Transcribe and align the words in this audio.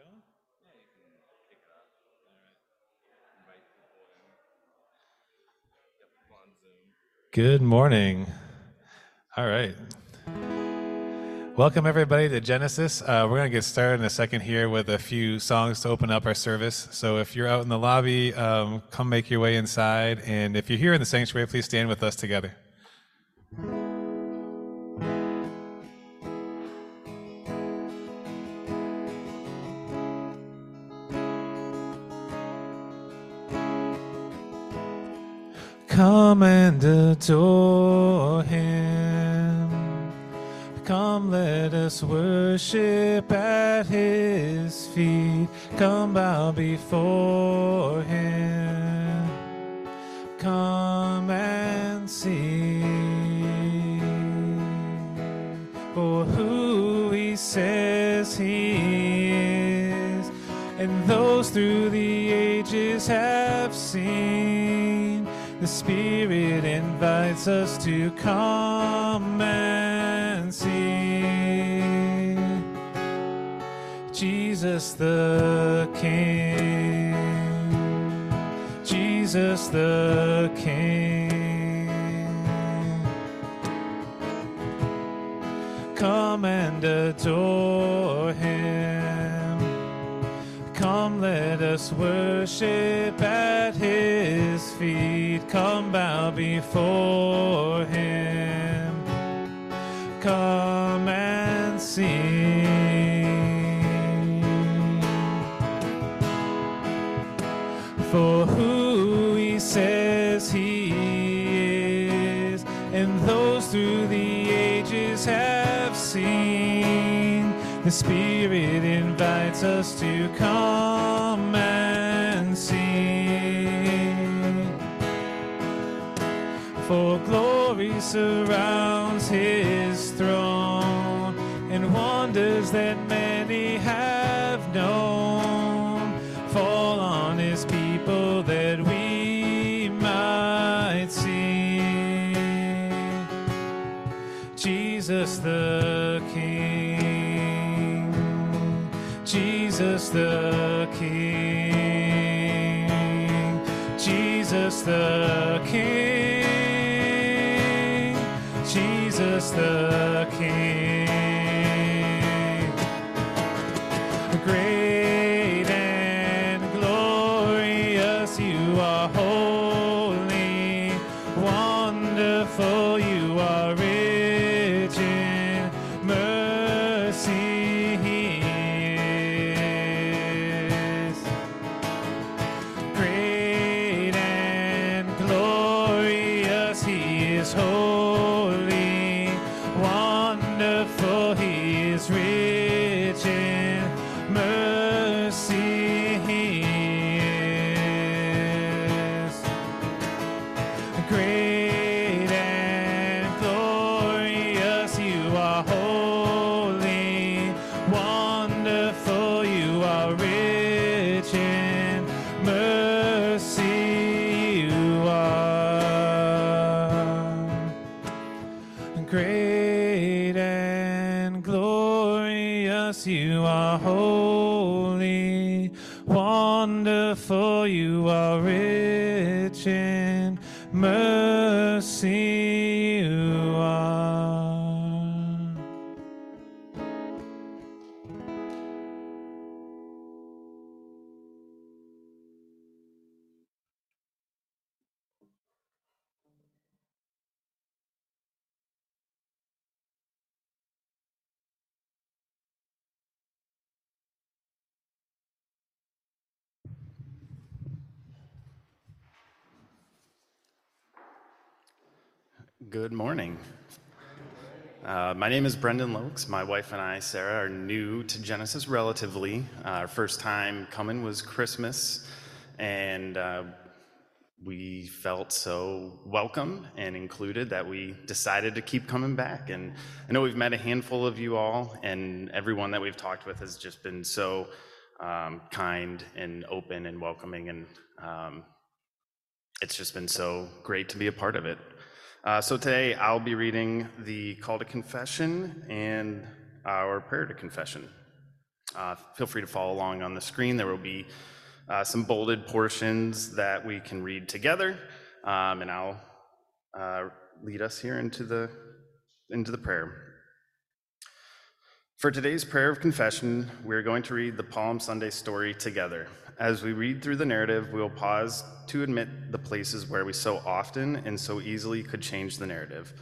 going? 0.00 0.22
Yeah, 0.64 0.72
you 0.80 0.88
can 0.96 1.12
kick 1.48 1.60
it 1.60 1.68
off. 1.76 1.92
All 2.24 2.40
right. 2.40 2.56
Invite 3.44 3.64
people 3.76 4.08
in. 4.08 4.24
On 6.32 6.48
Zoom. 6.62 6.88
Good 7.32 7.60
morning. 7.60 8.26
All 9.36 9.46
right. 9.46 9.74
Welcome, 11.56 11.86
everybody, 11.86 12.28
to 12.30 12.40
Genesis. 12.40 13.02
Uh, 13.02 13.26
we're 13.28 13.36
going 13.36 13.50
to 13.50 13.54
get 13.54 13.64
started 13.64 14.00
in 14.00 14.06
a 14.06 14.10
second 14.10 14.40
here 14.40 14.70
with 14.70 14.88
a 14.88 14.98
few 14.98 15.38
songs 15.38 15.80
to 15.80 15.90
open 15.90 16.10
up 16.10 16.24
our 16.24 16.34
service. 16.34 16.88
So 16.92 17.18
if 17.18 17.36
you're 17.36 17.48
out 17.48 17.62
in 17.62 17.68
the 17.68 17.78
lobby, 17.78 18.32
um, 18.32 18.82
come 18.90 19.10
make 19.10 19.28
your 19.28 19.40
way 19.40 19.56
inside. 19.56 20.22
And 20.24 20.56
if 20.56 20.70
you're 20.70 20.78
here 20.78 20.94
in 20.94 21.00
the 21.00 21.06
sanctuary, 21.06 21.46
please 21.46 21.66
stand 21.66 21.90
with 21.90 22.02
us 22.02 22.16
together. 22.16 22.54
Come 36.00 36.42
and 36.42 36.82
adore 36.82 38.42
him. 38.44 39.68
Come, 40.82 41.30
let 41.30 41.74
us 41.74 42.02
worship 42.02 43.30
at 43.30 43.84
his 43.84 44.86
feet. 44.94 45.46
Come 45.76 46.14
bow 46.14 46.52
before 46.52 48.00
him. 48.04 49.28
Come 50.38 51.28
and 51.28 52.08
see 52.08 52.80
for 55.92 56.24
who 56.24 57.10
he 57.10 57.36
says 57.36 58.38
he 58.38 59.32
is, 59.90 60.30
and 60.78 61.04
those 61.04 61.50
through 61.50 61.89
invites 67.40 67.48
us 67.48 67.84
to 67.84 68.10
come 68.12 69.40
and 69.40 70.52
see 70.54 71.20
Jesus 74.12 74.92
the 74.92 75.88
King, 75.94 77.14
Jesus 78.84 79.68
the 79.68 80.50
King. 80.56 81.78
Come 85.94 86.44
and 86.44 86.84
adore 86.84 88.32
him. 88.34 89.58
Come, 90.74 91.20
let 91.20 91.60
us 91.60 91.92
worship 91.92 93.20
at 93.20 93.74
his 93.76 94.49
feet. 94.80 95.46
Come, 95.50 95.92
bow 95.92 96.30
before 96.30 97.84
him. 97.84 99.04
Come 100.22 101.06
and 101.06 101.78
see. 101.78 102.64
For 108.10 108.46
who 108.46 109.34
he 109.34 109.58
says 109.58 110.50
he 110.50 110.92
is, 112.54 112.64
and 112.94 113.20
those 113.28 113.66
through 113.68 114.08
the 114.08 114.50
ages 114.50 115.26
have 115.26 115.94
seen. 115.94 117.52
The 117.84 117.90
Spirit 117.90 118.82
invites 118.82 119.62
us 119.62 120.00
to 120.00 120.30
come 120.38 120.89
surrounds 128.00 129.28
his 129.28 130.10
throne, 130.12 131.38
and 131.70 131.92
wonders 131.92 132.70
that 132.70 132.96
many 133.08 133.76
have 133.76 134.74
known. 134.74 136.18
Fall 136.48 136.98
on 136.98 137.38
his 137.38 137.64
people 137.66 138.42
that 138.44 138.80
we 138.80 139.90
might 139.90 141.08
see. 141.10 141.80
Jesus 144.56 145.38
the 145.38 146.22
King, 146.32 148.12
Jesus 149.24 150.08
the 150.08 150.88
King, 150.98 151.30
Jesus 153.98 154.82
the 154.82 155.59
The 159.40 160.28
King. 160.36 161.08
Great 164.44 165.66
and 165.66 166.62
glorious 166.74 168.38
you 168.38 168.78
are 168.78 169.08
holy, 169.08 170.92
wonderful 171.38 172.98
you 173.00 173.38
are 173.38 173.74
rich 173.76 174.98
in 174.98 175.70
mercy 176.02 177.96
he 177.96 178.42
is. 181.08 181.16
Great 182.94 184.14
and 184.14 185.08
glorious 185.16 186.84
he 186.84 187.36
is 187.36 187.54
holy, 187.54 188.09
name 265.30 265.46
is 265.46 265.54
Brendan 265.54 265.92
Lokes. 265.92 266.28
My 266.28 266.42
wife 266.42 266.72
and 266.72 266.80
I, 266.80 266.98
Sarah, 266.98 267.44
are 267.44 267.48
new 267.48 268.02
to 268.02 268.20
Genesis 268.20 268.66
relatively. 268.66 269.44
Uh, 269.64 269.68
our 269.68 269.86
first 269.86 270.18
time 270.18 270.66
coming 270.72 271.04
was 271.04 271.22
Christmas, 271.22 272.04
and 272.58 273.16
uh, 273.16 273.44
we 274.44 274.88
felt 274.88 275.30
so 275.30 276.00
welcome 276.04 276.66
and 276.76 276.96
included 276.96 277.48
that 277.50 277.64
we 277.64 277.94
decided 278.08 278.56
to 278.56 278.60
keep 278.60 278.88
coming 278.88 279.14
back. 279.14 279.50
And 279.50 279.74
I 280.08 280.12
know 280.12 280.20
we've 280.20 280.34
met 280.34 280.52
a 280.52 280.56
handful 280.56 281.06
of 281.06 281.16
you 281.16 281.36
all, 281.36 281.76
and 281.84 282.28
everyone 282.30 282.72
that 282.72 282.82
we've 282.82 282.96
talked 282.96 283.24
with 283.24 283.38
has 283.38 283.56
just 283.56 283.84
been 283.84 284.02
so 284.02 284.48
um, 284.98 285.42
kind 285.52 286.04
and 286.16 286.44
open 286.46 286.86
and 286.86 287.00
welcoming, 287.00 287.50
and 287.50 287.66
um, 288.02 288.42
it's 289.62 289.76
just 289.76 289.94
been 289.94 290.08
so 290.08 290.48
great 290.64 290.88
to 290.88 290.96
be 290.96 291.06
a 291.06 291.12
part 291.12 291.36
of 291.36 291.46
it. 291.46 291.58
Uh, 292.22 292.38
so 292.38 292.58
today 292.58 292.92
I'll 292.96 293.18
be 293.18 293.34
reading 293.34 293.88
the 294.00 294.34
call 294.34 294.58
to 294.58 294.64
confession 294.66 295.64
and 295.70 296.26
our 296.66 297.00
prayer 297.00 297.24
to 297.24 297.32
confession. 297.32 297.88
Uh, 298.76 298.94
feel 299.14 299.26
free 299.26 299.40
to 299.40 299.46
follow 299.46 299.72
along 299.72 300.02
on 300.02 300.12
the 300.12 300.20
screen. 300.20 300.58
There 300.58 300.66
will 300.66 300.76
be 300.76 301.06
uh, 301.70 301.82
some 301.82 302.02
bolded 302.02 302.46
portions 302.46 303.34
that 303.36 303.64
we 303.64 303.80
can 303.80 304.02
read 304.02 304.28
together, 304.28 304.78
um, 305.24 305.62
and 305.62 305.70
I'll 305.70 305.98
lead 307.42 307.62
us 307.62 307.80
here 307.80 307.98
into 307.98 308.24
the 308.24 308.50
into 309.30 309.50
the 309.50 309.58
prayer. 309.58 309.90
For 311.96 312.10
today's 312.10 312.44
prayer 312.44 312.68
of 312.68 312.80
confession, 312.80 313.50
we're 313.64 313.82
going 313.82 314.02
to 314.02 314.14
read 314.14 314.36
the 314.36 314.42
Palm 314.44 314.78
Sunday 314.78 315.10
story 315.10 315.54
together. 315.54 316.06
As 316.40 316.62
we 316.62 316.72
read 316.72 317.02
through 317.02 317.16
the 317.16 317.26
narrative, 317.26 317.70
we 317.70 317.82
will 317.82 317.90
pause 317.90 318.44
to 318.68 318.82
admit 318.82 319.30
the 319.30 319.38
places 319.38 319.86
where 319.86 320.06
we 320.06 320.14
so 320.14 320.38
often 320.38 320.96
and 320.96 321.20
so 321.20 321.38
easily 321.38 321.82
could 321.82 322.00
change 322.00 322.38
the 322.38 322.46
narrative. 322.46 322.94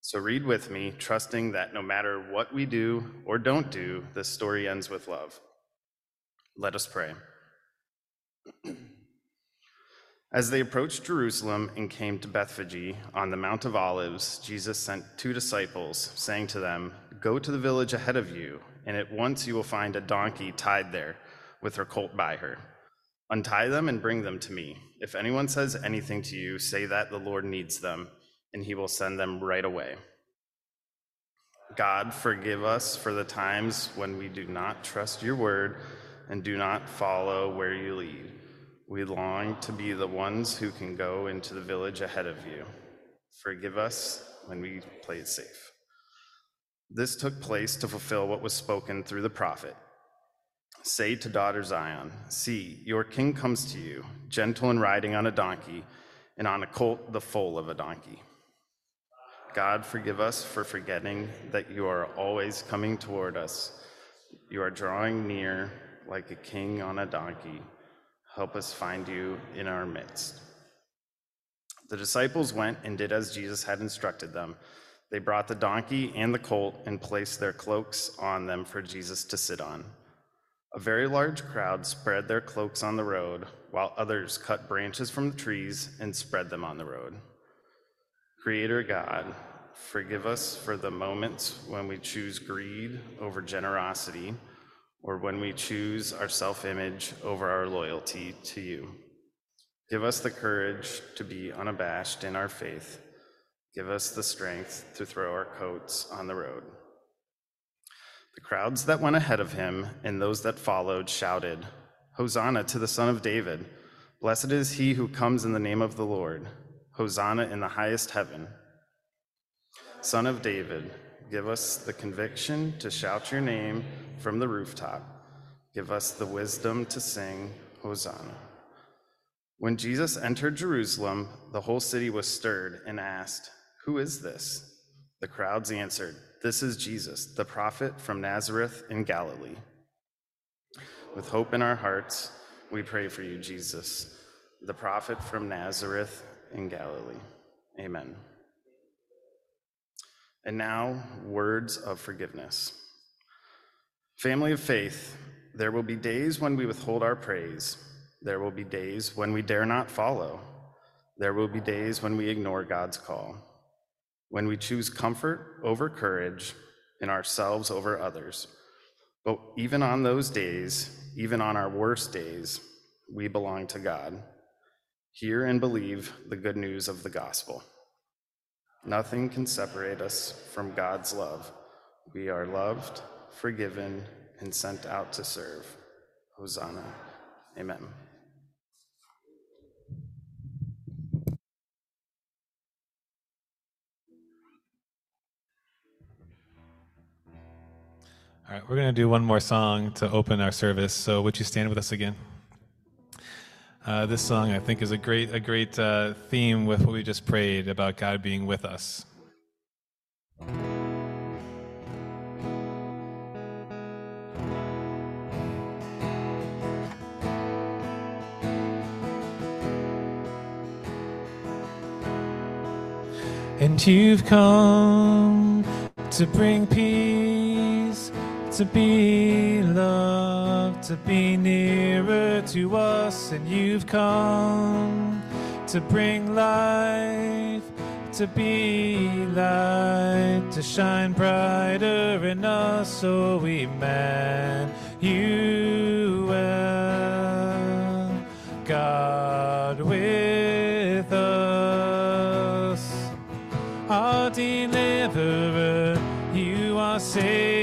So 0.00 0.18
read 0.18 0.46
with 0.46 0.70
me, 0.70 0.94
trusting 0.98 1.52
that 1.52 1.74
no 1.74 1.82
matter 1.82 2.20
what 2.32 2.54
we 2.54 2.64
do 2.64 3.04
or 3.26 3.36
don't 3.36 3.70
do, 3.70 4.06
the 4.14 4.24
story 4.24 4.66
ends 4.66 4.88
with 4.88 5.08
love. 5.08 5.38
Let 6.56 6.74
us 6.74 6.86
pray. 6.86 7.12
As 10.32 10.48
they 10.48 10.60
approached 10.60 11.04
Jerusalem 11.04 11.70
and 11.76 11.90
came 11.90 12.18
to 12.20 12.28
Bethphage 12.28 12.94
on 13.14 13.30
the 13.30 13.36
Mount 13.36 13.66
of 13.66 13.76
Olives, 13.76 14.38
Jesus 14.38 14.78
sent 14.78 15.04
two 15.18 15.34
disciples, 15.34 16.12
saying 16.14 16.46
to 16.48 16.60
them, 16.60 16.94
Go 17.20 17.38
to 17.38 17.50
the 17.50 17.58
village 17.58 17.92
ahead 17.92 18.16
of 18.16 18.34
you, 18.34 18.58
and 18.86 18.96
at 18.96 19.12
once 19.12 19.46
you 19.46 19.54
will 19.54 19.62
find 19.62 19.96
a 19.96 20.00
donkey 20.00 20.50
tied 20.52 20.92
there, 20.92 21.16
with 21.64 21.74
her 21.74 21.84
colt 21.84 22.16
by 22.16 22.36
her. 22.36 22.58
Untie 23.30 23.66
them 23.66 23.88
and 23.88 24.00
bring 24.00 24.22
them 24.22 24.38
to 24.38 24.52
me. 24.52 24.76
If 25.00 25.16
anyone 25.16 25.48
says 25.48 25.74
anything 25.74 26.22
to 26.22 26.36
you, 26.36 26.60
say 26.60 26.86
that 26.86 27.10
the 27.10 27.18
Lord 27.18 27.44
needs 27.44 27.80
them, 27.80 28.08
and 28.52 28.64
he 28.64 28.76
will 28.76 28.86
send 28.86 29.18
them 29.18 29.42
right 29.42 29.64
away. 29.64 29.96
God, 31.74 32.14
forgive 32.14 32.62
us 32.62 32.94
for 32.94 33.12
the 33.12 33.24
times 33.24 33.88
when 33.96 34.18
we 34.18 34.28
do 34.28 34.44
not 34.44 34.84
trust 34.84 35.22
your 35.22 35.34
word 35.34 35.78
and 36.28 36.44
do 36.44 36.56
not 36.56 36.88
follow 36.88 37.56
where 37.56 37.74
you 37.74 37.96
lead. 37.96 38.30
We 38.88 39.04
long 39.04 39.58
to 39.62 39.72
be 39.72 39.92
the 39.92 40.06
ones 40.06 40.56
who 40.56 40.70
can 40.70 40.94
go 40.94 41.26
into 41.26 41.54
the 41.54 41.60
village 41.60 42.02
ahead 42.02 42.26
of 42.26 42.36
you. 42.46 42.64
Forgive 43.42 43.78
us 43.78 44.22
when 44.46 44.60
we 44.60 44.82
play 45.02 45.16
it 45.16 45.28
safe. 45.28 45.72
This 46.90 47.16
took 47.16 47.40
place 47.40 47.76
to 47.76 47.88
fulfill 47.88 48.28
what 48.28 48.42
was 48.42 48.52
spoken 48.52 49.02
through 49.02 49.22
the 49.22 49.30
prophet. 49.30 49.74
Say 50.86 51.16
to 51.16 51.30
daughter 51.30 51.62
Zion, 51.62 52.12
See, 52.28 52.82
your 52.84 53.04
king 53.04 53.32
comes 53.32 53.72
to 53.72 53.78
you, 53.78 54.04
gentle 54.28 54.68
and 54.68 54.78
riding 54.78 55.14
on 55.14 55.26
a 55.26 55.30
donkey, 55.30 55.82
and 56.36 56.46
on 56.46 56.62
a 56.62 56.66
colt, 56.66 57.10
the 57.10 57.22
foal 57.22 57.56
of 57.56 57.70
a 57.70 57.74
donkey. 57.74 58.20
God, 59.54 59.86
forgive 59.86 60.20
us 60.20 60.44
for 60.44 60.62
forgetting 60.62 61.30
that 61.52 61.70
you 61.70 61.86
are 61.86 62.04
always 62.16 62.64
coming 62.68 62.98
toward 62.98 63.34
us. 63.34 63.72
You 64.50 64.60
are 64.60 64.70
drawing 64.70 65.26
near 65.26 65.72
like 66.06 66.30
a 66.30 66.34
king 66.34 66.82
on 66.82 66.98
a 66.98 67.06
donkey. 67.06 67.62
Help 68.34 68.54
us 68.54 68.70
find 68.74 69.08
you 69.08 69.40
in 69.54 69.66
our 69.66 69.86
midst. 69.86 70.42
The 71.88 71.96
disciples 71.96 72.52
went 72.52 72.76
and 72.84 72.98
did 72.98 73.10
as 73.10 73.34
Jesus 73.34 73.64
had 73.64 73.80
instructed 73.80 74.34
them. 74.34 74.54
They 75.10 75.18
brought 75.18 75.48
the 75.48 75.54
donkey 75.54 76.12
and 76.14 76.34
the 76.34 76.38
colt 76.38 76.78
and 76.84 77.00
placed 77.00 77.40
their 77.40 77.54
cloaks 77.54 78.10
on 78.18 78.46
them 78.46 78.66
for 78.66 78.82
Jesus 78.82 79.24
to 79.24 79.38
sit 79.38 79.62
on. 79.62 79.84
A 80.74 80.80
very 80.80 81.06
large 81.06 81.44
crowd 81.44 81.86
spread 81.86 82.26
their 82.26 82.40
cloaks 82.40 82.82
on 82.82 82.96
the 82.96 83.04
road, 83.04 83.46
while 83.70 83.94
others 83.96 84.38
cut 84.38 84.68
branches 84.68 85.08
from 85.08 85.30
the 85.30 85.36
trees 85.36 85.90
and 86.00 86.14
spread 86.14 86.50
them 86.50 86.64
on 86.64 86.78
the 86.78 86.84
road. 86.84 87.14
Creator 88.42 88.82
God, 88.82 89.32
forgive 89.72 90.26
us 90.26 90.56
for 90.56 90.76
the 90.76 90.90
moments 90.90 91.60
when 91.68 91.86
we 91.86 91.98
choose 91.98 92.40
greed 92.40 92.98
over 93.20 93.40
generosity 93.40 94.34
or 95.00 95.18
when 95.18 95.38
we 95.38 95.52
choose 95.52 96.12
our 96.12 96.28
self 96.28 96.64
image 96.64 97.12
over 97.22 97.48
our 97.48 97.68
loyalty 97.68 98.34
to 98.42 98.60
you. 98.60 98.96
Give 99.90 100.02
us 100.02 100.18
the 100.18 100.30
courage 100.30 101.02
to 101.14 101.22
be 101.22 101.52
unabashed 101.52 102.24
in 102.24 102.34
our 102.34 102.48
faith. 102.48 103.00
Give 103.76 103.88
us 103.88 104.10
the 104.10 104.24
strength 104.24 104.92
to 104.96 105.06
throw 105.06 105.30
our 105.30 105.44
coats 105.56 106.08
on 106.10 106.26
the 106.26 106.34
road. 106.34 106.64
The 108.34 108.40
crowds 108.40 108.86
that 108.86 109.00
went 109.00 109.16
ahead 109.16 109.40
of 109.40 109.52
him 109.52 109.86
and 110.02 110.20
those 110.20 110.42
that 110.42 110.58
followed 110.58 111.08
shouted, 111.08 111.66
Hosanna 112.16 112.64
to 112.64 112.78
the 112.78 112.88
Son 112.88 113.08
of 113.08 113.22
David! 113.22 113.64
Blessed 114.20 114.52
is 114.52 114.72
he 114.72 114.94
who 114.94 115.08
comes 115.08 115.44
in 115.44 115.52
the 115.52 115.58
name 115.58 115.82
of 115.82 115.96
the 115.96 116.06
Lord. 116.06 116.48
Hosanna 116.92 117.46
in 117.48 117.60
the 117.60 117.68
highest 117.68 118.10
heaven. 118.10 118.48
Son 120.00 120.26
of 120.26 120.42
David, 120.42 120.90
give 121.30 121.48
us 121.48 121.76
the 121.76 121.92
conviction 121.92 122.74
to 122.78 122.90
shout 122.90 123.30
your 123.30 123.40
name 123.40 123.84
from 124.18 124.38
the 124.38 124.48
rooftop. 124.48 125.02
Give 125.74 125.90
us 125.90 126.12
the 126.12 126.26
wisdom 126.26 126.86
to 126.86 127.00
sing 127.00 127.52
Hosanna. 127.82 128.34
When 129.58 129.76
Jesus 129.76 130.16
entered 130.16 130.56
Jerusalem, 130.56 131.28
the 131.52 131.60
whole 131.60 131.80
city 131.80 132.10
was 132.10 132.26
stirred 132.26 132.80
and 132.86 132.98
asked, 132.98 133.50
Who 133.84 133.98
is 133.98 134.20
this? 134.22 134.70
The 135.20 135.28
crowds 135.28 135.70
answered, 135.70 136.16
This 136.44 136.62
is 136.62 136.76
Jesus, 136.76 137.24
the 137.24 137.44
prophet 137.46 137.98
from 137.98 138.20
Nazareth 138.20 138.84
in 138.90 139.04
Galilee. 139.04 139.56
With 141.16 141.26
hope 141.26 141.54
in 141.54 141.62
our 141.62 141.74
hearts, 141.74 142.30
we 142.70 142.82
pray 142.82 143.08
for 143.08 143.22
you, 143.22 143.38
Jesus, 143.38 144.14
the 144.60 144.74
prophet 144.74 145.24
from 145.24 145.48
Nazareth 145.48 146.22
in 146.52 146.68
Galilee. 146.68 147.22
Amen. 147.80 148.14
And 150.44 150.58
now, 150.58 151.02
words 151.24 151.78
of 151.78 151.98
forgiveness. 151.98 152.74
Family 154.16 154.52
of 154.52 154.60
faith, 154.60 155.16
there 155.54 155.72
will 155.72 155.82
be 155.82 155.96
days 155.96 156.42
when 156.42 156.56
we 156.56 156.66
withhold 156.66 157.02
our 157.02 157.16
praise. 157.16 157.78
There 158.20 158.38
will 158.38 158.50
be 158.50 158.64
days 158.64 159.16
when 159.16 159.32
we 159.32 159.40
dare 159.40 159.64
not 159.64 159.90
follow. 159.90 160.40
There 161.16 161.32
will 161.32 161.48
be 161.48 161.60
days 161.60 162.02
when 162.02 162.18
we 162.18 162.28
ignore 162.28 162.64
God's 162.64 162.98
call, 162.98 163.34
when 164.34 164.48
we 164.48 164.56
choose 164.56 164.90
comfort 164.90 165.60
over 165.62 165.88
courage 165.88 166.54
and 167.00 167.08
ourselves 167.08 167.70
over 167.70 168.00
others. 168.00 168.48
But 169.24 169.38
even 169.56 169.80
on 169.80 170.02
those 170.02 170.28
days, 170.28 170.90
even 171.16 171.40
on 171.40 171.56
our 171.56 171.68
worst 171.68 172.12
days, 172.12 172.58
we 173.14 173.28
belong 173.28 173.68
to 173.68 173.78
God. 173.78 174.20
Hear 175.12 175.44
and 175.44 175.60
believe 175.60 176.12
the 176.28 176.34
good 176.34 176.56
news 176.56 176.88
of 176.88 177.04
the 177.04 177.10
gospel. 177.10 177.62
Nothing 178.84 179.28
can 179.28 179.46
separate 179.46 180.00
us 180.00 180.32
from 180.52 180.74
God's 180.74 181.14
love. 181.14 181.48
We 182.12 182.28
are 182.28 182.44
loved, 182.44 183.02
forgiven, 183.30 184.02
and 184.40 184.52
sent 184.52 184.84
out 184.84 185.12
to 185.12 185.22
serve. 185.22 185.64
Hosanna. 186.36 186.92
Amen. 187.56 187.86
All 198.46 198.54
right, 198.54 198.68
we're 198.68 198.76
going 198.76 198.88
to 198.88 198.92
do 198.92 199.08
one 199.08 199.24
more 199.24 199.40
song 199.40 199.92
to 199.92 200.10
open 200.10 200.38
our 200.42 200.52
service. 200.52 200.92
So, 200.92 201.22
would 201.22 201.38
you 201.38 201.46
stand 201.46 201.70
with 201.70 201.78
us 201.78 201.92
again? 201.92 202.14
Uh, 203.86 204.04
this 204.04 204.20
song, 204.20 204.52
I 204.52 204.58
think, 204.58 204.82
is 204.82 204.90
a 204.90 204.98
great, 204.98 205.32
a 205.32 205.40
great 205.40 205.78
uh, 205.78 206.12
theme 206.28 206.66
with 206.66 206.80
what 206.80 206.92
we 206.92 207.02
just 207.02 207.24
prayed 207.24 207.68
about 207.68 207.96
God 207.96 208.20
being 208.20 208.44
with 208.44 208.66
us. 208.66 209.06
And 223.58 223.86
you've 223.86 224.26
come 224.26 225.64
to 226.10 226.26
bring 226.26 226.66
peace, 226.66 227.43
to 228.54 228.64
be 228.64 229.62
loved, 229.62 230.80
to 230.84 230.94
be 230.98 231.36
nearer 231.36 232.40
to 232.42 232.76
us. 232.76 233.32
And 233.32 233.48
you've 233.48 233.84
come 233.84 235.20
to 235.66 235.80
bring 235.80 236.36
life, 236.36 237.64
to 238.12 238.28
be 238.28 239.08
light, 239.34 240.48
to 240.52 240.62
shine 240.62 241.14
brighter 241.14 242.24
in 242.24 242.44
us. 242.44 242.88
So 243.00 243.38
we 243.38 243.66
man 243.66 244.72
you 245.00 246.26
well, 246.28 248.08
God 248.64 249.80
with 249.80 251.12
us, 251.12 253.08
our 253.88 254.30
deliverer, 254.30 255.98
you 256.32 256.78
are 256.78 257.00
Savior. 257.00 257.53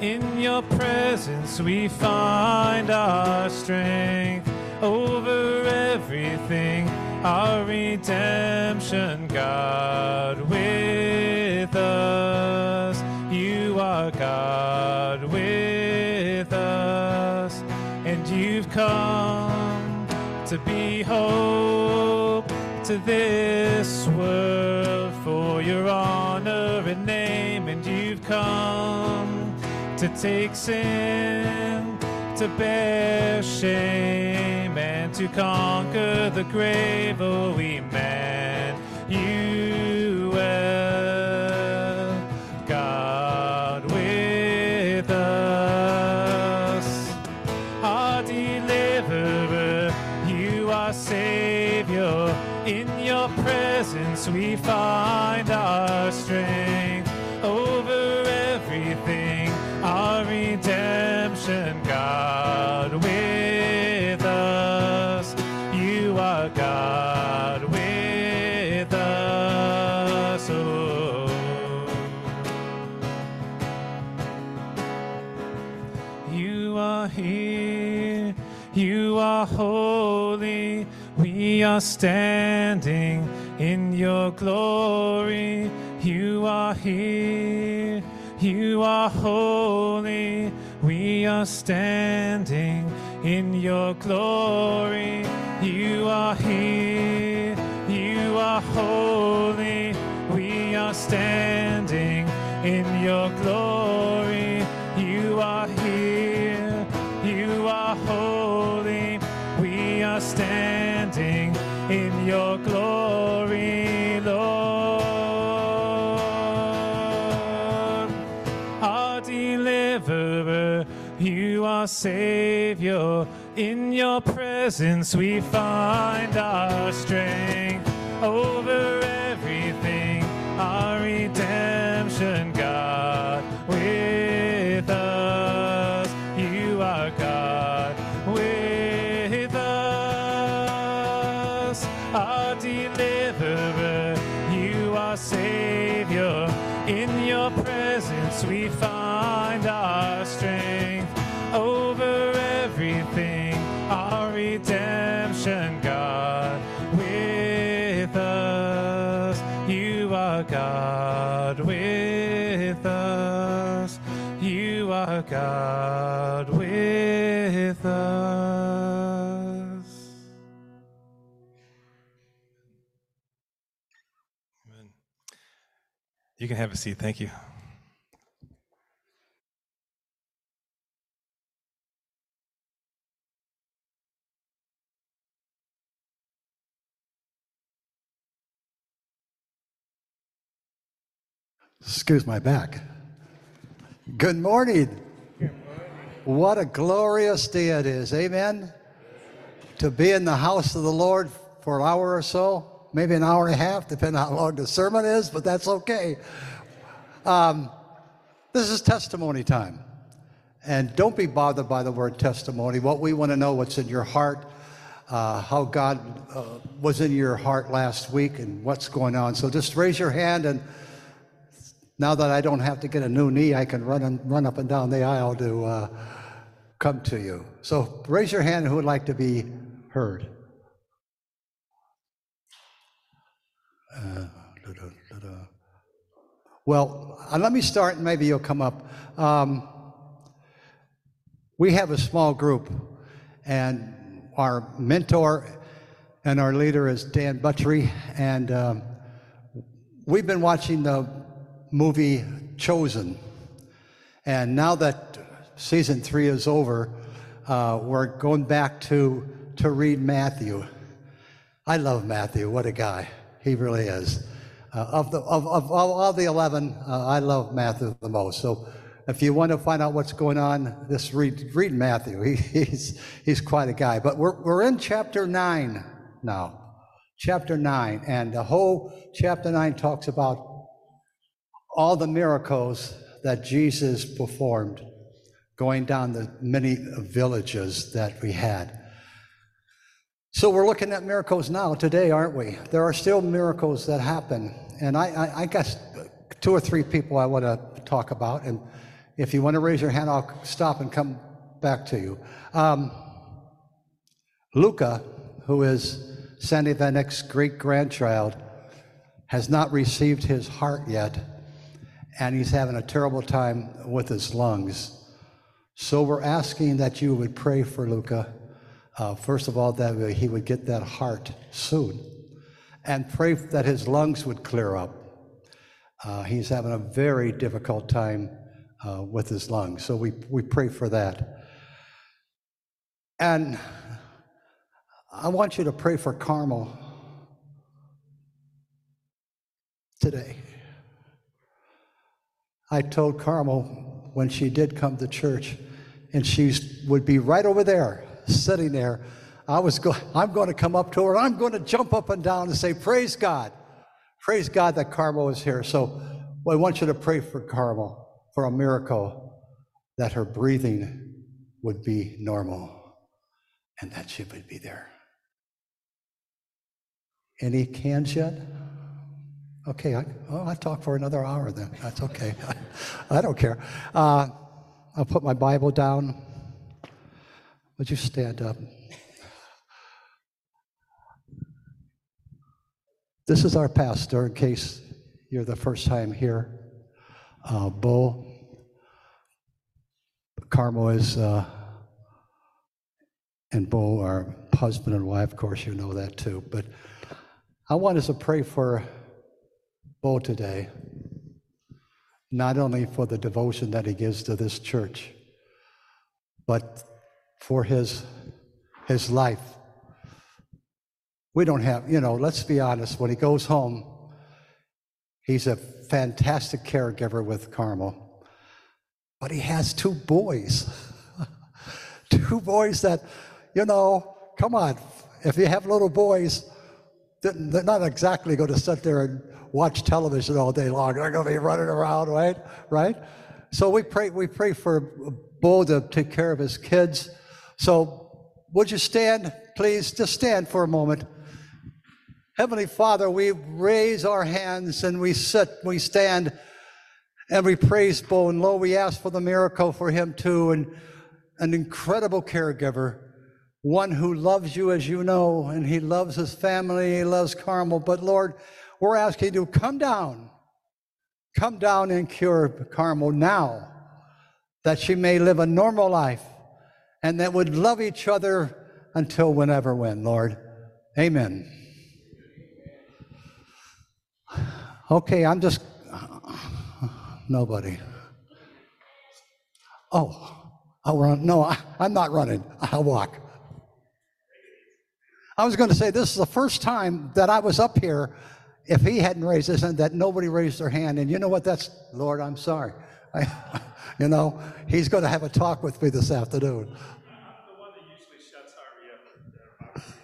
In 0.00 0.40
your 0.40 0.62
presence 0.62 1.60
we 1.60 1.88
find 1.88 2.88
our 2.88 3.50
strength. 3.50 4.50
Over 4.80 5.66
everything, 5.66 6.88
our 7.22 7.64
redemption, 7.66 9.28
God 9.28 10.40
with 10.48 11.76
us. 11.76 13.02
You 13.30 13.78
are 13.78 14.10
God 14.12 15.24
with 15.24 16.50
us, 16.50 17.62
and 18.06 18.26
you've 18.26 18.70
come 18.70 20.06
to 20.46 20.56
be 20.60 21.02
hope 21.02 22.48
to 22.84 22.96
this 23.04 24.06
world 24.08 25.12
for 25.22 25.60
your 25.60 25.90
honor 25.90 26.82
and 26.86 27.04
name, 27.04 27.68
and 27.68 27.84
you've 27.84 28.24
come 28.24 29.19
to 30.00 30.08
take 30.16 30.54
sin, 30.56 31.98
to 32.34 32.48
bear 32.56 33.42
shame, 33.42 34.78
and 34.78 35.12
to 35.12 35.28
conquer 35.28 36.30
the 36.30 36.42
grave. 36.44 37.20
Oh, 37.20 37.58
Emmanuel, 37.58 37.90
God 42.66 43.84
with 43.92 45.10
us, 45.10 46.86
our 47.82 48.22
deliverer, 48.22 49.94
you 50.26 50.70
are 50.70 50.94
Savior. 50.94 52.34
In 52.64 52.88
your 53.00 53.28
presence 53.44 54.28
we 54.30 54.56
find 54.56 55.50
our 55.50 56.10
strength 56.10 56.59
We 81.60 81.64
are 81.64 81.82
standing 81.82 83.28
in 83.58 83.92
your 83.92 84.30
glory. 84.30 85.70
You 86.00 86.46
are 86.46 86.72
here, 86.72 88.02
you 88.38 88.80
are 88.80 89.10
holy. 89.10 90.50
We 90.82 91.26
are 91.26 91.44
standing 91.44 92.90
in 93.22 93.52
your 93.52 93.92
glory. 93.92 95.26
You 95.60 96.08
are 96.08 96.34
here, 96.34 97.54
you 97.90 98.38
are 98.38 98.62
holy. 98.62 99.94
We 100.30 100.74
are 100.76 100.94
standing 100.94 102.26
in 102.64 102.86
your 103.04 103.28
glory. 103.42 104.19
Your 112.30 112.58
glory, 112.58 114.20
Lord. 114.20 115.02
Our 118.80 119.20
deliverer, 119.20 120.86
you 121.18 121.64
are 121.64 121.88
Savior. 121.88 123.26
In 123.56 123.92
your 123.92 124.20
presence 124.20 125.12
we 125.16 125.40
find 125.40 126.36
our 126.36 126.92
strength 126.92 127.90
over 128.22 129.00
everything, 129.02 130.22
our 130.56 131.02
redemption, 131.02 132.49
You 160.10 160.16
are 160.16 160.42
God 160.42 161.60
with 161.60 162.84
us. 162.84 164.00
You 164.40 164.90
are 164.90 165.22
God 165.22 166.48
with 166.48 167.86
us. 167.86 167.90
Amen. 174.66 174.88
You 176.38 176.48
can 176.48 176.56
have 176.56 176.72
a 176.72 176.76
seat. 176.76 176.98
Thank 176.98 177.20
you. 177.20 177.30
Excuse 191.90 192.24
my 192.24 192.38
back. 192.38 192.78
Good 194.16 194.36
morning. 194.36 194.86
What 196.24 196.56
a 196.56 196.64
glorious 196.64 197.48
day 197.48 197.70
it 197.70 197.84
is. 197.84 198.14
Amen. 198.14 198.72
To 199.78 199.90
be 199.90 200.12
in 200.12 200.24
the 200.24 200.36
house 200.36 200.76
of 200.76 200.84
the 200.84 200.92
Lord 200.92 201.32
for 201.62 201.80
an 201.80 201.86
hour 201.88 202.14
or 202.14 202.22
so, 202.22 202.86
maybe 202.92 203.16
an 203.16 203.24
hour 203.24 203.48
and 203.48 203.56
a 203.56 203.58
half, 203.58 203.88
depending 203.88 204.20
on 204.20 204.28
how 204.28 204.34
long 204.36 204.54
the 204.54 204.68
sermon 204.68 205.04
is, 205.04 205.30
but 205.30 205.42
that's 205.42 205.66
okay. 205.66 206.16
Um, 207.26 207.68
this 208.52 208.70
is 208.70 208.80
testimony 208.82 209.42
time. 209.42 209.80
And 210.64 210.94
don't 210.94 211.16
be 211.16 211.26
bothered 211.26 211.68
by 211.68 211.82
the 211.82 211.90
word 211.90 212.20
testimony. 212.20 212.78
What 212.78 213.00
we 213.00 213.14
want 213.14 213.32
to 213.32 213.36
know 213.36 213.54
what's 213.54 213.78
in 213.78 213.88
your 213.88 214.04
heart, 214.04 214.46
uh, 215.08 215.42
how 215.42 215.64
God 215.64 215.98
uh, 216.32 216.60
was 216.80 217.00
in 217.00 217.10
your 217.10 217.34
heart 217.34 217.72
last 217.72 218.12
week, 218.12 218.38
and 218.38 218.62
what's 218.62 218.88
going 218.88 219.16
on. 219.16 219.34
So 219.34 219.50
just 219.50 219.74
raise 219.74 219.98
your 219.98 220.10
hand 220.10 220.46
and 220.46 220.62
now 222.00 222.14
that 222.14 222.30
I 222.30 222.40
don't 222.40 222.60
have 222.60 222.80
to 222.80 222.88
get 222.88 223.02
a 223.02 223.08
new 223.10 223.30
knee, 223.30 223.54
I 223.54 223.66
can 223.66 223.84
run 223.84 224.02
and 224.02 224.18
run 224.24 224.46
up 224.46 224.56
and 224.56 224.66
down 224.66 224.88
the 224.88 225.02
aisle 225.02 225.36
to 225.36 225.64
uh, 225.66 225.88
come 226.78 227.02
to 227.02 227.20
you. 227.20 227.44
So 227.60 228.02
raise 228.08 228.32
your 228.32 228.40
hand 228.40 228.66
who 228.66 228.76
would 228.76 228.86
like 228.86 229.04
to 229.04 229.14
be 229.14 229.44
heard. 229.90 230.26
Uh, 233.94 234.28
da-da-da-da. 234.64 235.44
Well, 236.64 237.22
uh, 237.30 237.36
let 237.36 237.52
me 237.52 237.60
start, 237.60 237.96
and 237.96 238.04
maybe 238.04 238.24
you'll 238.24 238.38
come 238.38 238.62
up. 238.62 238.88
Um, 239.18 239.68
we 241.58 241.74
have 241.74 241.90
a 241.90 241.98
small 241.98 242.32
group, 242.32 242.70
and 243.44 244.22
our 244.38 244.72
mentor 244.78 245.46
and 246.24 246.40
our 246.40 246.54
leader 246.54 246.88
is 246.88 247.04
Dan 247.04 247.40
Butchery, 247.40 247.92
and 248.16 248.50
um, 248.50 248.82
we've 250.06 250.26
been 250.26 250.40
watching 250.40 250.82
the 250.82 251.19
movie 251.70 252.24
Chosen. 252.56 253.18
And 254.26 254.54
now 254.54 254.74
that 254.76 255.18
season 255.56 256.00
three 256.00 256.26
is 256.26 256.46
over, 256.46 256.90
uh, 257.46 257.80
we're 257.82 258.06
going 258.18 258.44
back 258.44 258.80
to, 258.82 259.26
to 259.56 259.70
read 259.70 260.00
Matthew. 260.00 260.64
I 261.66 261.76
love 261.76 262.04
Matthew. 262.04 262.50
What 262.50 262.66
a 262.66 262.72
guy. 262.72 263.08
He 263.42 263.54
really 263.54 263.84
is. 263.84 264.26
Uh, 264.72 264.86
of, 264.92 265.10
the, 265.10 265.20
of, 265.20 265.46
of 265.46 265.70
all, 265.70 266.12
the 266.12 266.24
11, 266.24 266.76
uh, 266.86 267.06
I 267.06 267.18
love 267.18 267.54
Matthew 267.54 267.96
the 268.00 268.08
most. 268.08 268.40
So 268.40 268.68
if 269.08 269.22
you 269.22 269.32
want 269.32 269.50
to 269.52 269.58
find 269.58 269.82
out 269.82 269.92
what's 269.92 270.12
going 270.12 270.38
on, 270.38 270.86
just 270.88 271.12
read, 271.12 271.50
read 271.54 271.72
Matthew. 271.72 272.22
He, 272.36 272.36
he's, 272.36 273.00
he's 273.24 273.40
quite 273.40 273.68
a 273.68 273.72
guy. 273.72 273.98
But 273.98 274.18
we're, 274.18 274.40
we're 274.42 274.62
in 274.62 274.78
chapter 274.78 275.26
9 275.26 275.84
now. 276.22 276.56
Chapter 277.18 277.56
9. 277.56 278.02
And 278.06 278.32
the 278.32 278.42
whole 278.42 278.92
chapter 279.14 279.50
9 279.50 279.74
talks 279.74 280.08
about 280.08 280.49
all 281.80 281.96
the 281.96 282.06
miracles 282.06 282.94
that 283.22 283.42
Jesus 283.42 284.04
performed, 284.04 284.84
going 285.56 285.86
down 285.86 286.12
the 286.12 286.30
many 286.42 286.76
villages 286.98 287.94
that 287.94 288.20
we 288.20 288.32
had. 288.32 288.78
So 290.32 290.50
we're 290.50 290.66
looking 290.66 290.92
at 290.92 291.04
miracles 291.04 291.48
now 291.48 291.74
today, 291.74 292.10
aren't 292.10 292.36
we? 292.36 292.58
There 292.70 292.84
are 292.84 292.92
still 292.92 293.22
miracles 293.22 293.86
that 293.86 293.98
happen. 293.98 294.54
And 294.82 294.94
I, 294.94 295.06
I, 295.06 295.40
I 295.40 295.46
got 295.46 295.74
two 296.42 296.52
or 296.52 296.60
three 296.60 296.82
people 296.82 297.16
I 297.16 297.24
want 297.24 297.46
to 297.46 297.58
talk 297.86 298.10
about. 298.10 298.44
And 298.44 298.60
if 299.16 299.32
you 299.32 299.40
want 299.40 299.54
to 299.54 299.60
raise 299.60 299.80
your 299.80 299.90
hand, 299.90 300.10
I'll 300.10 300.44
stop 300.44 300.82
and 300.82 300.92
come 300.92 301.18
back 301.62 301.86
to 301.86 301.98
you. 301.98 302.18
Um, 302.52 302.90
Luca, 304.54 305.02
who 305.46 305.62
is 305.62 306.28
Sandy 306.40 306.74
Van 306.74 306.98
Eyck's 306.98 307.22
great 307.22 307.56
grandchild, 307.58 308.36
has 309.28 309.48
not 309.48 309.72
received 309.72 310.24
his 310.24 310.46
heart 310.46 310.82
yet 310.86 311.18
and 312.18 312.36
he's 312.36 312.50
having 312.50 312.76
a 312.76 312.82
terrible 312.82 313.22
time 313.22 313.70
with 313.90 314.08
his 314.08 314.34
lungs. 314.34 314.96
So 315.74 316.02
we're 316.02 316.22
asking 316.22 316.78
that 316.78 317.00
you 317.00 317.14
would 317.14 317.34
pray 317.34 317.62
for 317.62 317.88
Luca 317.88 318.34
uh, 319.00 319.14
first 319.14 319.48
of 319.48 319.56
all, 319.56 319.72
that 319.72 320.12
he 320.12 320.28
would 320.28 320.44
get 320.44 320.66
that 320.66 320.82
heart 320.82 321.32
soon, 321.50 321.98
and 322.84 323.08
pray 323.08 323.32
that 323.32 323.64
his 323.64 323.88
lungs 323.88 324.26
would 324.26 324.42
clear 324.42 324.76
up. 324.76 324.94
Uh, 326.04 326.22
he's 326.22 326.50
having 326.50 326.72
a 326.72 326.78
very 326.78 327.32
difficult 327.32 327.88
time 327.88 328.30
uh, 328.86 329.02
with 329.02 329.26
his 329.26 329.50
lungs, 329.50 329.82
so 329.84 329.96
we, 329.96 330.12
we 330.28 330.42
pray 330.42 330.68
for 330.68 330.90
that. 330.90 331.46
And 333.18 333.58
I 335.10 335.28
want 335.28 335.56
you 335.56 335.64
to 335.64 335.72
pray 335.72 335.96
for 335.96 336.12
Carmel 336.12 336.76
today. 339.98 340.36
I 342.70 342.82
told 342.82 343.18
Carmel 343.18 344.10
when 344.14 344.28
she 344.28 344.48
did 344.48 344.76
come 344.76 344.96
to 344.98 345.08
church, 345.08 345.56
and 346.12 346.26
she 346.26 346.52
would 346.88 347.04
be 347.04 347.18
right 347.18 347.44
over 347.44 347.64
there, 347.64 348.04
sitting 348.26 348.72
there. 348.72 349.00
I 349.48 349.58
was 349.58 349.78
go- 349.78 349.96
I'm 350.14 350.32
going 350.32 350.48
to 350.48 350.54
come 350.54 350.76
up 350.76 350.92
to 350.92 351.04
her. 351.04 351.16
I'm 351.16 351.36
going 351.36 351.52
to 351.52 351.60
jump 351.60 351.92
up 351.92 352.10
and 352.10 352.22
down 352.22 352.48
and 352.48 352.56
say, 352.56 352.74
"Praise 352.74 353.16
God, 353.16 353.52
praise 354.20 354.48
God 354.48 354.76
that 354.76 354.92
Carmel 354.92 355.28
is 355.28 355.42
here." 355.42 355.62
So, 355.64 356.00
well, 356.44 356.56
I 356.56 356.60
want 356.60 356.80
you 356.80 356.86
to 356.86 356.94
pray 356.94 357.20
for 357.20 357.40
Carmel 357.40 357.96
for 358.34 358.44
a 358.44 358.50
miracle, 358.50 359.42
that 359.98 360.12
her 360.12 360.24
breathing 360.24 361.24
would 361.62 361.82
be 361.82 362.16
normal, 362.20 362.70
and 363.80 363.90
that 363.92 364.08
she 364.08 364.22
would 364.22 364.46
be 364.46 364.58
there. 364.58 364.88
Any 367.40 367.66
cans 367.66 368.14
yet? 368.14 368.34
Okay, 369.68 369.94
I, 369.94 370.06
oh, 370.30 370.46
I 370.46 370.54
talk 370.54 370.82
for 370.82 370.96
another 370.96 371.22
hour 371.22 371.52
then. 371.52 371.70
That's 371.82 372.02
okay. 372.02 372.34
I 373.10 373.20
don't 373.20 373.36
care. 373.36 373.62
Uh, 373.94 374.28
I'll 374.96 375.04
put 375.04 375.22
my 375.22 375.34
Bible 375.34 375.70
down. 375.70 376.14
Would 377.78 377.90
you 377.90 377.96
stand 377.96 378.40
up? 378.40 378.56
This 383.26 383.44
is 383.44 383.54
our 383.54 383.68
pastor, 383.68 384.26
in 384.26 384.34
case 384.34 384.80
you're 385.30 385.44
the 385.44 385.56
first 385.56 385.86
time 385.86 386.10
here. 386.10 386.58
Uh, 387.44 387.68
Bo, 387.68 388.26
Carmel 390.48 390.88
is, 390.88 391.18
uh, 391.18 391.44
and 393.52 393.68
Bo 393.68 394.00
are 394.00 394.34
husband 394.54 394.96
and 394.96 395.06
wife. 395.06 395.32
Of 395.32 395.36
course, 395.36 395.66
you 395.66 395.74
know 395.74 395.92
that 395.92 396.16
too. 396.16 396.42
But 396.50 396.64
I 397.68 397.74
want 397.74 397.98
us 397.98 398.06
to 398.06 398.14
pray 398.14 398.42
for 398.42 398.82
Bo 400.02 400.18
today, 400.18 400.68
not 402.30 402.56
only 402.56 402.86
for 402.86 403.06
the 403.06 403.18
devotion 403.18 403.70
that 403.72 403.84
he 403.84 403.92
gives 403.92 404.22
to 404.22 404.34
this 404.34 404.58
church, 404.58 405.10
but 406.46 406.82
for 407.40 407.64
his, 407.64 408.04
his 408.86 409.10
life. 409.10 409.40
We 411.34 411.44
don't 411.44 411.60
have, 411.60 411.90
you 411.90 412.00
know, 412.00 412.14
let's 412.14 412.42
be 412.42 412.60
honest, 412.60 412.98
when 412.98 413.10
he 413.10 413.16
goes 413.16 413.44
home, 413.44 413.84
he's 415.22 415.46
a 415.46 415.56
fantastic 415.56 416.64
caregiver 416.64 417.24
with 417.24 417.50
Carmel, 417.50 418.24
but 419.20 419.30
he 419.30 419.40
has 419.40 419.74
two 419.74 419.92
boys. 419.92 420.68
two 422.10 422.40
boys 422.40 422.80
that, 422.80 423.02
you 423.54 423.66
know, 423.66 424.16
come 424.38 424.54
on, 424.54 424.78
if 425.22 425.36
you 425.36 425.46
have 425.46 425.66
little 425.66 425.90
boys, 425.90 426.50
they're 427.22 427.62
not 427.62 427.82
exactly 427.82 428.34
going 428.34 428.52
to 428.52 428.58
sit 428.58 428.82
there 428.82 429.02
and 429.02 429.22
watch 429.52 429.82
television 429.82 430.36
all 430.36 430.52
day 430.52 430.68
long. 430.68 430.94
They're 430.94 431.10
going 431.10 431.26
to 431.26 431.30
be 431.30 431.38
running 431.38 431.66
around, 431.66 432.08
right? 432.08 432.36
Right? 432.70 432.96
So 433.50 433.70
we 433.70 433.82
pray, 433.82 434.10
we 434.10 434.26
pray 434.26 434.52
for 434.52 434.80
Bo 435.40 435.64
to 435.64 435.80
take 435.80 436.12
care 436.12 436.32
of 436.32 436.38
his 436.38 436.56
kids. 436.56 437.10
So 437.58 438.34
would 438.52 438.70
you 438.70 438.78
stand, 438.78 439.32
please? 439.56 439.92
Just 439.92 440.14
stand 440.14 440.48
for 440.48 440.62
a 440.62 440.68
moment. 440.68 441.04
Heavenly 442.36 442.66
Father, 442.66 443.10
we 443.10 443.32
raise 443.32 444.04
our 444.04 444.24
hands 444.24 444.84
and 444.84 445.00
we 445.00 445.12
sit, 445.12 445.48
we 445.64 445.78
stand, 445.78 446.32
and 447.30 447.44
we 447.44 447.56
praise 447.56 448.00
Bo. 448.00 448.28
And 448.28 448.40
lo, 448.40 448.56
we 448.56 448.76
ask 448.76 449.00
for 449.00 449.10
the 449.10 449.20
miracle 449.20 449.72
for 449.72 449.90
him 449.90 450.14
too, 450.14 450.52
and 450.52 450.66
an 451.38 451.54
incredible 451.54 452.22
caregiver 452.22 453.10
one 453.62 453.90
who 453.90 454.14
loves 454.14 454.56
you 454.56 454.72
as 454.72 454.88
you 454.88 455.04
know, 455.04 455.48
and 455.48 455.66
he 455.66 455.80
loves 455.80 456.16
his 456.16 456.34
family, 456.34 456.96
he 456.96 457.04
loves 457.04 457.34
Carmel. 457.34 457.80
But 457.80 458.02
Lord, 458.02 458.34
we're 458.80 458.96
asking 458.96 459.32
to 459.34 459.46
come 459.46 459.78
down, 459.78 460.30
come 461.38 461.58
down 461.58 461.90
and 461.90 462.08
cure 462.08 462.48
Carmel 462.48 463.12
now, 463.12 463.68
that 464.64 464.78
she 464.78 464.94
may 464.94 465.18
live 465.18 465.38
a 465.38 465.46
normal 465.46 465.88
life 465.88 466.22
and 467.02 467.20
that 467.20 467.32
would 467.32 467.54
love 467.54 467.80
each 467.80 468.08
other 468.08 468.56
until 468.94 469.32
whenever 469.32 469.74
when, 469.74 470.04
Lord. 470.04 470.36
Amen. 470.98 471.50
Okay, 474.90 475.24
I'm 475.24 475.40
just 475.40 475.60
nobody. 477.28 477.78
Oh, 479.92 480.36
I'll 480.84 480.98
run. 480.98 481.24
No, 481.24 481.42
I, 481.42 481.56
am 481.78 481.92
not 481.92 482.10
running. 482.10 482.42
I'll 482.60 482.84
walk. 482.84 483.16
I 485.36 485.44
was 485.44 485.56
going 485.56 485.70
to 485.70 485.74
say 485.74 485.90
this 485.90 486.10
is 486.10 486.16
the 486.16 486.26
first 486.26 486.60
time 486.60 487.12
that 487.14 487.30
I 487.30 487.38
was 487.38 487.58
up 487.58 487.78
here. 487.78 488.14
If 488.66 488.82
he 488.82 488.98
hadn't 488.98 489.24
raised 489.24 489.48
his 489.48 489.62
hand, 489.62 489.78
that 489.78 489.94
nobody 489.94 490.28
raised 490.28 490.60
their 490.60 490.68
hand, 490.68 490.98
and 490.98 491.10
you 491.10 491.18
know 491.18 491.28
what? 491.28 491.44
That's 491.44 491.70
Lord. 491.92 492.20
I'm 492.20 492.36
sorry. 492.36 492.72
I, 493.14 493.60
you 493.98 494.08
know, 494.08 494.40
he's 494.68 494.88
going 494.88 495.02
to 495.02 495.08
have 495.08 495.22
a 495.22 495.28
talk 495.28 495.62
with 495.62 495.80
me 495.82 495.90
this 495.90 496.10
afternoon. 496.10 496.76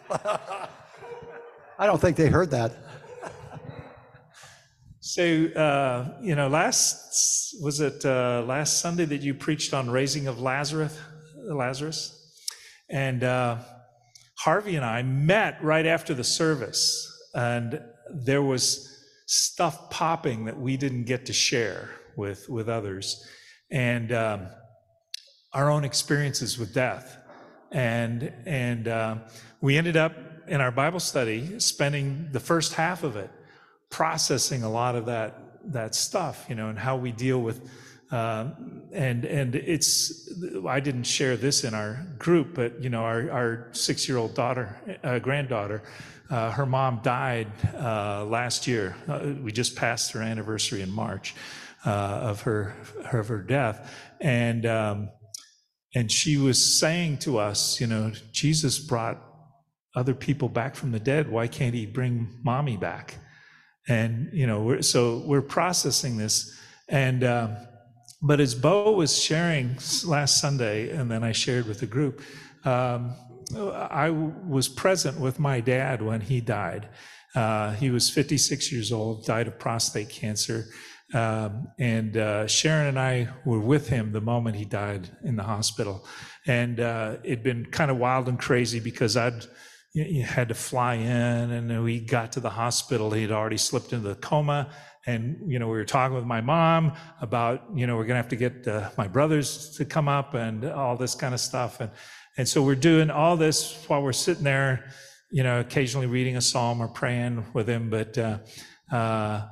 I 1.78 1.86
don't 1.86 2.00
think 2.00 2.16
they 2.16 2.28
heard 2.28 2.50
that. 2.52 2.72
So, 5.00 5.22
uh, 5.22 6.18
you 6.20 6.34
know, 6.34 6.48
last 6.48 7.56
was 7.62 7.80
it 7.80 8.04
uh, 8.04 8.42
last 8.46 8.80
Sunday 8.80 9.04
that 9.06 9.22
you 9.22 9.34
preached 9.34 9.72
on 9.72 9.88
raising 9.88 10.26
of 10.26 10.40
Lazarus, 10.40 10.98
Lazarus, 11.36 12.12
and 12.90 13.22
uh, 13.22 13.58
Harvey 14.38 14.76
and 14.76 14.84
I 14.84 15.02
met 15.02 15.62
right 15.62 15.86
after 15.86 16.12
the 16.12 16.24
service, 16.24 17.08
and 17.34 17.80
there 18.10 18.42
was 18.42 19.04
stuff 19.26 19.90
popping 19.90 20.44
that 20.44 20.58
we 20.58 20.76
didn't 20.76 21.04
get 21.04 21.26
to 21.26 21.32
share 21.32 21.90
with, 22.16 22.48
with 22.48 22.68
others, 22.68 23.26
and 23.70 24.12
um, 24.12 24.46
our 25.52 25.70
own 25.70 25.84
experiences 25.84 26.58
with 26.58 26.72
death. 26.72 27.18
And, 27.72 28.32
and 28.46 28.88
uh, 28.88 29.16
we 29.60 29.76
ended 29.76 29.96
up 29.96 30.14
in 30.46 30.60
our 30.60 30.70
Bible 30.70 31.00
study 31.00 31.58
spending 31.58 32.28
the 32.32 32.40
first 32.40 32.74
half 32.74 33.02
of 33.02 33.16
it 33.16 33.30
processing 33.90 34.62
a 34.62 34.70
lot 34.70 34.94
of 34.94 35.06
that, 35.06 35.72
that 35.72 35.94
stuff, 35.94 36.46
you 36.48 36.54
know, 36.54 36.68
and 36.68 36.78
how 36.78 36.96
we 36.96 37.12
deal 37.12 37.40
with 37.40 37.68
uh, 38.10 38.50
and 38.92 39.24
and 39.24 39.54
it's 39.56 40.30
I 40.66 40.80
didn't 40.80 41.04
share 41.04 41.36
this 41.36 41.64
in 41.64 41.74
our 41.74 42.06
group, 42.18 42.54
but 42.54 42.82
you 42.82 42.88
know 42.88 43.02
our 43.02 43.30
our 43.30 43.68
six 43.72 44.08
year 44.08 44.16
old 44.16 44.34
daughter, 44.34 44.98
uh, 45.02 45.18
granddaughter, 45.18 45.82
uh, 46.30 46.50
her 46.52 46.66
mom 46.66 47.00
died 47.02 47.48
uh, 47.74 48.24
last 48.24 48.66
year. 48.66 48.96
Uh, 49.08 49.32
we 49.42 49.50
just 49.50 49.74
passed 49.74 50.12
her 50.12 50.22
anniversary 50.22 50.82
in 50.82 50.92
March 50.92 51.34
uh, 51.84 51.90
of 51.90 52.42
her 52.42 52.76
of 53.12 53.26
her 53.26 53.42
death, 53.42 53.92
and 54.20 54.66
um, 54.66 55.08
and 55.94 56.10
she 56.10 56.36
was 56.36 56.78
saying 56.78 57.18
to 57.18 57.38
us, 57.38 57.80
you 57.80 57.88
know, 57.88 58.12
Jesus 58.30 58.78
brought 58.78 59.20
other 59.96 60.14
people 60.14 60.48
back 60.48 60.76
from 60.76 60.92
the 60.92 61.00
dead. 61.00 61.28
Why 61.28 61.48
can't 61.48 61.74
he 61.74 61.86
bring 61.86 62.38
mommy 62.44 62.76
back? 62.76 63.18
And 63.88 64.30
you 64.32 64.46
know, 64.46 64.62
we're, 64.62 64.82
so 64.82 65.24
we're 65.26 65.42
processing 65.42 66.18
this, 66.18 66.56
and. 66.88 67.24
Um, 67.24 67.56
but 68.26 68.40
as 68.40 68.54
Bo 68.54 68.92
was 68.92 69.16
sharing 69.16 69.78
last 70.04 70.40
Sunday, 70.40 70.90
and 70.90 71.10
then 71.10 71.22
I 71.22 71.32
shared 71.32 71.66
with 71.66 71.80
the 71.80 71.86
group, 71.86 72.22
um, 72.64 73.14
I 73.54 74.10
was 74.10 74.68
present 74.68 75.20
with 75.20 75.38
my 75.38 75.60
dad 75.60 76.02
when 76.02 76.20
he 76.20 76.40
died. 76.40 76.88
Uh, 77.34 77.72
he 77.74 77.90
was 77.90 78.10
56 78.10 78.72
years 78.72 78.92
old, 78.92 79.24
died 79.24 79.46
of 79.46 79.58
prostate 79.58 80.08
cancer. 80.08 80.66
Um, 81.14 81.68
and 81.78 82.16
uh, 82.16 82.46
Sharon 82.48 82.88
and 82.88 82.98
I 82.98 83.28
were 83.44 83.60
with 83.60 83.88
him 83.88 84.10
the 84.10 84.20
moment 84.20 84.56
he 84.56 84.64
died 84.64 85.08
in 85.22 85.36
the 85.36 85.44
hospital. 85.44 86.04
And 86.46 86.80
uh, 86.80 87.18
it'd 87.22 87.44
been 87.44 87.66
kind 87.66 87.90
of 87.90 87.98
wild 87.98 88.28
and 88.28 88.38
crazy 88.38 88.80
because 88.80 89.16
I'd 89.16 89.46
you 89.96 90.24
had 90.24 90.48
to 90.48 90.54
fly 90.54 90.94
in, 90.94 91.50
and 91.50 91.82
we 91.82 92.00
got 92.00 92.32
to 92.32 92.40
the 92.40 92.50
hospital. 92.50 93.12
He'd 93.12 93.32
already 93.32 93.56
slipped 93.56 93.94
into 93.94 94.10
the 94.10 94.14
coma, 94.16 94.68
and 95.06 95.38
you 95.46 95.58
know 95.58 95.66
we 95.66 95.76
were 95.76 95.84
talking 95.84 96.14
with 96.14 96.24
my 96.26 96.40
mom 96.40 96.92
about 97.20 97.64
you 97.74 97.86
know 97.86 97.96
we're 97.96 98.02
going 98.04 98.16
to 98.16 98.22
have 98.22 98.28
to 98.28 98.36
get 98.36 98.66
uh, 98.68 98.90
my 98.98 99.08
brothers 99.08 99.76
to 99.76 99.84
come 99.84 100.08
up 100.08 100.34
and 100.34 100.64
all 100.64 100.96
this 100.96 101.14
kind 101.14 101.34
of 101.34 101.40
stuff 101.40 101.80
and 101.80 101.90
and 102.36 102.48
so 102.48 102.62
we're 102.62 102.74
doing 102.74 103.10
all 103.10 103.36
this 103.36 103.84
while 103.88 104.02
we're 104.02 104.12
sitting 104.12 104.44
there 104.44 104.90
you 105.30 105.42
know 105.42 105.60
occasionally 105.60 106.06
reading 106.06 106.36
a 106.36 106.40
psalm 106.40 106.80
or 106.80 106.88
praying 106.88 107.44
with 107.54 107.68
him 107.68 107.90
but 107.90 108.16
uh, 108.18 108.38
uh, 108.92 109.42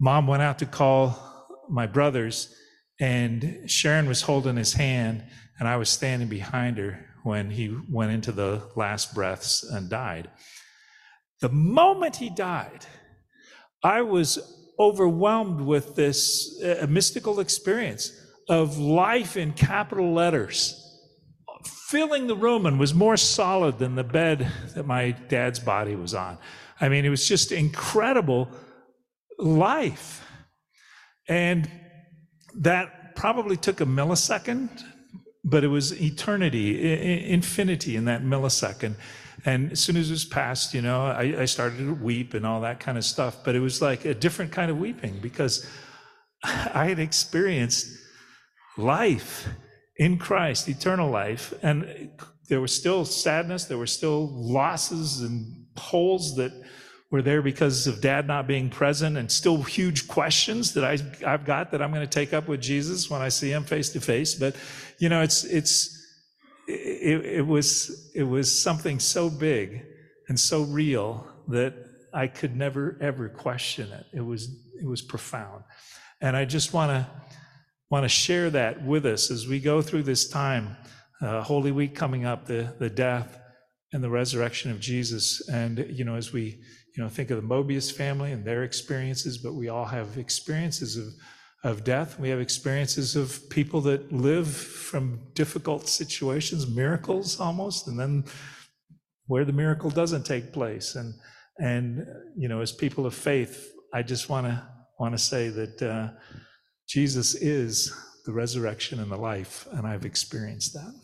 mom 0.00 0.26
went 0.26 0.42
out 0.42 0.58
to 0.58 0.66
call 0.66 1.46
my 1.68 1.86
brothers 1.86 2.54
And 3.00 3.68
Sharon 3.68 4.06
was 4.06 4.22
holding 4.22 4.56
his 4.56 4.74
hand, 4.74 5.24
and 5.58 5.68
I 5.68 5.76
was 5.76 5.88
standing 5.88 6.28
behind 6.28 6.78
her 6.78 7.04
when 7.24 7.50
he 7.50 7.76
went 7.90 8.12
into 8.12 8.32
the 8.32 8.62
last 8.76 9.14
breaths 9.14 9.64
and 9.64 9.90
died. 9.90 10.30
The 11.40 11.48
moment 11.48 12.16
he 12.16 12.30
died, 12.30 12.86
I 13.82 14.02
was 14.02 14.38
overwhelmed 14.78 15.60
with 15.60 15.94
this 15.94 16.62
uh, 16.62 16.86
mystical 16.88 17.40
experience 17.40 18.12
of 18.48 18.78
life 18.78 19.36
in 19.36 19.52
capital 19.52 20.12
letters 20.12 20.80
filling 21.88 22.26
the 22.26 22.36
room 22.36 22.66
and 22.66 22.78
was 22.78 22.94
more 22.94 23.16
solid 23.16 23.78
than 23.78 23.94
the 23.94 24.04
bed 24.04 24.50
that 24.74 24.86
my 24.86 25.12
dad's 25.28 25.58
body 25.58 25.94
was 25.94 26.14
on. 26.14 26.38
I 26.80 26.88
mean, 26.88 27.04
it 27.04 27.08
was 27.08 27.26
just 27.26 27.52
incredible 27.52 28.48
life. 29.38 30.26
And 31.28 31.70
that 32.56 33.14
probably 33.16 33.56
took 33.56 33.80
a 33.80 33.86
millisecond, 33.86 34.82
but 35.44 35.64
it 35.64 35.68
was 35.68 35.92
eternity, 36.00 37.30
infinity 37.30 37.96
in 37.96 38.06
that 38.06 38.22
millisecond. 38.22 38.96
And 39.44 39.72
as 39.72 39.80
soon 39.80 39.96
as 39.96 40.08
it 40.08 40.12
was 40.12 40.24
past, 40.24 40.72
you 40.72 40.80
know, 40.80 41.04
I, 41.06 41.42
I, 41.42 41.44
started 41.44 41.78
to 41.78 41.94
weep 41.94 42.32
and 42.32 42.46
all 42.46 42.62
that 42.62 42.80
kind 42.80 42.96
of 42.96 43.04
stuff. 43.04 43.44
But 43.44 43.54
it 43.54 43.60
was 43.60 43.82
like 43.82 44.06
a 44.06 44.14
different 44.14 44.52
kind 44.52 44.70
of 44.70 44.78
weeping 44.78 45.18
because 45.20 45.66
I 46.44 46.86
had 46.86 46.98
experienced 46.98 47.88
life 48.78 49.46
in 49.96 50.18
Christ, 50.18 50.68
eternal 50.68 51.10
life. 51.10 51.52
And 51.62 52.10
there 52.48 52.60
was 52.60 52.74
still 52.74 53.04
sadness, 53.04 53.64
there 53.64 53.78
were 53.78 53.86
still 53.86 54.28
losses 54.32 55.20
and 55.20 55.66
holes 55.76 56.36
that 56.36 56.52
were 57.10 57.22
there 57.22 57.42
because 57.42 57.86
of 57.86 58.00
dad 58.00 58.26
not 58.26 58.46
being 58.46 58.68
present, 58.68 59.16
and 59.16 59.30
still 59.30 59.62
huge 59.62 60.08
questions 60.08 60.74
that 60.74 60.84
I, 60.84 60.98
I've 61.24 61.44
got 61.44 61.70
that 61.70 61.80
I'm 61.80 61.92
going 61.92 62.06
to 62.06 62.10
take 62.10 62.32
up 62.32 62.48
with 62.48 62.60
Jesus 62.60 63.08
when 63.08 63.22
I 63.22 63.28
see 63.28 63.52
him 63.52 63.62
face 63.62 63.90
to 63.90 64.00
face. 64.00 64.34
But, 64.34 64.56
you 64.98 65.08
know, 65.08 65.22
it's, 65.22 65.44
it's, 65.44 65.93
it, 66.66 67.24
it 67.24 67.46
was, 67.46 68.10
it 68.14 68.24
was 68.24 68.62
something 68.62 68.98
so 68.98 69.30
big 69.30 69.84
and 70.28 70.38
so 70.38 70.62
real 70.62 71.26
that 71.48 71.74
I 72.12 72.26
could 72.26 72.56
never 72.56 72.96
ever 73.00 73.28
question 73.28 73.90
it. 73.92 74.06
It 74.12 74.20
was, 74.20 74.48
it 74.80 74.86
was 74.86 75.02
profound. 75.02 75.64
And 76.20 76.36
I 76.36 76.44
just 76.44 76.72
want 76.72 76.90
to, 76.90 77.06
want 77.90 78.04
to 78.04 78.08
share 78.08 78.50
that 78.50 78.84
with 78.84 79.04
us 79.06 79.30
as 79.30 79.46
we 79.46 79.60
go 79.60 79.82
through 79.82 80.04
this 80.04 80.28
time, 80.28 80.76
uh, 81.20 81.42
Holy 81.42 81.70
Week 81.70 81.94
coming 81.94 82.24
up, 82.24 82.46
the, 82.46 82.74
the 82.78 82.90
death 82.90 83.38
and 83.92 84.02
the 84.02 84.10
resurrection 84.10 84.70
of 84.70 84.80
Jesus. 84.80 85.48
And, 85.48 85.86
you 85.90 86.04
know, 86.04 86.16
as 86.16 86.32
we, 86.32 86.60
you 86.96 87.02
know, 87.02 87.08
think 87.08 87.30
of 87.30 87.40
the 87.40 87.46
Mobius 87.46 87.92
family 87.92 88.32
and 88.32 88.44
their 88.44 88.64
experiences, 88.64 89.38
but 89.38 89.54
we 89.54 89.68
all 89.68 89.84
have 89.84 90.16
experiences 90.16 90.96
of, 90.96 91.06
of 91.64 91.82
death. 91.82 92.20
We 92.20 92.28
have 92.28 92.38
experiences 92.38 93.16
of 93.16 93.50
people 93.50 93.80
that 93.82 94.12
live 94.12 94.46
from 94.48 95.18
difficult 95.34 95.88
situations, 95.88 96.68
miracles 96.68 97.40
almost, 97.40 97.88
and 97.88 97.98
then 97.98 98.24
where 99.26 99.44
the 99.44 99.52
miracle 99.52 99.90
doesn't 99.90 100.24
take 100.24 100.52
place. 100.52 100.94
And, 100.94 101.14
and, 101.58 102.06
you 102.36 102.48
know, 102.48 102.60
as 102.60 102.70
people 102.70 103.06
of 103.06 103.14
faith, 103.14 103.72
I 103.92 104.02
just 104.02 104.28
want 104.28 104.46
to, 104.46 104.62
want 105.00 105.14
to 105.14 105.18
say 105.18 105.48
that, 105.48 105.82
uh, 105.82 106.08
Jesus 106.86 107.34
is 107.34 107.92
the 108.26 108.32
resurrection 108.32 109.00
and 109.00 109.10
the 109.10 109.16
life, 109.16 109.66
and 109.72 109.86
I've 109.86 110.04
experienced 110.04 110.74
that. 110.74 110.94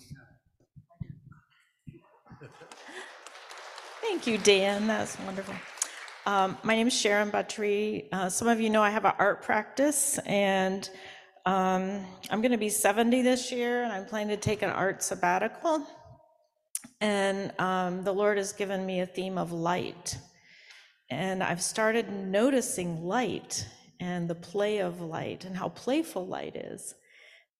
Thank 4.02 4.26
you, 4.26 4.38
Dan. 4.38 4.86
That's 4.86 5.18
wonderful. 5.20 5.54
Um, 6.26 6.58
my 6.62 6.76
name 6.76 6.86
is 6.86 6.92
Sharon 6.92 7.30
Batry. 7.30 8.08
Uh, 8.12 8.28
some 8.28 8.46
of 8.46 8.60
you 8.60 8.68
know 8.68 8.82
I 8.82 8.90
have 8.90 9.06
an 9.06 9.14
art 9.18 9.42
practice, 9.42 10.18
and 10.26 10.88
um, 11.46 12.04
I'm 12.30 12.42
going 12.42 12.52
to 12.52 12.58
be 12.58 12.68
70 12.68 13.22
this 13.22 13.50
year, 13.50 13.84
and 13.84 13.90
I'm 13.90 14.04
planning 14.04 14.36
to 14.36 14.36
take 14.36 14.60
an 14.60 14.68
art 14.68 15.02
sabbatical. 15.02 15.86
And 17.00 17.58
um, 17.58 18.04
the 18.04 18.12
Lord 18.12 18.36
has 18.36 18.52
given 18.52 18.84
me 18.84 19.00
a 19.00 19.06
theme 19.06 19.38
of 19.38 19.50
light. 19.52 20.18
And 21.10 21.42
I've 21.42 21.62
started 21.62 22.12
noticing 22.12 23.02
light 23.02 23.66
and 23.98 24.28
the 24.28 24.34
play 24.34 24.78
of 24.78 25.00
light 25.00 25.46
and 25.46 25.56
how 25.56 25.70
playful 25.70 26.26
light 26.26 26.54
is. 26.54 26.94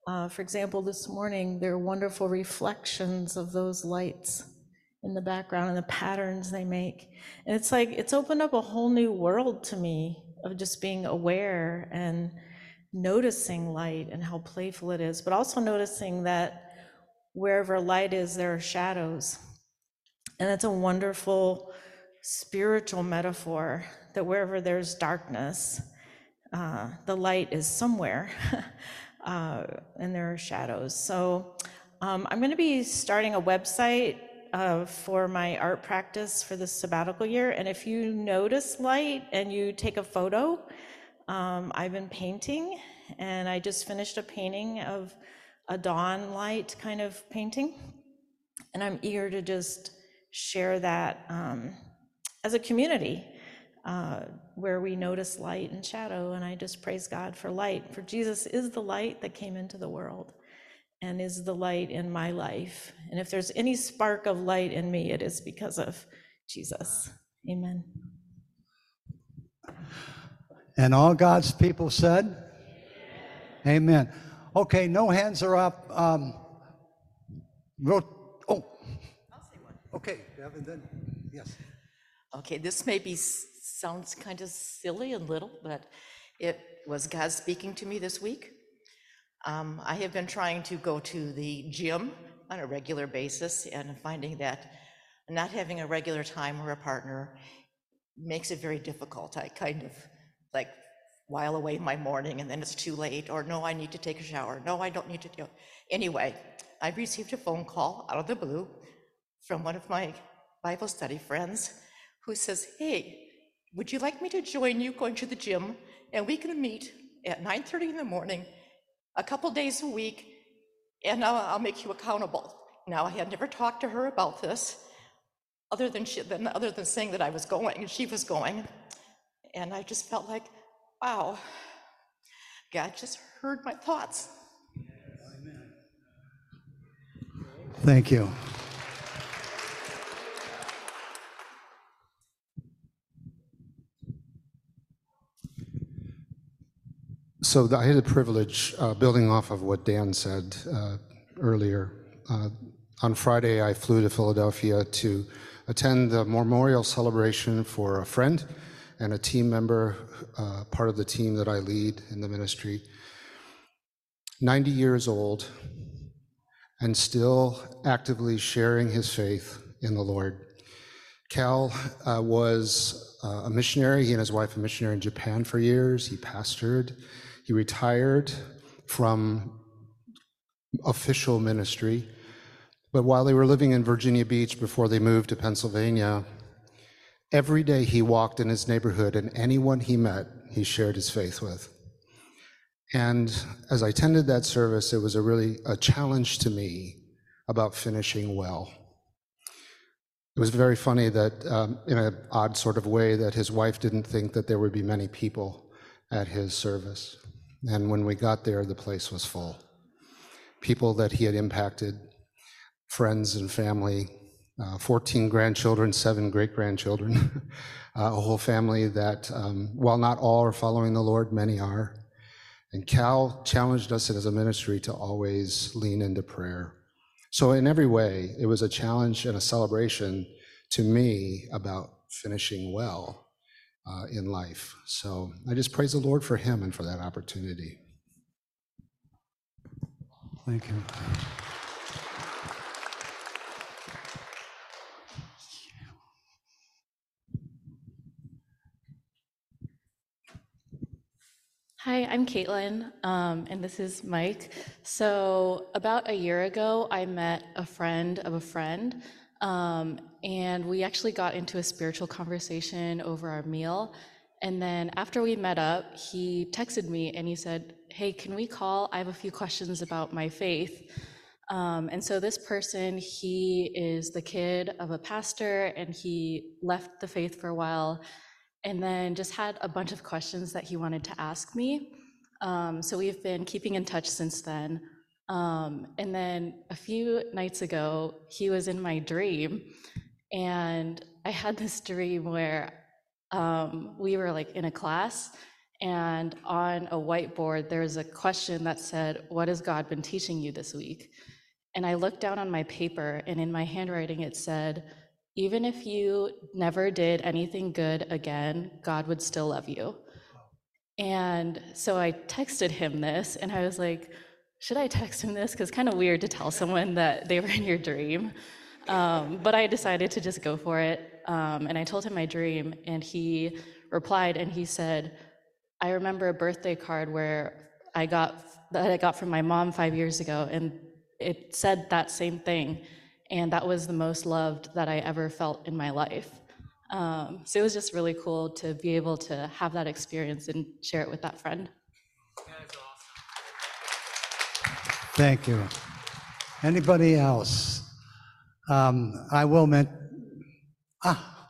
Uh, 0.07 0.29
for 0.29 0.43
example, 0.43 0.83
this 0.83 1.09
morning, 1.09 1.61
there 1.61 1.73
are 1.73 1.79
wonderful 1.79 2.29
reflections 2.29 3.39
of 3.39 3.53
those 3.53 3.87
lights 3.87 4.45
in 5.03 5.15
the 5.15 5.21
background 5.21 5.69
and 5.69 5.79
the 5.79 5.83
patterns 5.83 6.51
they 6.51 6.65
make. 6.65 7.09
And 7.47 7.57
it's 7.57 7.73
like, 7.73 7.91
it's 7.91 8.13
opened 8.13 8.43
up 8.43 8.53
a 8.53 8.61
whole 8.61 8.91
new 8.91 9.13
world 9.13 9.65
to 9.65 9.77
me 9.77 10.23
of 10.45 10.57
just 10.57 10.81
being 10.81 11.07
aware 11.07 11.89
and 11.91 12.31
noticing 12.93 13.73
light 13.73 14.09
and 14.11 14.23
how 14.23 14.39
playful 14.39 14.91
it 14.91 15.01
is, 15.01 15.23
but 15.23 15.33
also 15.33 15.61
noticing 15.61 16.25
that 16.25 16.75
wherever 17.33 17.81
light 17.81 18.13
is, 18.13 18.37
there 18.37 18.55
are 18.55 18.61
shadows. 18.61 19.39
And 20.39 20.51
it's 20.51 20.65
a 20.65 20.71
wonderful 20.71 21.73
spiritual 22.23 23.03
metaphor 23.03 23.85
that 24.15 24.25
wherever 24.25 24.61
there's 24.61 24.95
darkness, 24.95 25.81
uh, 26.53 26.89
the 27.07 27.17
light 27.17 27.53
is 27.53 27.67
somewhere 27.67 28.31
uh, 29.25 29.65
and 29.99 30.15
there 30.15 30.33
are 30.33 30.39
shadows. 30.39 30.95
So 30.95 31.57
um, 32.03 32.27
I'm 32.31 32.39
going 32.39 32.51
to 32.51 32.57
be 32.57 32.83
starting 32.83 33.35
a 33.35 33.41
website 33.41 34.19
uh, 34.53 34.85
for 34.85 35.29
my 35.29 35.57
art 35.59 35.83
practice 35.83 36.43
for 36.43 36.57
this 36.57 36.73
sabbatical 36.73 37.27
year. 37.27 37.51
And 37.51 37.69
if 37.69 37.87
you 37.87 38.13
notice 38.13 38.81
light 38.81 39.25
and 39.33 39.53
you 39.53 39.73
take 39.73 39.97
a 39.97 40.03
photo, 40.03 40.59
um, 41.29 41.73
I've 41.75 41.93
been 41.93 42.09
painting 42.09 42.79
and 43.19 43.49
I 43.49 43.59
just 43.59 43.87
finished 43.87 44.19
a 44.19 44.23
painting 44.23 44.81
of 44.81 45.15
a 45.69 45.79
dawn 45.79 46.33
light 46.33 46.75
kind 46.81 47.01
of 47.01 47.29
painting. 47.31 47.75
And 48.75 48.83
I'm 48.83 48.99
eager 49.03 49.31
to 49.31 49.43
just 49.43 49.93
share 50.31 50.79
that 50.81 51.25
um, 51.29 51.75
as 52.45 52.55
a 52.55 52.59
community 52.59 53.25
uh, 53.85 54.23
where 54.55 54.81
we 54.81 54.95
notice 54.95 55.39
light 55.39 55.73
and 55.73 55.85
shadow. 55.85 56.33
And 56.33 56.45
I 56.45 56.55
just 56.55 56.83
praise 56.83 57.09
God 57.09 57.37
for 57.37 57.51
light, 57.51 57.95
for 57.95 58.03
Jesus 58.03 58.47
is 58.47 58.71
the 58.71 58.83
light 58.83 59.21
that 59.23 59.35
came 59.35 59.57
into 59.57 59.79
the 59.79 59.89
world 59.89 60.33
and 61.03 61.21
is 61.21 61.45
the 61.45 61.55
light 61.55 61.91
in 61.91 62.11
my 62.11 62.31
life. 62.31 62.93
And 63.11 63.19
if 63.19 63.31
there's 63.31 63.51
any 63.57 63.75
spark 63.75 64.27
of 64.27 64.39
light 64.39 64.73
in 64.73 64.91
me, 64.91 65.13
it 65.13 65.23
is 65.23 65.41
because 65.41 65.79
of 65.79 66.07
Jesus. 66.49 67.11
Amen. 67.49 67.85
And 70.77 70.95
all 70.95 71.15
God's 71.15 71.53
people 71.53 71.91
said, 71.91 72.37
Amen. 73.67 73.83
Amen. 73.83 74.13
Okay, 74.57 74.89
no 74.89 75.11
hands 75.11 75.43
are 75.43 75.57
up. 75.57 75.87
Um, 75.91 76.35
go. 77.83 78.03
Oh. 78.49 78.65
I'll 79.33 79.43
say 79.43 79.59
one. 79.63 79.75
Okay, 79.95 80.23
then, 80.37 80.83
yes. 81.33 81.57
Okay, 82.35 82.59
this 82.59 82.87
maybe 82.87 83.17
sounds 83.17 84.15
kind 84.15 84.41
of 84.41 84.49
silly 84.49 85.13
and 85.13 85.29
little, 85.29 85.51
but 85.63 85.85
it 86.39 86.59
was 86.87 87.07
God 87.07 87.33
speaking 87.33 87.75
to 87.75 87.87
me 87.87 87.99
this 87.99 88.21
week. 88.21 88.53
Um, 89.47 89.81
I 89.85 89.95
have 89.95 90.13
been 90.13 90.27
trying 90.27 90.63
to 90.65 90.77
go 90.77 91.01
to 91.01 91.33
the 91.33 91.67
gym 91.71 92.13
on 92.51 92.59
a 92.59 92.67
regular 92.67 93.07
basis 93.07 93.67
and 93.67 93.99
finding 93.99 94.37
that 94.39 94.75
not 95.31 95.51
having 95.51 95.81
a 95.81 95.87
regular 95.87 96.25
time 96.25 96.61
or 96.61 96.73
a 96.73 96.77
partner 96.77 97.33
makes 98.19 98.51
it 98.51 98.61
very 98.61 98.79
difficult. 98.79 99.37
I 99.37 99.49
kind 99.49 99.83
of 99.83 99.93
like 100.53 100.69
while 101.29 101.57
away 101.57 101.79
my 101.79 101.97
morning 101.97 102.41
and 102.41 102.51
then 102.51 102.61
it's 102.61 102.75
too 102.75 102.95
late, 102.95 103.31
or 103.31 103.43
no, 103.43 103.65
I 103.65 103.73
need 103.73 103.93
to 103.93 103.99
take 103.99 104.21
a 104.21 104.25
shower. 104.25 104.61
No, 104.67 104.81
I 104.81 104.91
don't 104.91 105.09
need 105.09 105.23
to 105.23 105.29
do. 105.29 105.47
Anyway, 105.91 106.35
I 106.83 106.91
received 106.91 107.33
a 107.33 107.37
phone 107.37 107.65
call 107.65 108.07
out 108.11 108.19
of 108.19 108.27
the 108.27 108.35
blue 108.35 108.69
from 109.47 109.65
one 109.65 109.77
of 109.77 109.89
my 109.89 110.13
Bible 110.63 110.89
study 110.89 111.19
friends 111.19 111.73
who 112.27 112.35
says, 112.35 112.67
Hey, 112.79 113.29
would 113.75 113.93
you 113.93 114.01
like 114.01 114.21
me 114.21 114.29
to 114.31 114.43
join 114.43 114.81
you 114.81 114.93
going 114.93 115.15
to 115.15 115.27
the 115.27 115.37
gym 115.37 115.77
and 116.13 116.27
we 116.27 116.37
can 116.37 116.61
meet 116.61 116.93
at 117.25 117.45
9:30 117.45 117.91
in 117.91 117.97
the 117.97 118.05
morning 118.05 118.45
a 119.17 119.23
couple 119.23 119.51
days 119.51 119.83
a 119.83 119.87
week 119.87 120.27
and 121.05 121.25
I'll, 121.25 121.37
I'll 121.37 121.59
make 121.59 121.85
you 121.85 121.91
accountable. 121.91 122.55
Now 122.87 123.05
I 123.05 123.11
had 123.11 123.31
never 123.31 123.47
talked 123.47 123.81
to 123.83 123.89
her 123.89 124.07
about 124.07 124.43
this 124.43 124.77
other 125.73 125.89
than 125.89 126.05
she, 126.05 126.23
than, 126.23 126.49
other 126.49 126.71
than 126.71 126.85
saying 126.85 127.13
that 127.13 127.23
I 127.23 127.31
was 127.31 127.45
going 127.45 127.77
and 127.79 127.91
she 127.91 128.07
was 128.07 128.25
going. 128.25 128.67
And 129.55 129.73
I 129.75 129.83
just 129.83 130.09
felt 130.09 130.29
like, 130.29 130.45
wow, 131.03 131.39
God 132.73 132.95
just 132.97 133.19
heard 133.41 133.61
my 133.65 133.75
thoughts. 133.75 134.29
Thank 137.83 138.11
you. 138.11 138.31
So 147.43 147.75
I 147.75 147.85
had 147.85 147.97
the 147.97 148.03
privilege, 148.03 148.75
uh, 148.79 148.93
building 148.93 149.31
off 149.31 149.51
of 149.51 149.63
what 149.63 149.87
Dan 149.87 150.13
said 150.13 150.55
uh, 150.71 150.99
earlier. 151.41 151.91
Uh, 152.29 152.51
on 153.03 153.15
Friday, 153.15 153.63
I 153.63 153.73
flew 153.73 154.03
to 154.03 154.11
Philadelphia 154.11 154.85
to 154.85 155.25
attend 155.67 156.11
the 156.11 156.27
memorial 156.27 156.85
celebration 156.85 157.65
for 157.65 158.03
a 158.03 158.05
friend 158.05 158.45
and 158.99 159.15
a 159.15 159.19
team 159.19 159.49
member, 159.49 159.97
uh, 160.37 160.65
part 160.71 160.91
of 160.91 160.99
the 160.99 161.05
team 161.05 161.35
that 161.37 161.49
I 161.49 161.61
lead 161.61 162.03
in 162.11 162.21
the 162.21 162.29
ministry. 162.29 162.83
90 164.43 164.71
years 164.71 165.09
old, 165.09 165.49
and 166.83 166.95
still 166.95 167.59
actively 167.87 168.37
sharing 168.37 168.91
his 168.91 169.15
faith 169.15 169.63
in 169.81 169.95
the 169.95 170.03
Lord. 170.03 170.45
Cal 171.31 171.73
uh, 172.05 172.21
was 172.21 173.19
uh, 173.25 173.45
a 173.45 173.51
missionary. 173.51 174.05
He 174.05 174.13
and 174.13 174.21
his 174.21 174.31
wife, 174.31 174.57
a 174.57 174.61
missionary 174.61 174.97
in 174.97 175.01
Japan 175.01 175.43
for 175.43 175.59
years. 175.59 176.07
He 176.07 176.19
pastored. 176.19 176.93
He 177.45 177.53
retired 177.53 178.33
from 178.87 179.61
official 180.85 181.41
ministry. 181.41 182.09
But 182.93 183.05
while 183.05 183.25
they 183.25 183.35
were 183.35 183.47
living 183.47 183.73
in 183.73 183.85
Virginia 183.85 184.25
Beach 184.25 184.59
before 184.59 184.89
they 184.89 184.99
moved 184.99 185.29
to 185.29 185.37
Pennsylvania, 185.37 186.25
every 187.33 187.63
day 187.63 187.85
he 187.85 188.03
walked 188.03 188.41
in 188.41 188.49
his 188.49 188.67
neighborhood, 188.67 189.15
and 189.15 189.31
anyone 189.37 189.81
he 189.81 189.97
met, 189.97 190.27
he 190.51 190.65
shared 190.65 190.97
his 190.97 191.11
faith 191.11 191.41
with. 191.41 191.73
And 192.93 193.33
as 193.71 193.83
I 193.83 193.89
attended 193.89 194.27
that 194.27 194.45
service, 194.45 194.93
it 194.93 194.99
was 194.99 195.15
a 195.15 195.23
really 195.23 195.59
a 195.65 195.77
challenge 195.77 196.39
to 196.39 196.51
me 196.51 196.97
about 197.49 197.75
finishing 197.75 198.35
well. 198.35 198.73
It 200.37 200.41
was 200.41 200.51
very 200.51 200.77
funny 200.77 201.09
that, 201.11 201.47
um, 201.47 201.79
in 201.87 201.99
an 201.99 202.17
odd 202.33 202.57
sort 202.57 202.77
of 202.77 202.87
way, 202.87 203.15
that 203.15 203.35
his 203.35 203.51
wife 203.53 203.79
didn't 203.79 204.07
think 204.07 204.33
that 204.33 204.49
there 204.49 204.59
would 204.59 204.73
be 204.73 204.83
many 204.83 205.07
people 205.07 205.71
at 206.11 206.27
his 206.27 206.55
service. 206.55 207.17
And 207.65 207.91
when 207.91 208.05
we 208.05 208.15
got 208.15 208.45
there, 208.45 208.65
the 208.65 208.75
place 208.75 209.13
was 209.13 209.25
full. 209.25 209.57
People 210.61 210.95
that 210.95 211.13
he 211.13 211.25
had 211.25 211.35
impacted, 211.35 211.99
friends 212.89 213.37
and 213.37 213.51
family, 213.51 214.09
uh, 214.63 214.79
14 214.79 215.29
grandchildren, 215.29 215.93
seven 215.93 216.31
great 216.31 216.55
grandchildren, 216.55 217.43
uh, 217.97 218.05
a 218.05 218.21
whole 218.21 218.39
family 218.39 218.89
that, 218.89 219.31
um, 219.33 219.71
while 219.75 219.99
not 219.99 220.19
all 220.19 220.43
are 220.45 220.53
following 220.53 220.95
the 220.95 221.03
Lord, 221.03 221.33
many 221.33 221.59
are. 221.59 221.95
And 222.73 222.87
Cal 222.87 223.43
challenged 223.45 223.93
us 223.93 224.11
as 224.11 224.27
a 224.27 224.31
ministry 224.31 224.79
to 224.81 224.93
always 224.93 225.75
lean 225.75 226.03
into 226.03 226.23
prayer. 226.23 226.75
So, 227.33 227.53
in 227.53 227.67
every 227.67 227.87
way, 227.87 228.35
it 228.39 228.47
was 228.47 228.63
a 228.63 228.69
challenge 228.69 229.25
and 229.27 229.37
a 229.37 229.41
celebration 229.41 230.27
to 230.71 230.83
me 230.83 231.49
about 231.53 231.91
finishing 232.11 232.73
well 232.73 233.30
uh, 233.87 234.07
in 234.11 234.27
life. 234.27 234.75
So, 234.87 235.33
I 235.51 235.55
just 235.55 235.73
praise 235.73 235.93
the 235.93 235.99
Lord 235.99 236.25
for 236.25 236.37
him 236.37 236.63
and 236.63 236.75
for 236.75 236.83
that 236.85 237.01
opportunity. 237.01 237.79
Thank 240.47 240.69
you. 240.69 240.75
Hi, 251.85 252.05
I'm 252.05 252.27
Caitlin, 252.27 252.93
um, 253.05 253.47
and 253.49 253.65
this 253.65 253.81
is 253.81 254.05
Mike. 254.05 254.53
So, 254.83 255.69
about 255.75 256.11
a 256.11 256.13
year 256.13 256.43
ago, 256.43 256.87
I 256.91 257.07
met 257.07 257.43
a 257.57 257.65
friend 257.65 258.19
of 258.19 258.35
a 258.35 258.41
friend, 258.41 259.03
and 259.43 260.65
we 260.65 260.83
actually 260.83 261.13
got 261.13 261.35
into 261.35 261.59
a 261.59 261.63
spiritual 261.63 262.07
conversation 262.07 263.01
over 263.03 263.29
our 263.29 263.43
meal. 263.43 263.95
And 264.43 264.61
then, 264.61 264.91
after 264.97 265.21
we 265.23 265.37
met 265.37 265.59
up, 265.59 265.97
he 265.97 266.49
texted 266.53 266.89
me 266.89 267.13
and 267.13 267.29
he 267.29 267.37
said, 267.37 267.75
Hey, 267.91 268.13
can 268.13 268.35
we 268.35 268.47
call? 268.47 268.89
I 268.93 268.99
have 268.99 269.09
a 269.09 269.13
few 269.13 269.31
questions 269.31 269.83
about 269.83 270.13
my 270.13 270.29
faith. 270.29 270.91
Um, 271.51 271.91
and 271.93 272.03
so, 272.03 272.21
this 272.21 272.39
person, 272.39 272.97
he 272.97 273.71
is 273.75 274.11
the 274.11 274.23
kid 274.23 274.71
of 274.81 274.93
a 274.93 274.99
pastor, 274.99 275.67
and 275.77 275.95
he 275.95 276.55
left 276.63 277.01
the 277.01 277.09
faith 277.09 277.41
for 277.41 277.49
a 277.49 277.55
while 277.55 278.01
and 278.65 278.83
then 278.83 279.15
just 279.15 279.35
had 279.35 279.59
a 279.63 279.69
bunch 279.69 279.93
of 279.93 280.03
questions 280.03 280.53
that 280.53 280.65
he 280.65 280.77
wanted 280.77 281.03
to 281.05 281.21
ask 281.21 281.55
me. 281.57 281.93
Um, 282.43 282.83
so 282.83 282.99
we've 282.99 283.23
been 283.23 283.45
keeping 283.45 283.75
in 283.75 283.85
touch 283.85 284.09
since 284.09 284.43
then. 284.43 284.81
Um, 285.31 285.87
and 285.97 286.13
then 286.13 286.65
a 286.71 286.75
few 286.75 287.23
nights 287.33 287.63
ago, 287.63 288.17
he 288.29 288.51
was 288.51 288.67
in 288.67 288.81
my 288.81 288.99
dream, 288.99 289.63
and 290.33 291.03
I 291.25 291.31
had 291.31 291.57
this 291.57 291.81
dream 291.81 292.25
where 292.25 292.73
um, 293.31 293.95
we 293.97 294.17
were 294.17 294.33
like 294.33 294.51
in 294.57 294.65
a 294.65 294.71
class, 294.71 295.31
and 295.81 296.35
on 296.45 296.89
a 296.91 296.97
whiteboard, 296.97 297.69
there 297.69 297.83
was 297.83 297.97
a 297.97 298.05
question 298.05 298.65
that 298.65 298.81
said, 298.81 299.23
What 299.29 299.47
has 299.47 299.61
God 299.61 299.89
been 299.89 300.03
teaching 300.03 300.39
you 300.39 300.51
this 300.51 300.75
week? 300.75 301.11
And 301.77 301.87
I 301.87 301.95
looked 301.95 302.21
down 302.21 302.41
on 302.41 302.51
my 302.51 302.65
paper, 302.65 303.23
and 303.29 303.41
in 303.41 303.53
my 303.53 303.65
handwriting, 303.65 304.23
it 304.23 304.37
said, 304.37 304.83
even 305.37 305.65
if 305.65 305.87
you 305.87 306.31
never 306.55 306.91
did 306.91 307.23
anything 307.23 307.73
good 307.73 308.05
again, 308.11 308.71
God 308.83 309.07
would 309.07 309.23
still 309.23 309.49
love 309.49 309.69
you. 309.69 309.95
And 310.99 311.63
so 311.73 311.97
I 311.97 312.13
texted 312.13 312.71
him 312.71 313.01
this, 313.01 313.37
and 313.37 313.53
I 313.53 313.63
was 313.63 313.79
like, 313.79 314.11
should 314.61 314.77
I 314.77 314.87
text 314.87 315.23
him 315.23 315.33
this? 315.33 315.53
Because 315.53 315.71
it's 315.71 315.77
kind 315.77 315.89
of 315.89 315.95
weird 315.95 316.21
to 316.21 316.29
tell 316.29 316.51
someone 316.51 316.95
that 316.95 317.29
they 317.29 317.41
were 317.41 317.49
in 317.49 317.65
your 317.65 317.79
dream. 317.79 318.33
Um, 318.89 319.41
but 319.43 319.55
I 319.55 319.67
decided 319.67 320.11
to 320.13 320.21
just 320.21 320.43
go 320.43 320.57
for 320.57 320.79
it. 320.79 321.23
Um, 321.27 321.67
and 321.67 321.77
I 321.77 321.85
told 321.85 322.05
him 322.05 322.15
my 322.15 322.27
dream, 322.27 322.75
and 322.87 323.03
he 323.03 323.59
replied, 323.91 324.37
and 324.37 324.53
he 324.53 324.65
said, 324.65 325.17
I 325.81 325.91
remember 325.91 326.29
a 326.29 326.35
birthday 326.35 326.75
card 326.75 327.11
where 327.11 327.71
I 327.95 328.07
got 328.07 328.45
that 328.73 328.91
I 328.91 328.97
got 328.99 329.17
from 329.17 329.31
my 329.31 329.43
mom 329.43 329.73
five 329.73 329.95
years 329.97 330.21
ago, 330.21 330.49
and 330.51 330.79
it 331.19 331.57
said 331.57 331.89
that 331.91 332.11
same 332.11 332.39
thing. 332.39 332.85
And 333.31 333.53
that 333.53 333.67
was 333.67 333.87
the 333.87 333.93
most 333.93 334.27
loved 334.27 334.75
that 334.75 334.89
I 334.89 334.99
ever 334.99 335.31
felt 335.31 335.67
in 335.67 335.77
my 335.77 335.91
life. 335.91 336.31
Um, 336.91 337.43
so 337.45 337.61
it 337.61 337.63
was 337.63 337.73
just 337.73 337.95
really 337.95 338.15
cool 338.15 338.51
to 338.51 338.75
be 338.75 338.97
able 338.97 339.17
to 339.19 339.51
have 339.55 339.73
that 339.73 339.87
experience 339.87 340.49
and 340.49 340.67
share 340.83 341.03
it 341.03 341.11
with 341.11 341.23
that 341.23 341.41
friend. 341.41 341.71
Thank 345.21 345.47
you. 345.47 345.63
Anybody 346.63 347.17
else? 347.17 347.83
Um, 348.71 349.27
I 349.31 349.45
will 349.45 349.67
men- 349.67 349.91
ah, 351.05 351.47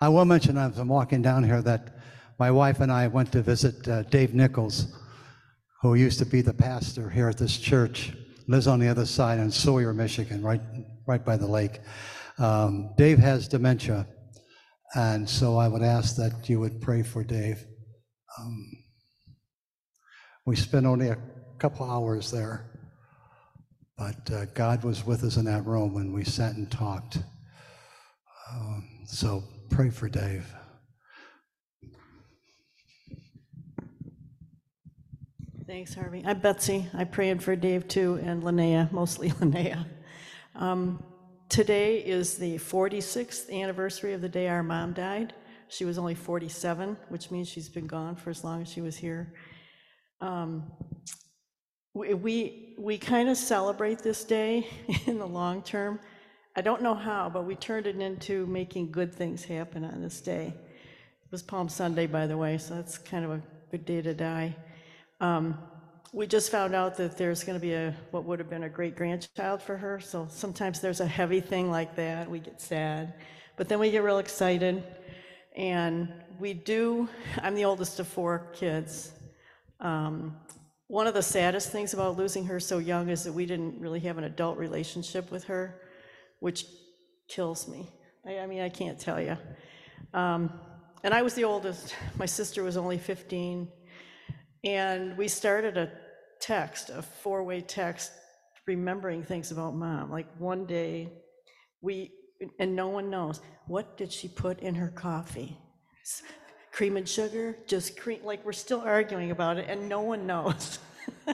I 0.00 0.08
will 0.08 0.24
mention 0.24 0.56
as 0.56 0.78
I'm 0.78 0.88
walking 0.88 1.20
down 1.20 1.44
here 1.44 1.60
that 1.60 1.98
my 2.38 2.50
wife 2.50 2.80
and 2.80 2.90
I 2.90 3.08
went 3.08 3.30
to 3.32 3.42
visit 3.42 3.86
uh, 3.86 4.04
Dave 4.04 4.32
Nichols, 4.32 4.98
who 5.82 5.92
used 5.92 6.20
to 6.20 6.24
be 6.24 6.40
the 6.40 6.54
pastor 6.54 7.10
here 7.10 7.28
at 7.28 7.36
this 7.36 7.58
church, 7.58 8.14
lives 8.48 8.66
on 8.66 8.80
the 8.80 8.88
other 8.88 9.04
side 9.04 9.38
in 9.38 9.50
Sawyer, 9.50 9.92
Michigan, 9.92 10.42
right, 10.42 10.62
right 11.06 11.22
by 11.22 11.36
the 11.36 11.46
lake. 11.46 11.80
Um, 12.38 12.94
Dave 12.96 13.18
has 13.18 13.46
dementia, 13.46 14.06
and 14.94 15.28
so 15.28 15.58
I 15.58 15.68
would 15.68 15.82
ask 15.82 16.16
that 16.16 16.48
you 16.48 16.60
would 16.60 16.80
pray 16.80 17.02
for 17.02 17.22
Dave. 17.22 17.62
Um, 18.38 18.72
we 20.46 20.56
spent 20.56 20.86
only 20.86 21.08
a 21.08 21.18
couple 21.58 21.84
hours 21.84 22.30
there, 22.30 22.71
but 23.96 24.30
uh, 24.32 24.44
God 24.54 24.84
was 24.84 25.04
with 25.04 25.24
us 25.24 25.36
in 25.36 25.44
that 25.46 25.66
room 25.66 25.94
when 25.94 26.12
we 26.12 26.24
sat 26.24 26.56
and 26.56 26.70
talked. 26.70 27.18
Um, 28.52 28.88
so 29.06 29.44
pray 29.70 29.90
for 29.90 30.08
Dave. 30.08 30.52
Thanks, 35.66 35.94
Harvey. 35.94 36.22
I'm 36.26 36.40
Betsy. 36.40 36.86
I 36.92 37.04
prayed 37.04 37.42
for 37.42 37.56
Dave 37.56 37.88
too, 37.88 38.20
and 38.22 38.42
Linnea, 38.42 38.92
mostly 38.92 39.30
Linnea. 39.40 39.86
Um, 40.54 41.02
today 41.48 41.98
is 41.98 42.36
the 42.36 42.56
46th 42.56 43.50
anniversary 43.50 44.12
of 44.12 44.20
the 44.20 44.28
day 44.28 44.48
our 44.48 44.62
mom 44.62 44.92
died. 44.92 45.32
She 45.68 45.86
was 45.86 45.96
only 45.96 46.14
47, 46.14 46.98
which 47.08 47.30
means 47.30 47.48
she's 47.48 47.70
been 47.70 47.86
gone 47.86 48.16
for 48.16 48.28
as 48.28 48.44
long 48.44 48.60
as 48.60 48.68
she 48.68 48.82
was 48.82 48.96
here. 48.96 49.32
Um, 50.20 50.70
we 51.94 52.14
we, 52.14 52.74
we 52.78 52.98
kind 52.98 53.28
of 53.28 53.36
celebrate 53.36 53.98
this 54.00 54.24
day 54.24 54.66
in 55.06 55.18
the 55.18 55.26
long 55.26 55.62
term. 55.62 56.00
I 56.54 56.60
don't 56.60 56.82
know 56.82 56.94
how, 56.94 57.30
but 57.30 57.46
we 57.46 57.54
turned 57.54 57.86
it 57.86 57.96
into 57.96 58.46
making 58.46 58.92
good 58.92 59.14
things 59.14 59.44
happen 59.44 59.84
on 59.84 60.02
this 60.02 60.20
day. 60.20 60.48
It 60.48 61.30
was 61.30 61.42
Palm 61.42 61.68
Sunday, 61.68 62.06
by 62.06 62.26
the 62.26 62.36
way, 62.36 62.58
so 62.58 62.74
that's 62.74 62.98
kind 62.98 63.24
of 63.24 63.30
a 63.30 63.42
good 63.70 63.86
day 63.86 64.02
to 64.02 64.12
die. 64.12 64.54
Um, 65.20 65.56
we 66.12 66.26
just 66.26 66.50
found 66.50 66.74
out 66.74 66.96
that 66.98 67.16
there's 67.16 67.42
going 67.42 67.58
to 67.58 67.62
be 67.62 67.72
a 67.72 67.94
what 68.10 68.24
would 68.24 68.38
have 68.38 68.50
been 68.50 68.64
a 68.64 68.68
great 68.68 68.96
grandchild 68.96 69.62
for 69.62 69.78
her. 69.78 69.98
So 69.98 70.26
sometimes 70.30 70.80
there's 70.80 71.00
a 71.00 71.06
heavy 71.06 71.40
thing 71.40 71.70
like 71.70 71.96
that. 71.96 72.30
We 72.30 72.38
get 72.38 72.60
sad, 72.60 73.14
but 73.56 73.68
then 73.68 73.78
we 73.78 73.90
get 73.90 74.02
real 74.02 74.18
excited, 74.18 74.82
and 75.56 76.12
we 76.38 76.52
do. 76.52 77.08
I'm 77.42 77.54
the 77.54 77.64
oldest 77.64 77.98
of 77.98 78.06
four 78.08 78.50
kids. 78.52 79.12
Um, 79.80 80.36
one 80.92 81.06
of 81.06 81.14
the 81.14 81.22
saddest 81.22 81.70
things 81.70 81.94
about 81.94 82.18
losing 82.18 82.44
her 82.44 82.60
so 82.60 82.76
young 82.76 83.08
is 83.08 83.24
that 83.24 83.32
we 83.32 83.46
didn't 83.46 83.80
really 83.80 84.00
have 84.00 84.18
an 84.18 84.24
adult 84.24 84.58
relationship 84.58 85.30
with 85.30 85.44
her, 85.44 85.80
which 86.40 86.66
kills 87.28 87.66
me. 87.66 87.88
I, 88.26 88.40
I 88.40 88.46
mean, 88.46 88.60
I 88.60 88.68
can't 88.68 89.00
tell 89.00 89.18
you. 89.18 89.38
Um, 90.12 90.52
and 91.02 91.14
I 91.14 91.22
was 91.22 91.32
the 91.32 91.44
oldest. 91.44 91.96
My 92.18 92.26
sister 92.26 92.62
was 92.62 92.76
only 92.76 92.98
15. 92.98 93.68
And 94.64 95.16
we 95.16 95.28
started 95.28 95.78
a 95.78 95.90
text, 96.42 96.90
a 96.90 97.00
four 97.00 97.42
way 97.42 97.62
text, 97.62 98.12
remembering 98.66 99.22
things 99.22 99.50
about 99.50 99.74
mom. 99.74 100.10
Like 100.10 100.26
one 100.36 100.66
day, 100.66 101.10
we, 101.80 102.12
and 102.58 102.76
no 102.76 102.88
one 102.88 103.08
knows, 103.08 103.40
what 103.66 103.96
did 103.96 104.12
she 104.12 104.28
put 104.28 104.60
in 104.60 104.74
her 104.74 104.88
coffee? 104.88 105.56
Cream 106.72 106.96
and 106.96 107.08
sugar? 107.08 107.56
Just 107.66 107.98
cream? 107.98 108.20
Like 108.24 108.44
we're 108.44 108.52
still 108.52 108.80
arguing 108.80 109.30
about 109.30 109.58
it, 109.58 109.66
and 109.68 109.88
no 109.88 110.00
one 110.00 110.26
knows. 110.26 110.78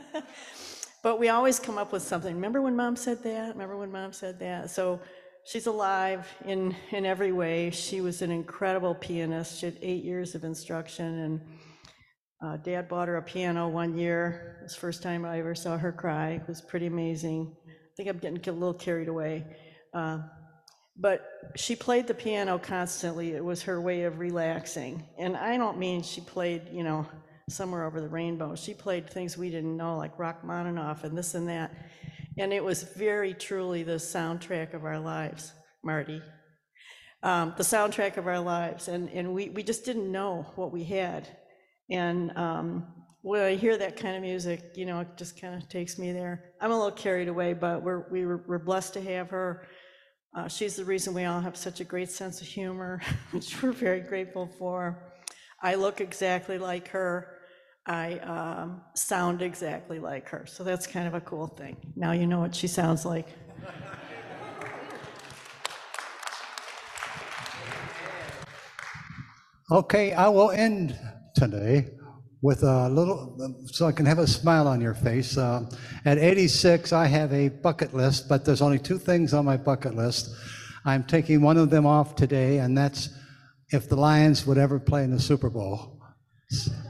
But 1.02 1.20
we 1.20 1.28
always 1.28 1.60
come 1.60 1.78
up 1.78 1.92
with 1.92 2.02
something. 2.02 2.34
Remember 2.34 2.60
when 2.60 2.74
mom 2.74 2.96
said 2.96 3.22
that? 3.22 3.52
Remember 3.52 3.76
when 3.76 3.92
mom 3.92 4.12
said 4.12 4.38
that? 4.40 4.70
So 4.70 5.00
she's 5.44 5.66
alive 5.66 6.26
in, 6.44 6.74
in 6.90 7.06
every 7.06 7.30
way. 7.30 7.70
She 7.70 8.00
was 8.00 8.20
an 8.20 8.32
incredible 8.32 8.94
pianist. 8.96 9.60
She 9.60 9.66
had 9.66 9.78
eight 9.80 10.02
years 10.02 10.34
of 10.34 10.42
instruction, 10.42 11.18
and 11.20 11.40
uh, 12.42 12.56
dad 12.56 12.88
bought 12.88 13.06
her 13.06 13.16
a 13.16 13.22
piano 13.22 13.68
one 13.68 13.96
year. 13.96 14.58
It 14.60 14.64
was 14.64 14.74
the 14.74 14.80
first 14.80 15.02
time 15.02 15.24
I 15.24 15.38
ever 15.38 15.54
saw 15.54 15.78
her 15.78 15.92
cry. 15.92 16.32
It 16.32 16.48
was 16.48 16.60
pretty 16.60 16.86
amazing. 16.86 17.56
I 17.66 17.94
think 17.96 18.08
I'm 18.08 18.18
getting 18.18 18.46
a 18.48 18.52
little 18.52 18.74
carried 18.74 19.08
away. 19.08 19.46
Uh, 19.94 20.18
but 20.98 21.52
she 21.56 21.76
played 21.76 22.06
the 22.06 22.14
piano 22.14 22.58
constantly. 22.58 23.32
It 23.32 23.44
was 23.44 23.62
her 23.62 23.80
way 23.80 24.02
of 24.02 24.18
relaxing. 24.18 25.06
And 25.16 25.36
I 25.36 25.56
don't 25.56 25.78
mean 25.78 26.02
she 26.02 26.20
played, 26.20 26.68
you 26.72 26.82
know, 26.82 27.06
somewhere 27.48 27.84
over 27.84 28.00
the 28.00 28.08
rainbow. 28.08 28.56
She 28.56 28.74
played 28.74 29.08
things 29.08 29.38
we 29.38 29.48
didn't 29.48 29.76
know, 29.76 29.96
like 29.96 30.18
Rachmaninoff 30.18 31.04
and 31.04 31.16
this 31.16 31.34
and 31.34 31.48
that. 31.48 31.72
And 32.36 32.52
it 32.52 32.62
was 32.62 32.82
very 32.82 33.32
truly 33.32 33.82
the 33.82 33.92
soundtrack 33.92 34.74
of 34.74 34.84
our 34.84 34.98
lives, 34.98 35.52
Marty. 35.82 36.20
Um, 37.22 37.54
the 37.56 37.64
soundtrack 37.64 38.16
of 38.16 38.26
our 38.26 38.40
lives. 38.40 38.88
And, 38.88 39.08
and 39.10 39.32
we, 39.32 39.50
we 39.50 39.62
just 39.62 39.84
didn't 39.84 40.10
know 40.10 40.46
what 40.56 40.72
we 40.72 40.84
had. 40.84 41.28
And 41.90 42.36
um, 42.36 42.86
when 43.22 43.40
I 43.40 43.54
hear 43.54 43.76
that 43.78 43.96
kind 43.96 44.16
of 44.16 44.22
music, 44.22 44.72
you 44.74 44.84
know, 44.84 45.00
it 45.00 45.08
just 45.16 45.40
kind 45.40 45.54
of 45.54 45.68
takes 45.68 45.98
me 45.98 46.12
there. 46.12 46.52
I'm 46.60 46.70
a 46.70 46.76
little 46.76 46.92
carried 46.92 47.28
away, 47.28 47.54
but 47.54 47.82
we're, 47.82 48.08
we 48.10 48.26
were, 48.26 48.44
we're 48.46 48.58
blessed 48.58 48.94
to 48.94 49.00
have 49.00 49.30
her. 49.30 49.66
Uh, 50.34 50.46
she's 50.46 50.76
the 50.76 50.84
reason 50.84 51.14
we 51.14 51.24
all 51.24 51.40
have 51.40 51.56
such 51.56 51.80
a 51.80 51.84
great 51.84 52.10
sense 52.10 52.40
of 52.40 52.46
humor, 52.46 53.00
which 53.30 53.62
we're 53.62 53.72
very 53.72 54.00
grateful 54.00 54.46
for. 54.58 55.12
I 55.62 55.74
look 55.74 56.00
exactly 56.00 56.58
like 56.58 56.88
her. 56.88 57.38
I 57.86 58.18
um, 58.18 58.82
sound 58.94 59.40
exactly 59.40 59.98
like 59.98 60.28
her. 60.28 60.44
So 60.46 60.62
that's 60.62 60.86
kind 60.86 61.08
of 61.08 61.14
a 61.14 61.22
cool 61.22 61.46
thing. 61.46 61.76
Now 61.96 62.12
you 62.12 62.26
know 62.26 62.40
what 62.40 62.54
she 62.54 62.66
sounds 62.66 63.06
like. 63.06 63.28
Okay, 69.70 70.12
I 70.12 70.28
will 70.28 70.50
end 70.50 70.98
today 71.34 71.90
with 72.40 72.62
a 72.62 72.88
little, 72.88 73.36
so 73.66 73.86
I 73.86 73.92
can 73.92 74.06
have 74.06 74.18
a 74.18 74.26
smile 74.26 74.68
on 74.68 74.80
your 74.80 74.94
face. 74.94 75.36
Uh, 75.36 75.68
at 76.04 76.18
86, 76.18 76.92
I 76.92 77.06
have 77.06 77.32
a 77.32 77.48
bucket 77.48 77.94
list, 77.94 78.28
but 78.28 78.44
there's 78.44 78.62
only 78.62 78.78
two 78.78 78.98
things 78.98 79.34
on 79.34 79.44
my 79.44 79.56
bucket 79.56 79.94
list. 79.94 80.30
I'm 80.84 81.04
taking 81.04 81.40
one 81.40 81.56
of 81.56 81.70
them 81.70 81.84
off 81.84 82.14
today, 82.14 82.58
and 82.58 82.78
that's 82.78 83.10
if 83.70 83.88
the 83.88 83.96
Lions 83.96 84.46
would 84.46 84.58
ever 84.58 84.78
play 84.78 85.04
in 85.04 85.10
the 85.10 85.20
Super 85.20 85.50
Bowl. 85.50 86.00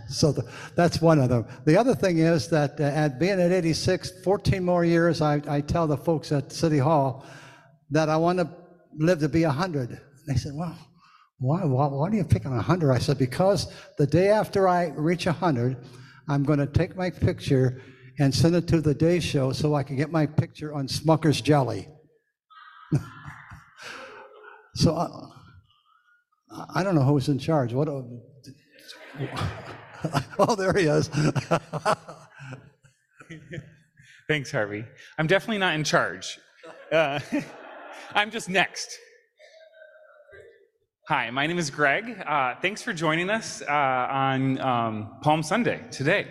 So 0.09 0.33
the, 0.33 0.51
that's 0.75 1.03
one 1.03 1.19
of 1.19 1.29
them. 1.29 1.47
The 1.65 1.77
other 1.77 1.95
thing 1.95 2.19
is 2.19 2.49
that 2.49 2.81
uh, 2.81 2.85
at 2.85 3.19
being 3.19 3.41
at 3.41 3.53
86, 3.53 4.23
14 4.23 4.65
more 4.65 4.85
years, 4.85 5.21
I, 5.21 5.43
I 5.49 5.61
tell 5.61 5.87
the 5.87 5.97
folks 5.97 6.33
at 6.33 6.53
City 6.53 6.79
Hall 6.79 7.27
that 7.91 8.09
I 8.09 8.17
want 8.17 8.39
to 8.39 8.49
live 8.97 9.19
to 9.21 9.29
be 9.29 9.45
100. 9.45 10.01
They 10.27 10.35
said, 10.35 10.53
well, 10.55 10.77
why, 11.39 11.65
why, 11.65 11.87
why 11.87 12.09
are 12.09 12.15
you 12.15 12.25
picking 12.25 12.55
100? 12.55 12.93
I 12.93 12.99
said, 12.99 13.19
because 13.19 13.73
the 13.97 14.07
day 14.07 14.29
after 14.31 14.69
I 14.69 14.89
reach 14.89 15.27
100, 15.27 15.77
I'm 16.29 16.43
going 16.43 16.59
to 16.59 16.67
take 16.67 16.97
my 16.97 17.11
picture 17.11 17.81
and 18.19 18.35
send 18.35 18.57
it 18.57 18.67
to 18.69 18.81
the 18.81 18.95
day 18.95 19.21
show 19.21 19.53
so 19.53 19.75
I 19.75 19.85
can 19.85 19.97
get 19.97 20.11
my 20.11 20.27
picture 20.27 20.75
on 20.75 20.89
Smucker's 20.89 21.41
Jelly. 21.41 21.89
so 24.75 24.97
uh, 24.97 25.29
I 26.75 26.83
don't 26.83 26.97
know 26.97 27.05
who's 27.05 27.29
in 27.29 27.39
charge. 27.39 27.73
What? 27.73 27.87
oh, 30.39 30.55
there 30.57 30.73
he 30.73 30.87
is. 30.87 31.09
Thanks, 34.29 34.51
Harvey. 34.51 34.85
I'm 35.17 35.29
definitely 35.29 35.59
not 35.59 35.75
in 35.75 35.85
charge. 35.85 36.41
Uh, 36.91 37.21
I'm 38.13 38.33
just 38.33 38.49
next. 38.49 38.99
Hi, 41.09 41.31
my 41.31 41.47
name 41.47 41.57
is 41.57 41.71
Greg. 41.71 42.23
Uh, 42.27 42.57
thanks 42.61 42.83
for 42.83 42.93
joining 42.93 43.31
us 43.31 43.63
uh, 43.63 43.73
on 43.73 44.61
um, 44.61 45.17
Palm 45.23 45.43
Sunday 45.43 45.81
today. 45.91 46.27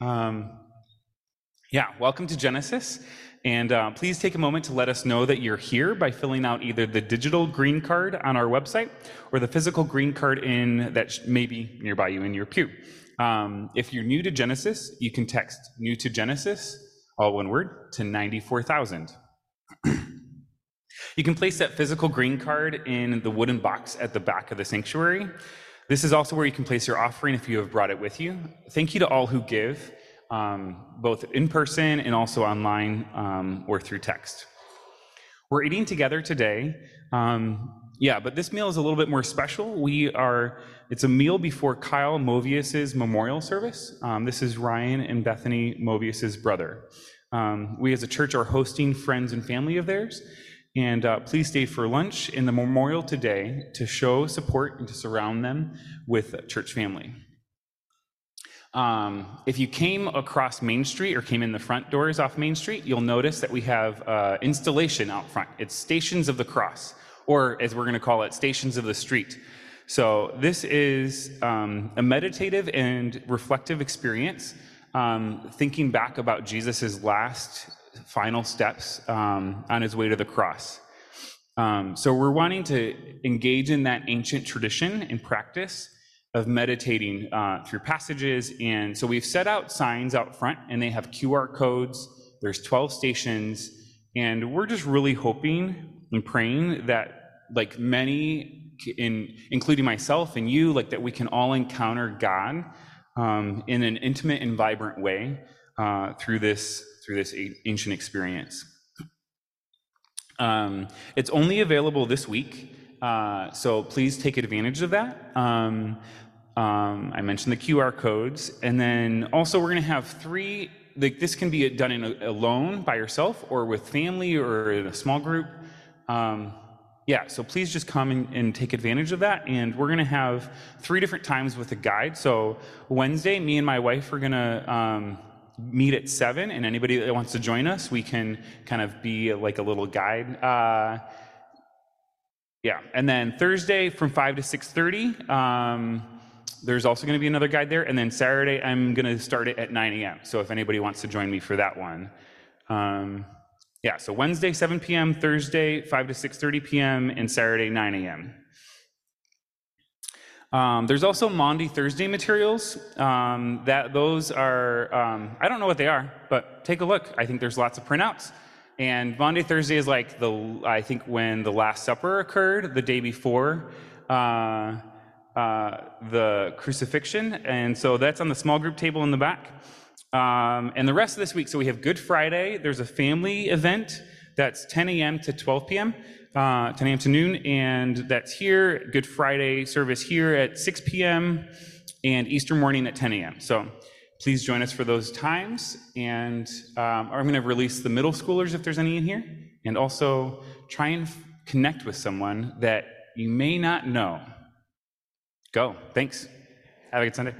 Um, 0.00 0.60
yeah, 1.72 1.88
welcome 1.98 2.28
to 2.28 2.36
Genesis. 2.36 3.00
And 3.44 3.72
uh, 3.72 3.90
please 3.90 4.20
take 4.20 4.36
a 4.36 4.38
moment 4.38 4.64
to 4.66 4.72
let 4.72 4.88
us 4.88 5.04
know 5.04 5.26
that 5.26 5.42
you're 5.42 5.56
here 5.56 5.96
by 5.96 6.12
filling 6.12 6.44
out 6.44 6.62
either 6.62 6.86
the 6.86 7.00
digital 7.00 7.48
green 7.48 7.80
card 7.80 8.14
on 8.14 8.36
our 8.36 8.44
website 8.44 8.90
or 9.32 9.40
the 9.40 9.48
physical 9.48 9.82
green 9.82 10.12
card 10.12 10.38
in 10.38 10.92
that 10.94 11.12
may 11.26 11.46
be 11.46 11.76
nearby 11.82 12.06
you 12.06 12.22
in 12.22 12.32
your 12.32 12.46
pew. 12.46 12.70
Um, 13.18 13.70
if 13.74 13.92
you're 13.92 14.04
new 14.04 14.22
to 14.22 14.30
Genesis, 14.30 14.94
you 15.00 15.10
can 15.10 15.26
text 15.26 15.58
new 15.80 15.96
to 15.96 16.08
Genesis, 16.08 16.78
all 17.18 17.34
one 17.34 17.48
word, 17.48 17.90
to 17.94 18.04
94,000. 18.04 19.10
You 21.16 21.24
can 21.24 21.34
place 21.34 21.56
that 21.56 21.72
physical 21.72 22.10
green 22.10 22.38
card 22.38 22.86
in 22.86 23.22
the 23.22 23.30
wooden 23.30 23.58
box 23.58 23.96
at 23.98 24.12
the 24.12 24.20
back 24.20 24.50
of 24.50 24.58
the 24.58 24.66
sanctuary. 24.66 25.26
This 25.88 26.04
is 26.04 26.12
also 26.12 26.36
where 26.36 26.44
you 26.44 26.52
can 26.52 26.64
place 26.64 26.86
your 26.86 26.98
offering 26.98 27.34
if 27.34 27.48
you 27.48 27.56
have 27.56 27.70
brought 27.72 27.90
it 27.90 27.98
with 27.98 28.20
you. 28.20 28.38
Thank 28.72 28.92
you 28.92 29.00
to 29.00 29.08
all 29.08 29.26
who 29.26 29.40
give, 29.40 29.92
um, 30.30 30.76
both 30.98 31.24
in 31.32 31.48
person 31.48 32.00
and 32.00 32.14
also 32.14 32.44
online 32.44 33.08
um, 33.14 33.64
or 33.66 33.80
through 33.80 34.00
text. 34.00 34.44
We're 35.48 35.62
eating 35.62 35.86
together 35.86 36.20
today. 36.20 36.76
Um, 37.14 37.72
yeah, 37.98 38.20
but 38.20 38.34
this 38.34 38.52
meal 38.52 38.68
is 38.68 38.76
a 38.76 38.82
little 38.82 38.96
bit 38.96 39.08
more 39.08 39.22
special. 39.22 39.80
We 39.80 40.12
are, 40.12 40.58
it's 40.90 41.04
a 41.04 41.08
meal 41.08 41.38
before 41.38 41.76
Kyle 41.76 42.18
Movius's 42.18 42.94
memorial 42.94 43.40
service. 43.40 43.98
Um, 44.02 44.26
this 44.26 44.42
is 44.42 44.58
Ryan 44.58 45.00
and 45.00 45.24
Bethany 45.24 45.76
Movius's 45.78 46.36
brother. 46.36 46.90
Um, 47.32 47.80
we 47.80 47.94
as 47.94 48.02
a 48.02 48.06
church 48.06 48.34
are 48.34 48.44
hosting 48.44 48.92
friends 48.92 49.32
and 49.32 49.42
family 49.42 49.78
of 49.78 49.86
theirs. 49.86 50.20
And 50.76 51.06
uh, 51.06 51.20
please 51.20 51.48
stay 51.48 51.64
for 51.64 51.88
lunch 51.88 52.28
in 52.28 52.44
the 52.44 52.52
memorial 52.52 53.02
today 53.02 53.64
to 53.74 53.86
show 53.86 54.26
support 54.26 54.78
and 54.78 54.86
to 54.86 54.92
surround 54.92 55.42
them 55.42 55.78
with 56.06 56.46
church 56.48 56.74
family. 56.74 57.14
Um, 58.74 59.38
if 59.46 59.58
you 59.58 59.68
came 59.68 60.06
across 60.08 60.60
Main 60.60 60.84
Street 60.84 61.16
or 61.16 61.22
came 61.22 61.42
in 61.42 61.50
the 61.50 61.58
front 61.58 61.90
doors 61.90 62.20
off 62.20 62.36
Main 62.36 62.54
Street, 62.54 62.84
you'll 62.84 63.00
notice 63.00 63.40
that 63.40 63.50
we 63.50 63.62
have 63.62 64.06
uh, 64.06 64.36
installation 64.42 65.08
out 65.08 65.26
front. 65.30 65.48
It's 65.58 65.74
Stations 65.74 66.28
of 66.28 66.36
the 66.36 66.44
Cross, 66.44 66.94
or 67.26 67.56
as 67.62 67.74
we're 67.74 67.84
going 67.84 67.94
to 67.94 68.00
call 68.00 68.22
it, 68.24 68.34
Stations 68.34 68.76
of 68.76 68.84
the 68.84 68.92
Street. 68.92 69.38
So 69.86 70.34
this 70.38 70.62
is 70.62 71.38
um, 71.40 71.90
a 71.96 72.02
meditative 72.02 72.68
and 72.74 73.22
reflective 73.28 73.80
experience, 73.80 74.54
um, 74.92 75.50
thinking 75.54 75.90
back 75.90 76.18
about 76.18 76.44
Jesus' 76.44 77.02
last 77.02 77.70
final 78.06 78.44
steps 78.44 79.00
um, 79.08 79.64
on 79.68 79.82
his 79.82 79.96
way 79.96 80.08
to 80.08 80.16
the 80.16 80.24
cross. 80.24 80.80
Um, 81.56 81.96
so 81.96 82.12
we're 82.12 82.30
wanting 82.30 82.64
to 82.64 82.94
engage 83.24 83.70
in 83.70 83.84
that 83.84 84.02
ancient 84.08 84.46
tradition 84.46 85.02
and 85.02 85.22
practice 85.22 85.88
of 86.34 86.46
meditating 86.46 87.32
uh, 87.32 87.64
through 87.64 87.78
passages. 87.78 88.52
And 88.60 88.96
so 88.96 89.06
we've 89.06 89.24
set 89.24 89.46
out 89.46 89.72
signs 89.72 90.14
out 90.14 90.36
front, 90.36 90.58
and 90.68 90.82
they 90.82 90.90
have 90.90 91.10
QR 91.10 91.52
codes. 91.52 92.08
There's 92.42 92.62
12 92.62 92.92
stations, 92.92 93.70
and 94.14 94.52
we're 94.52 94.66
just 94.66 94.84
really 94.84 95.14
hoping 95.14 96.04
and 96.12 96.24
praying 96.24 96.86
that, 96.86 97.22
like 97.54 97.78
many, 97.78 98.74
in 98.98 99.34
including 99.50 99.84
myself 99.86 100.36
and 100.36 100.50
you, 100.50 100.74
like 100.74 100.90
that 100.90 101.00
we 101.00 101.10
can 101.10 101.28
all 101.28 101.54
encounter 101.54 102.14
God 102.20 102.64
um, 103.16 103.64
in 103.66 103.82
an 103.82 103.96
intimate 103.96 104.42
and 104.42 104.56
vibrant 104.56 105.00
way 105.00 105.40
uh, 105.78 106.12
through 106.14 106.38
this 106.40 106.84
through 107.06 107.14
this 107.14 107.34
ancient 107.64 107.92
experience. 107.92 108.64
Um, 110.38 110.88
it's 111.14 111.30
only 111.30 111.60
available 111.60 112.04
this 112.04 112.26
week, 112.28 112.74
uh, 113.00 113.52
so 113.52 113.84
please 113.84 114.18
take 114.18 114.36
advantage 114.36 114.82
of 114.82 114.90
that. 114.90 115.30
Um, 115.36 115.98
um, 116.56 117.12
I 117.14 117.20
mentioned 117.22 117.52
the 117.52 117.56
QR 117.56 117.96
codes, 117.96 118.50
and 118.62 118.80
then 118.80 119.28
also 119.32 119.58
we're 119.58 119.70
going 119.70 119.76
to 119.76 119.88
have 119.88 120.06
three. 120.06 120.70
Like 120.96 121.20
this 121.20 121.34
can 121.34 121.50
be 121.50 121.68
done 121.70 121.92
in 121.92 122.04
a, 122.04 122.30
alone 122.30 122.82
by 122.82 122.96
yourself, 122.96 123.44
or 123.50 123.66
with 123.66 123.88
family, 123.88 124.36
or 124.36 124.72
in 124.72 124.86
a 124.86 124.94
small 124.94 125.20
group. 125.20 125.46
Um, 126.08 126.52
yeah, 127.06 127.28
so 127.28 127.44
please 127.44 127.72
just 127.72 127.86
come 127.86 128.10
and, 128.10 128.34
and, 128.34 128.54
take 128.54 128.72
advantage 128.72 129.12
of 129.12 129.20
that. 129.20 129.46
And 129.46 129.76
we're 129.76 129.86
going 129.86 129.98
to 129.98 130.04
have 130.04 130.52
three 130.80 130.98
different 130.98 131.24
times 131.24 131.56
with 131.56 131.70
a 131.70 131.76
guide. 131.76 132.18
So 132.18 132.58
Wednesday, 132.88 133.38
me 133.38 133.58
and 133.58 133.66
my 133.66 133.78
wife 133.78 134.12
are 134.12 134.18
going 134.18 134.32
to 134.32 134.72
um, 134.72 135.18
meet 135.58 135.94
at 135.94 136.08
seven, 136.08 136.50
and 136.50 136.66
anybody 136.66 136.98
that 136.98 137.14
wants 137.14 137.32
to 137.32 137.38
join 137.38 137.66
us, 137.66 137.90
we 137.90 138.02
can 138.02 138.42
kind 138.66 138.82
of 138.82 139.02
be 139.02 139.32
like 139.34 139.58
a 139.58 139.62
little 139.62 139.86
guide. 139.86 140.42
Uh, 140.42 140.98
yeah, 142.62 142.80
and 142.94 143.08
then 143.08 143.34
Thursday 143.38 143.90
from 143.90 144.10
five 144.10 144.36
to 144.36 144.42
six 144.42 144.68
thirty. 144.68 145.14
Um, 145.28 146.02
there's 146.62 146.84
also 146.84 147.06
going 147.06 147.16
to 147.16 147.20
be 147.20 147.26
another 147.26 147.48
guide 147.48 147.70
there, 147.70 147.82
and 147.82 147.96
then 147.96 148.10
Saturday 148.10 148.60
I'm 148.62 148.94
going 148.94 149.06
to 149.06 149.18
start 149.22 149.46
it 149.46 149.58
at 149.58 149.70
9 149.70 149.92
a.m. 149.92 150.20
So 150.22 150.40
if 150.40 150.50
anybody 150.50 150.80
wants 150.80 151.00
to 151.02 151.08
join 151.08 151.30
me 151.30 151.38
for 151.38 151.54
that 151.56 151.76
one, 151.76 152.10
um, 152.68 153.24
yeah. 153.82 153.98
So 153.98 154.12
Wednesday 154.12 154.52
7 154.52 154.80
p.m., 154.80 155.14
Thursday 155.14 155.80
5 155.80 156.08
to 156.08 156.12
6:30 156.12 156.64
p.m., 156.64 157.10
and 157.10 157.30
Saturday 157.30 157.70
9 157.70 157.94
a.m. 157.94 158.34
Um, 160.52 160.86
there's 160.86 161.02
also 161.02 161.28
Maundy 161.28 161.68
Thursday 161.68 162.06
materials. 162.06 162.78
Um, 162.96 163.62
that 163.64 163.92
those 163.92 164.30
are 164.30 164.92
um, 164.94 165.36
I 165.40 165.48
don't 165.48 165.58
know 165.58 165.66
what 165.66 165.78
they 165.78 165.88
are, 165.88 166.12
but 166.30 166.64
take 166.64 166.80
a 166.80 166.84
look. 166.84 167.12
I 167.18 167.26
think 167.26 167.40
there's 167.40 167.58
lots 167.58 167.78
of 167.78 167.84
printouts. 167.84 168.30
And 168.78 169.18
Maundy 169.18 169.42
Thursday 169.42 169.76
is 169.76 169.88
like 169.88 170.18
the 170.20 170.60
I 170.64 170.82
think 170.82 171.02
when 171.04 171.42
the 171.42 171.52
Last 171.52 171.84
Supper 171.84 172.20
occurred, 172.20 172.74
the 172.74 172.82
day 172.82 173.00
before 173.00 173.72
uh, 174.08 174.76
uh, 175.34 175.78
the 176.10 176.54
crucifixion, 176.56 177.34
and 177.44 177.76
so 177.76 177.96
that's 177.96 178.20
on 178.20 178.28
the 178.28 178.34
small 178.34 178.58
group 178.58 178.76
table 178.76 179.02
in 179.02 179.10
the 179.10 179.16
back. 179.16 179.50
Um, 180.12 180.72
and 180.76 180.86
the 180.86 180.94
rest 180.94 181.16
of 181.16 181.20
this 181.20 181.34
week, 181.34 181.48
so 181.48 181.58
we 181.58 181.66
have 181.66 181.82
Good 181.82 181.98
Friday. 181.98 182.56
There's 182.58 182.80
a 182.80 182.84
family 182.84 183.48
event 183.48 184.02
that's 184.36 184.64
10 184.66 184.88
a.m. 184.90 185.18
to 185.20 185.32
12 185.32 185.66
p.m 185.66 185.94
uh, 186.36 186.72
10 186.72 186.88
a.m. 186.88 186.98
to 186.98 187.08
noon, 187.08 187.36
and 187.46 187.96
that's 188.08 188.32
here. 188.32 188.88
Good 188.92 189.06
Friday 189.06 189.64
service 189.64 190.02
here 190.02 190.34
at 190.34 190.58
6 190.58 190.82
p.m. 190.86 191.48
and 192.04 192.28
Easter 192.28 192.54
morning 192.54 192.86
at 192.86 192.94
10 192.94 193.14
a.m. 193.14 193.40
So 193.40 193.66
please 194.20 194.44
join 194.44 194.60
us 194.60 194.70
for 194.70 194.84
those 194.84 195.10
times. 195.10 195.78
And 195.96 196.46
um, 196.76 197.10
I'm 197.10 197.22
going 197.22 197.34
to 197.34 197.40
release 197.40 197.80
the 197.80 197.88
middle 197.88 198.12
schoolers 198.12 198.54
if 198.54 198.62
there's 198.62 198.78
any 198.78 198.98
in 198.98 199.04
here, 199.04 199.24
and 199.64 199.78
also 199.78 200.44
try 200.68 200.88
and 200.88 201.06
f- 201.06 201.16
connect 201.46 201.86
with 201.86 201.96
someone 201.96 202.54
that 202.60 202.84
you 203.16 203.30
may 203.30 203.56
not 203.56 203.88
know. 203.88 204.20
Go. 205.52 205.74
Thanks. 205.94 206.28
Have 206.92 207.00
a 207.00 207.06
good 207.06 207.16
Sunday. 207.16 207.34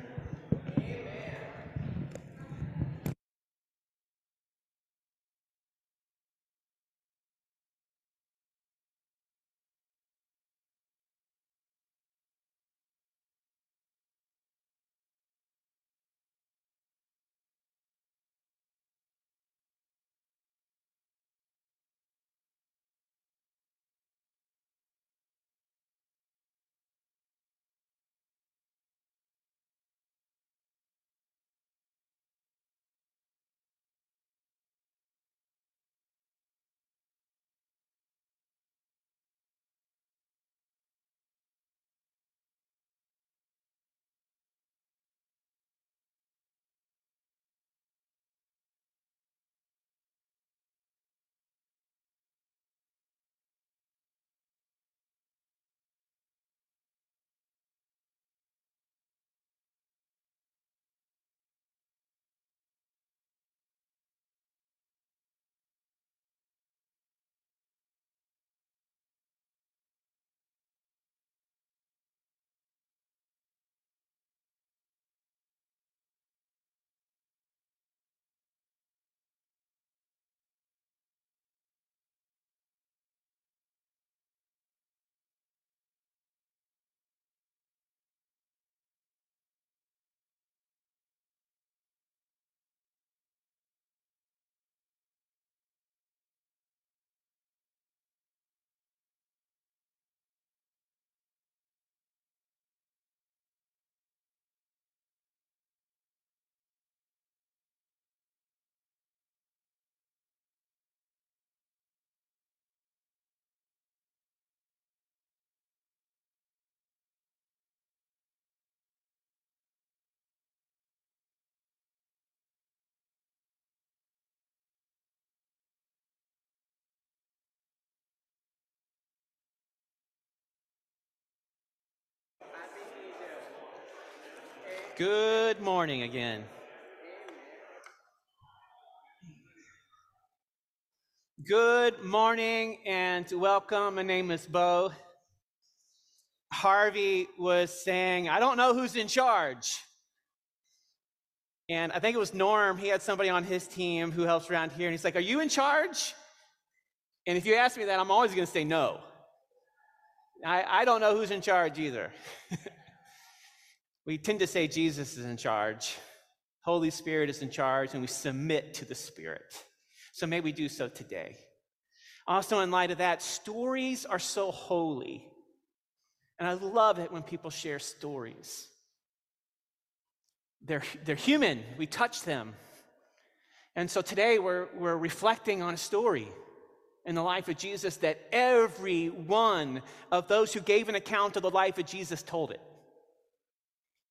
Good 134.97 135.61
morning 135.61 136.05
again. 136.05 136.43
Good 141.47 142.03
morning 142.03 142.79
and 142.87 143.31
welcome. 143.31 143.97
My 143.97 144.03
name 144.03 144.31
is 144.31 144.47
Bo. 144.47 144.93
Harvey 146.51 147.29
was 147.39 147.85
saying, 147.85 148.31
I 148.31 148.41
don't 148.41 148.57
know 148.57 148.73
who's 148.73 148.97
in 148.97 149.07
charge. 149.07 149.77
And 151.69 151.93
I 151.93 151.99
think 151.99 152.17
it 152.17 152.19
was 152.19 152.33
Norm. 152.33 152.79
He 152.79 152.89
had 152.89 153.03
somebody 153.03 153.29
on 153.29 153.45
his 153.45 153.69
team 153.69 154.11
who 154.11 154.23
helps 154.23 154.51
around 154.51 154.73
here. 154.73 154.89
And 154.89 154.95
he's 154.95 155.05
like, 155.05 155.17
Are 155.17 155.21
you 155.21 155.41
in 155.41 155.51
charge? 155.51 156.15
And 157.27 157.37
if 157.37 157.45
you 157.45 157.57
ask 157.57 157.77
me 157.77 157.85
that, 157.85 158.01
I'm 158.01 158.11
always 158.11 158.31
going 158.31 158.47
to 158.47 158.51
say 158.51 158.65
no. 158.65 159.01
I, 160.43 160.65
I 160.67 160.85
don't 160.87 161.03
know 161.03 161.15
who's 161.15 161.31
in 161.31 161.43
charge 161.43 161.79
either. 161.79 162.11
we 164.07 164.19
tend 164.19 164.39
to 164.39 164.47
say 164.47 164.69
Jesus 164.69 165.17
is 165.17 165.25
in 165.25 165.37
charge, 165.37 165.97
Holy 166.63 166.91
Spirit 166.91 167.29
is 167.29 167.43
in 167.43 167.51
charge, 167.51 167.93
and 167.93 168.01
we 168.01 168.07
submit 168.07 168.75
to 168.75 168.85
the 168.85 168.95
Spirit. 168.95 169.65
So 170.13 170.27
may 170.27 170.41
we 170.41 170.53
do 170.53 170.69
so 170.69 170.89
today. 170.89 171.37
Also, 172.27 172.61
in 172.61 172.71
light 172.71 172.91
of 172.91 172.99
that, 172.99 173.23
stories 173.23 174.05
are 174.05 174.19
so 174.19 174.51
holy. 174.51 175.27
And 176.39 176.49
I 176.49 176.55
love 176.55 176.99
it 176.99 177.13
when 177.13 177.23
people 177.23 177.51
share 177.51 177.79
stories. 177.79 178.69
They're, 180.65 180.83
they're 181.05 181.15
human, 181.15 181.63
we 181.77 181.87
touch 181.87 182.23
them. 182.23 182.55
And 183.77 183.91
so 183.91 184.01
today 184.01 184.39
we're, 184.39 184.67
we're 184.75 184.97
reflecting 184.97 185.63
on 185.63 185.75
a 185.75 185.77
story 185.77 186.29
in 187.05 187.15
the 187.15 187.23
life 187.23 187.49
of 187.49 187.57
Jesus 187.57 187.99
that 187.99 188.21
every 188.33 189.09
one 189.09 189.83
of 190.11 190.29
those 190.29 190.53
who 190.53 190.61
gave 190.61 190.89
an 190.89 190.95
account 190.95 191.37
of 191.37 191.43
the 191.43 191.51
life 191.51 191.79
of 191.79 191.87
Jesus 191.87 192.23
told 192.23 192.51
it. 192.51 192.61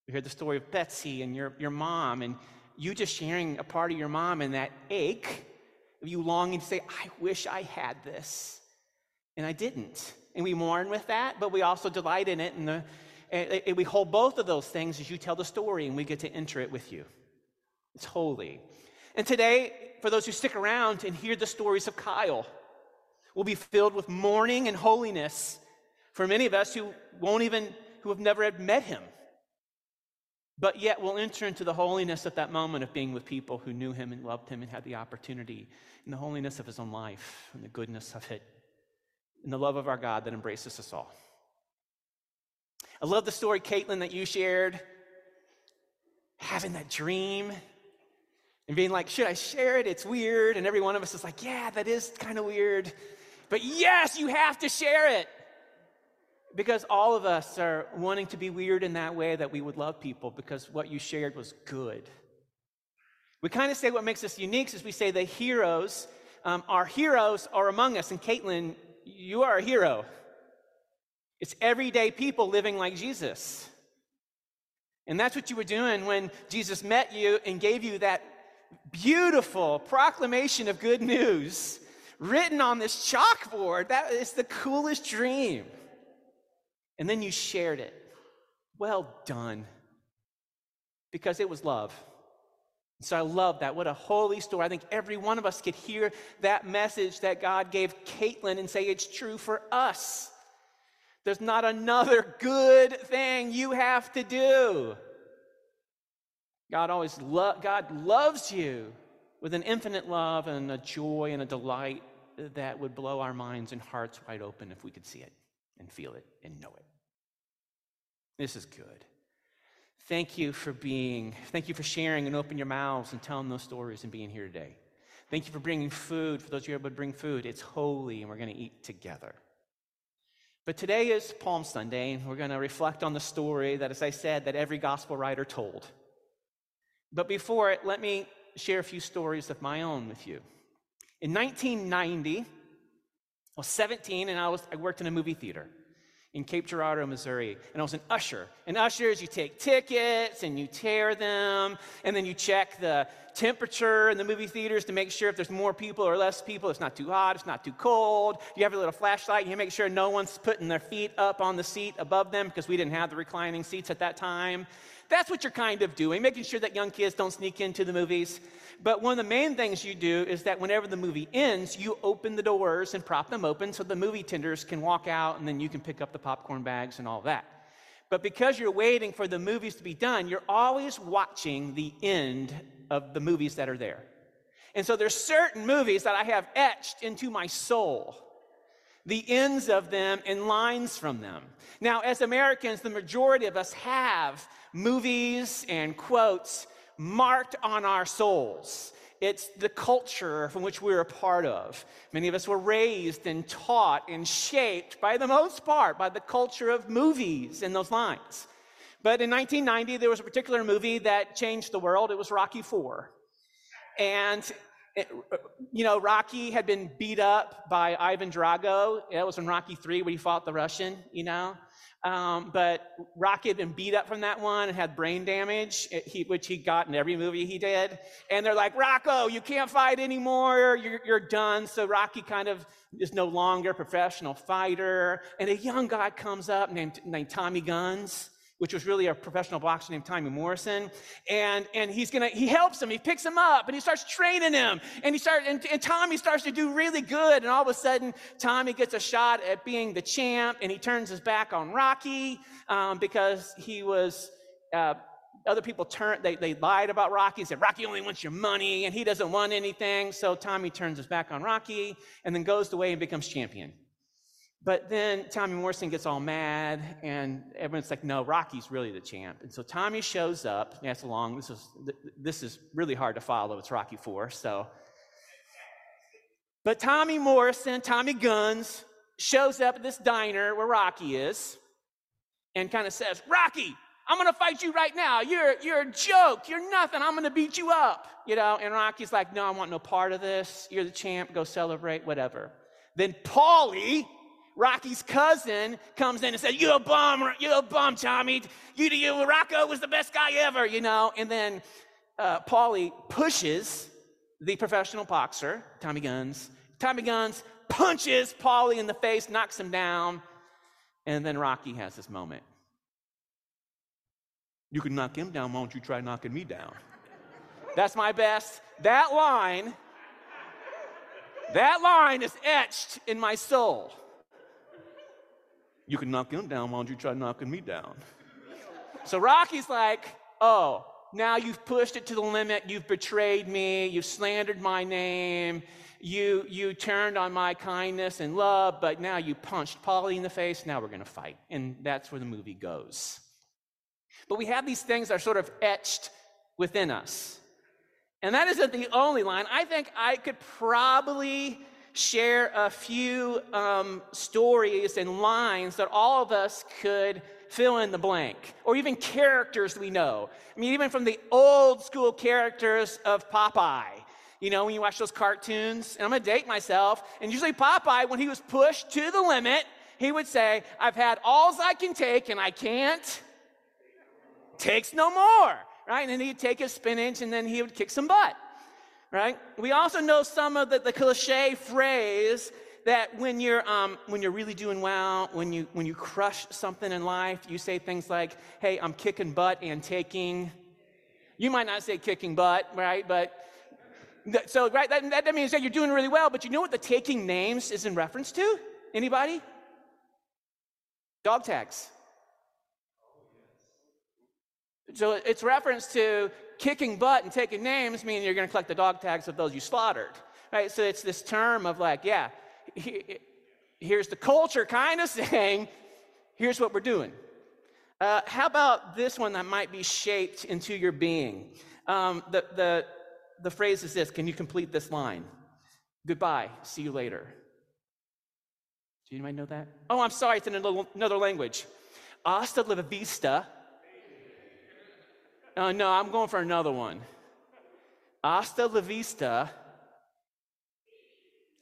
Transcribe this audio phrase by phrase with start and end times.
[0.07, 2.35] We heard the story of Betsy and your, your mom, and
[2.77, 5.45] you just sharing a part of your mom and that ache
[6.01, 8.59] of you longing to say, I wish I had this.
[9.35, 10.13] And I didn't.
[10.35, 12.53] And we mourn with that, but we also delight in it.
[12.53, 12.83] And, the,
[13.31, 16.19] and we hold both of those things as you tell the story, and we get
[16.19, 17.05] to enter it with you.
[17.95, 18.61] It's holy.
[19.15, 22.45] And today, for those who stick around and hear the stories of Kyle,
[23.33, 25.57] will be filled with mourning and holiness
[26.13, 29.01] for many of us who won't even, who have never met him
[30.57, 33.73] but yet we'll enter into the holiness of that moment of being with people who
[33.73, 35.67] knew him and loved him and had the opportunity
[36.05, 38.41] in the holiness of his own life and the goodness of it
[39.43, 41.13] and the love of our God that embraces us all.
[43.01, 44.79] I love the story, Caitlin, that you shared,
[46.37, 47.51] having that dream
[48.67, 49.87] and being like, should I share it?
[49.87, 50.57] It's weird.
[50.57, 52.91] And every one of us is like, yeah, that is kind of weird.
[53.49, 55.27] But yes, you have to share it
[56.55, 59.77] because all of us are wanting to be weird in that way that we would
[59.77, 62.09] love people because what you shared was good.
[63.41, 66.07] We kind of say what makes us unique is we say the heroes,
[66.45, 68.11] um, our heroes are among us.
[68.11, 70.05] And Caitlin, you are a hero.
[71.41, 73.69] It's everyday people living like Jesus.
[75.07, 78.23] And that's what you were doing when Jesus met you and gave you that
[78.91, 81.79] beautiful proclamation of good news
[82.17, 83.89] written on this chalkboard.
[83.89, 85.65] That is the coolest dream.
[86.97, 87.93] And then you shared it.
[88.77, 89.65] Well done.
[91.11, 91.93] Because it was love.
[93.01, 93.75] So I love that.
[93.75, 94.65] What a holy story.
[94.65, 98.69] I think every one of us could hear that message that God gave Caitlin and
[98.69, 100.31] say it's true for us.
[101.25, 104.95] There's not another good thing you have to do.
[106.71, 108.93] God always lo- God loves you
[109.41, 112.01] with an infinite love and a joy and a delight
[112.37, 115.31] that would blow our minds and hearts wide open if we could see it
[115.79, 116.85] and feel it and know it.
[118.37, 119.05] This is good.
[120.07, 123.63] Thank you for being, thank you for sharing and opening your mouths and telling those
[123.63, 124.75] stories and being here today.
[125.31, 126.41] Thank you for bringing food.
[126.41, 128.83] For those who are able to bring food, it's holy and we're going to eat
[128.83, 129.33] together.
[130.65, 134.01] But today is Palm Sunday, and we're going to reflect on the story that, as
[134.01, 135.85] I said, that every gospel writer told.
[137.13, 140.41] But before it, let me share a few stories of my own with you.
[141.21, 142.45] In 1990,
[143.57, 145.67] I was 17, and I, was, I worked in a movie theater
[146.33, 148.49] in Cape Girardeau, Missouri, and I was an usher.
[148.67, 154.09] And ushers, you take tickets and you tear them, and then you check the temperature
[154.09, 156.81] in the movie theaters to make sure if there's more people or less people, it's
[156.81, 158.39] not too hot, it's not too cold.
[158.57, 161.39] You have a little flashlight, and you make sure no one's putting their feet up
[161.39, 164.67] on the seat above them because we didn't have the reclining seats at that time.
[165.07, 167.93] That's what you're kind of doing, making sure that young kids don't sneak into the
[167.93, 168.41] movies.
[168.81, 171.97] But one of the main things you do is that whenever the movie ends, you
[172.03, 175.47] open the doors and prop them open so the movie tenders can walk out and
[175.47, 177.45] then you can pick up the popcorn bags and all that.
[178.09, 182.53] But because you're waiting for the movies to be done, you're always watching the end
[182.89, 184.03] of the movies that are there.
[184.75, 188.21] And so there's certain movies that I have etched into my soul
[189.05, 191.43] the ends of them and lines from them.
[191.79, 196.65] Now, as Americans, the majority of us have movies and quotes
[196.97, 198.93] marked on our souls.
[199.21, 201.85] It's the culture from which we're a part of.
[202.11, 206.19] Many of us were raised and taught and shaped, by the most part, by the
[206.19, 208.47] culture of movies and those lines.
[209.01, 212.11] But in 1990, there was a particular movie that changed the world.
[212.11, 213.05] It was Rocky IV.
[213.97, 214.43] And,
[214.95, 215.07] it,
[215.71, 219.01] you know, Rocky had been beat up by Ivan Drago.
[219.11, 221.55] That was in Rocky III when he fought the Russian, you know.
[222.05, 226.01] Um, but Rocky had been beat up from that one and had brain damage, eh,
[226.05, 227.97] he, which he got in every movie he did.
[228.29, 230.77] And they're like, Rocco, you can't fight anymore.
[230.77, 231.65] You're, you're done.
[231.65, 232.63] So Rocky kind of
[232.99, 235.23] is no longer a professional fighter.
[235.39, 238.29] And a young guy comes up named, named Tommy Guns
[238.65, 240.89] which was really a professional boxer named Tommy Morrison.
[241.29, 244.53] And, and he's gonna, he helps him, he picks him up, and he starts training
[244.53, 244.81] him.
[245.03, 247.43] And he starts, and, and Tommy starts to do really good.
[247.43, 250.79] And all of a sudden, Tommy gets a shot at being the champ, and he
[250.79, 254.31] turns his back on Rocky um, because he was.
[254.73, 254.95] Uh,
[255.45, 258.85] other people turned they, they lied about rocky and said rocky only wants your money
[258.85, 262.73] and he doesn't want anything so tommy turns his back on rocky and then goes
[262.73, 263.71] away and becomes champion
[264.65, 269.37] but then Tommy Morrison gets all mad, and everyone's like, "No, Rocky's really the champ."
[269.43, 270.81] And so Tommy shows up.
[270.81, 271.35] That's long.
[271.35, 271.67] This is
[272.17, 273.59] this is really hard to follow.
[273.59, 274.31] It's Rocky Four.
[274.31, 274.65] So,
[276.63, 278.83] but Tommy Morrison, Tommy Guns,
[279.19, 281.57] shows up at this diner where Rocky is,
[282.55, 285.21] and kind of says, "Rocky, I'm gonna fight you right now.
[285.21, 286.49] You're you're a joke.
[286.49, 287.03] You're nothing.
[287.03, 288.57] I'm gonna beat you up." You know.
[288.59, 290.67] And Rocky's like, "No, I want no part of this.
[290.71, 291.33] You're the champ.
[291.35, 292.03] Go celebrate.
[292.03, 292.51] Whatever."
[292.95, 294.07] Then Paulie
[294.55, 298.41] Rocky's cousin comes in and says, "You a bum, you a bum, Tommy.
[298.75, 301.61] You, you, Rocco was the best guy ever, you know." And then
[302.17, 303.89] uh, Paulie pushes
[304.39, 306.49] the professional boxer, Tommy Guns.
[306.79, 310.21] Tommy Guns punches Paulie in the face, knocks him down,
[311.05, 312.43] and then Rocky has this moment.
[314.71, 315.53] You can knock him down.
[315.53, 316.73] Why don't you try knocking me down?
[317.75, 318.61] That's my best.
[318.81, 319.73] That line,
[321.53, 323.93] that line is etched in my soul.
[325.87, 326.71] You can knock him down.
[326.71, 327.95] Why don't you try knocking me down?
[329.05, 330.07] So Rocky's like,
[330.41, 332.63] oh, now you've pushed it to the limit.
[332.67, 333.87] You've betrayed me.
[333.87, 335.61] You've slandered my name.
[335.99, 340.29] You, you turned on my kindness and love, but now you punched Paulie in the
[340.29, 340.65] face.
[340.65, 341.37] Now we're going to fight.
[341.49, 343.19] And that's where the movie goes.
[344.27, 346.09] But we have these things that are sort of etched
[346.57, 347.39] within us.
[348.21, 349.45] And that isn't the only line.
[349.51, 351.59] I think I could probably
[351.95, 357.97] share a few um, stories and lines that all of us could fill in the
[357.97, 360.29] blank, or even characters we know.
[360.55, 364.01] I mean, even from the old school characters of Popeye.
[364.41, 368.09] You know, when you watch those cartoons, and I'm gonna date myself, and usually Popeye,
[368.09, 369.63] when he was pushed to the limit,
[369.97, 373.21] he would say, I've had alls I can take, and I can't
[374.57, 375.55] takes no more,
[375.87, 376.01] right?
[376.01, 378.35] And then he'd take his spinach and then he would kick some butt,
[379.15, 379.37] right?
[379.57, 382.51] We also know some of the, the cliche phrase
[382.85, 386.91] that when you're um, when you're really doing well, when you when you crush something
[386.91, 390.51] in life, you say things like, "Hey, I'm kicking butt and taking."
[391.37, 393.07] You might not say kicking butt, right?
[393.07, 393.31] But
[394.47, 396.29] so right, that, that means that you're doing really well.
[396.29, 398.59] But you know what the taking names is in reference to?
[398.93, 399.41] Anybody?
[401.23, 401.89] Dog tags.
[404.93, 406.31] So it's reference to
[406.65, 409.53] kicking butt and taking names, meaning you're going to collect the dog tags of those
[409.53, 410.15] you slaughtered.
[410.51, 410.71] Right?
[410.71, 412.29] So it's this term of like, yeah,
[413.79, 415.67] here's the culture kind of saying,
[416.35, 417.11] here's what we're doing.
[418.01, 421.51] Uh, how about this one that might be shaped into your being?
[421.85, 422.85] Um, the, the,
[423.43, 425.23] the phrase is this Can you complete this line?
[426.07, 427.27] Goodbye, see you later.
[429.07, 429.67] Do you might know that?
[429.87, 431.65] Oh, I'm sorry, it's in another language.
[432.25, 433.45] Hasta la vista,
[435.57, 437.01] uh, no, I'm going for another one.
[438.23, 439.51] Hasta la vista.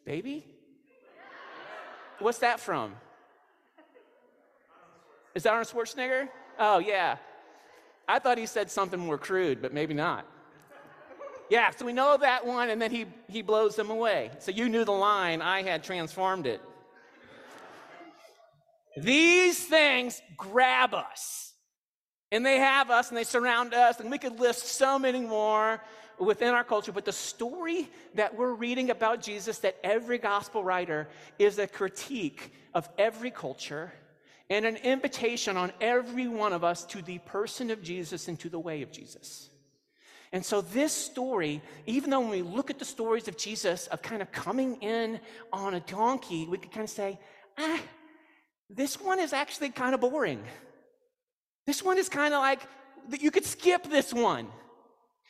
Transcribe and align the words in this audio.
Baby? 0.06 0.46
What's 2.20 2.40
that 2.40 2.60
from? 2.60 2.96
Is 5.36 5.44
that 5.44 5.52
Arnold 5.52 5.68
Schwarzenegger? 5.68 6.30
Oh, 6.60 6.80
yeah. 6.80 7.18
I 8.08 8.20
thought 8.20 8.38
he 8.38 8.46
said 8.46 8.70
something 8.70 9.00
more 9.00 9.18
crude, 9.18 9.62
but 9.62 9.74
maybe 9.74 9.94
not. 9.94 10.26
Yeah, 11.50 11.70
so 11.72 11.86
we 11.86 11.94
know 11.94 12.18
that 12.18 12.46
one, 12.46 12.70
and 12.70 12.82
then 12.82 12.92
he, 12.92 13.06
he 13.28 13.42
blows 13.42 13.76
them 13.76 13.90
away. 13.90 14.32
So 14.40 14.52
you 14.52 14.70
knew 14.70 14.86
the 14.86 14.92
line, 14.92 15.42
I 15.42 15.62
had 15.62 15.84
transformed 15.84 16.48
it. 16.48 16.62
These 18.96 19.66
things 19.66 20.22
grab 20.38 20.94
us. 20.94 21.53
And 22.34 22.44
they 22.44 22.58
have 22.58 22.90
us 22.90 23.10
and 23.10 23.18
they 23.18 23.24
surround 23.24 23.76
us, 23.76 24.00
and 24.00 24.10
we 24.10 24.18
could 24.18 24.40
list 24.40 24.66
so 24.66 24.98
many 24.98 25.22
more 25.22 25.80
within 26.18 26.56
our 26.56 26.64
culture. 26.64 26.92
But 26.92 27.06
the 27.06 27.12
story 27.12 27.88
that 28.16 28.36
we're 28.36 28.56
reading 28.56 28.90
about 28.90 29.22
Jesus, 29.22 29.60
that 29.60 29.78
every 29.84 30.18
gospel 30.18 30.64
writer 30.64 31.08
is 31.38 31.60
a 31.60 31.68
critique 31.68 32.52
of 32.74 32.90
every 32.98 33.30
culture 33.30 33.94
and 34.50 34.66
an 34.66 34.78
invitation 34.78 35.58
on 35.58 35.72
every 35.80 36.28
one 36.28 36.54
of 36.54 36.64
us 36.64 36.84
to 36.86 37.04
the 37.04 37.20
person 37.20 37.70
of 37.70 37.84
Jesus 37.84 38.28
and 38.28 38.40
to 38.40 38.50
the 38.50 38.60
way 38.60 38.82
of 38.82 38.92
Jesus. 38.92 39.52
And 40.32 40.44
so, 40.44 40.62
this 40.62 40.92
story, 40.92 41.62
even 41.86 42.10
though 42.10 42.22
when 42.22 42.32
we 42.32 42.42
look 42.42 42.72
at 42.72 42.80
the 42.80 42.86
stories 42.86 43.28
of 43.28 43.38
Jesus, 43.38 43.86
of 43.86 44.02
kind 44.02 44.24
of 44.24 44.32
coming 44.32 44.78
in 44.82 45.20
on 45.52 45.76
a 45.76 45.82
donkey, 45.82 46.48
we 46.48 46.58
could 46.58 46.72
kind 46.72 46.86
of 46.86 46.90
say, 46.90 47.20
ah, 47.60 47.80
this 48.72 49.00
one 49.00 49.20
is 49.20 49.34
actually 49.34 49.70
kind 49.70 49.94
of 49.94 50.02
boring. 50.02 50.44
This 51.66 51.84
one 51.84 51.98
is 51.98 52.10
kind 52.10 52.34
of 52.34 52.40
like, 52.42 52.62
you 53.20 53.32
could 53.32 53.46
skip 53.46 53.90
this 53.90 54.14
one. 54.14 54.48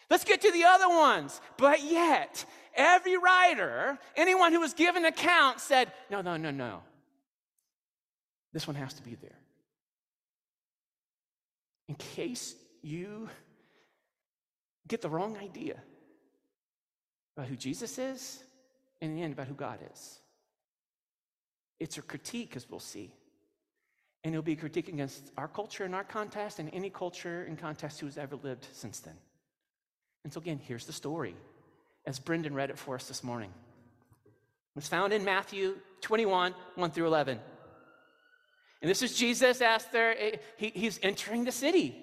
Let's 0.09 0.23
get 0.23 0.41
to 0.41 0.51
the 0.51 0.63
other 0.63 0.89
ones. 0.89 1.39
But 1.57 1.83
yet, 1.83 2.45
every 2.75 3.17
writer, 3.17 3.97
anyone 4.15 4.53
who 4.53 4.59
was 4.59 4.73
given 4.73 5.05
account 5.05 5.59
said, 5.59 5.91
no, 6.09 6.21
no, 6.21 6.37
no, 6.37 6.51
no. 6.51 6.81
This 8.51 8.67
one 8.67 8.75
has 8.75 8.93
to 8.95 9.03
be 9.03 9.15
there. 9.15 9.39
In 11.87 11.95
case 11.95 12.55
you 12.81 13.29
get 14.87 15.01
the 15.01 15.09
wrong 15.09 15.37
idea 15.37 15.77
about 17.35 17.47
who 17.47 17.55
Jesus 17.55 17.97
is, 17.97 18.43
and 19.01 19.11
in 19.11 19.17
the 19.17 19.23
end, 19.23 19.33
about 19.33 19.47
who 19.47 19.55
God 19.55 19.79
is. 19.91 20.19
It's 21.79 21.97
a 21.97 22.01
critique, 22.01 22.55
as 22.55 22.69
we'll 22.69 22.79
see. 22.79 23.11
And 24.23 24.33
it'll 24.33 24.43
be 24.43 24.53
a 24.53 24.57
critique 24.57 24.87
against 24.87 25.31
our 25.37 25.47
culture 25.47 25.83
and 25.83 25.93
our 25.93 26.03
context 26.03 26.59
and 26.59 26.69
any 26.73 26.89
culture 26.89 27.43
and 27.43 27.57
context 27.57 27.99
who 27.99 28.05
has 28.05 28.17
ever 28.17 28.37
lived 28.37 28.67
since 28.71 28.99
then. 28.99 29.15
And 30.23 30.31
so, 30.31 30.39
again, 30.39 30.59
here's 30.63 30.85
the 30.85 30.93
story 30.93 31.35
as 32.05 32.19
Brendan 32.19 32.53
read 32.53 32.69
it 32.69 32.77
for 32.77 32.95
us 32.95 33.07
this 33.07 33.23
morning. 33.23 33.51
It's 34.75 34.87
found 34.87 35.13
in 35.13 35.23
Matthew 35.23 35.75
21, 36.01 36.55
1 36.75 36.91
through 36.91 37.07
11. 37.07 37.39
And 38.81 38.89
this 38.89 39.01
is 39.01 39.15
Jesus 39.15 39.61
after 39.61 40.15
eh, 40.17 40.37
he, 40.57 40.71
he's 40.73 40.99
entering 41.03 41.43
the 41.43 41.51
city. 41.51 41.95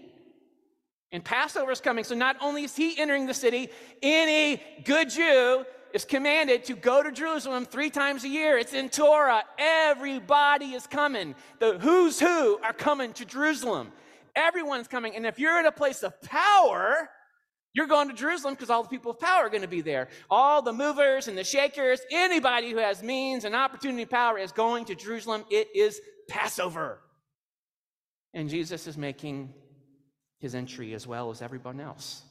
And 1.13 1.25
Passover 1.25 1.73
is 1.73 1.81
coming. 1.81 2.05
So 2.05 2.15
not 2.15 2.37
only 2.41 2.65
is 2.65 2.77
he 2.77 2.99
entering 2.99 3.27
the 3.27 3.35
city, 3.35 3.69
any 4.03 4.63
good 4.85 5.11
Jew 5.11 5.65
is 5.95 6.05
commanded 6.05 6.65
to 6.65 6.75
go 6.75 7.03
to 7.03 7.13
Jerusalem 7.13 7.65
three 7.65 7.91
times 7.91 8.25
a 8.25 8.29
year. 8.29 8.59
It's 8.59 8.73
in 8.73 8.89
Torah. 8.89 9.45
Everybody 9.59 10.73
is 10.73 10.87
coming. 10.87 11.35
The 11.59 11.79
who's 11.79 12.19
who 12.21 12.59
are 12.59 12.73
coming 12.73 13.13
to 13.15 13.25
Jerusalem. 13.25 13.93
Everyone's 14.37 14.89
coming. 14.89 15.17
And 15.17 15.27
if 15.27 15.39
you're 15.39 15.59
in 15.59 15.67
a 15.67 15.73
place 15.73 16.03
of 16.03 16.21
power, 16.23 17.09
you're 17.73 17.87
going 17.87 18.09
to 18.09 18.15
Jerusalem 18.15 18.55
because 18.55 18.71
all 18.71 18.83
the 18.83 18.89
people 18.89 19.13
of 19.13 19.21
power 19.21 19.47
are 19.47 19.49
going 19.49 19.63
to 19.63 19.69
be 19.69 19.81
there. 19.81 20.09
All 20.29 20.63
the 20.63 20.73
movers 20.73 21.29
and 21.29 21.37
the 21.37 21.45
shakers, 21.45 22.01
anybody 22.11 22.71
who 22.71 22.79
has 22.79 23.03
means 23.03 23.45
and 23.45 23.55
opportunity 23.55 24.03
and 24.03 24.11
power 24.11 24.39
is 24.39 24.53
going 24.53 24.87
to 24.87 24.95
Jerusalem. 24.95 25.45
It 25.51 25.69
is 25.75 26.01
Passover. 26.29 27.01
And 28.35 28.49
Jesus 28.49 28.87
is 28.87 28.97
making 28.97 29.55
his 30.39 30.55
entry 30.55 30.95
as 30.95 31.07
well 31.07 31.31
as 31.31 31.43
everyone 31.43 31.81
else. 31.81 32.23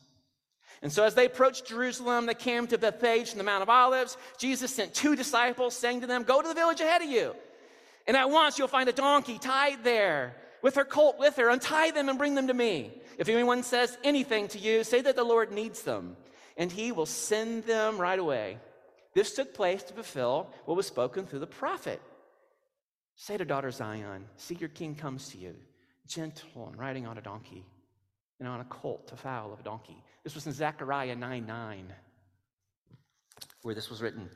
And 0.82 0.92
so, 0.92 1.04
as 1.04 1.14
they 1.14 1.26
approached 1.26 1.68
Jerusalem, 1.68 2.26
they 2.26 2.34
came 2.34 2.66
to 2.68 2.78
Bethphage 2.78 3.32
and 3.32 3.40
the 3.40 3.44
Mount 3.44 3.64
of 3.64 3.70
Olives. 3.70 4.18
Jesus 4.38 4.74
sent 4.74 4.94
two 4.94 5.16
disciples, 5.16 5.76
saying 5.76 6.02
to 6.02 6.08
them, 6.08 6.24
Go 6.24 6.42
to 6.42 6.48
the 6.48 6.54
village 6.54 6.80
ahead 6.80 7.02
of 7.02 7.10
you. 7.10 7.36
And 8.08 8.16
at 8.16 8.30
once 8.30 8.58
you'll 8.58 8.70
find 8.70 8.88
a 8.88 8.94
donkey 8.94 9.38
tied 9.38 9.84
there 9.84 10.36
with 10.62 10.76
her 10.76 10.86
colt 10.86 11.20
with 11.20 11.36
her. 11.36 11.50
Untie 11.50 11.92
them 11.92 12.10
and 12.10 12.18
bring 12.18 12.36
them 12.36 12.48
to 12.48 12.54
me. 12.54 12.92
If 13.18 13.28
anyone 13.28 13.64
says 13.64 13.98
anything 14.04 14.48
to 14.50 14.58
you, 14.58 14.84
say 14.84 15.02
that 15.02 15.18
the 15.18 15.24
Lord 15.24 15.52
needs 15.52 15.84
them, 15.84 16.16
and 16.56 16.72
he 16.72 16.94
will 16.94 17.06
send 17.06 17.66
them 17.66 17.98
right 17.98 18.18
away. 18.18 18.58
This 19.14 19.34
took 19.34 19.54
place 19.54 19.84
to 19.84 19.94
fulfill 19.94 20.50
what 20.66 20.78
was 20.78 20.88
spoken 20.88 21.26
through 21.26 21.40
the 21.40 21.48
prophet. 21.48 22.02
Say 23.16 23.36
to 23.36 23.44
daughter 23.44 23.72
Zion, 23.72 24.26
See, 24.38 24.56
your 24.56 24.70
king 24.70 24.96
comes 24.96 25.30
to 25.30 25.38
you, 25.38 25.56
gentle 26.08 26.68
and 26.68 26.80
riding 26.80 27.06
on 27.06 27.18
a 27.18 27.22
donkey, 27.22 27.66
and 28.40 28.48
on 28.48 28.62
a 28.62 28.66
colt, 28.66 29.12
a 29.14 29.18
foal 29.18 29.52
of 29.52 29.60
a 29.60 29.64
donkey. 29.64 30.02
This 30.24 30.36
was 30.36 30.46
in 30.46 30.54
Zechariah 30.54 31.16
9 31.16 31.46
9, 31.46 31.94
where 33.62 33.76
this 33.76 33.90
was 33.90 34.02
written. 34.02 34.30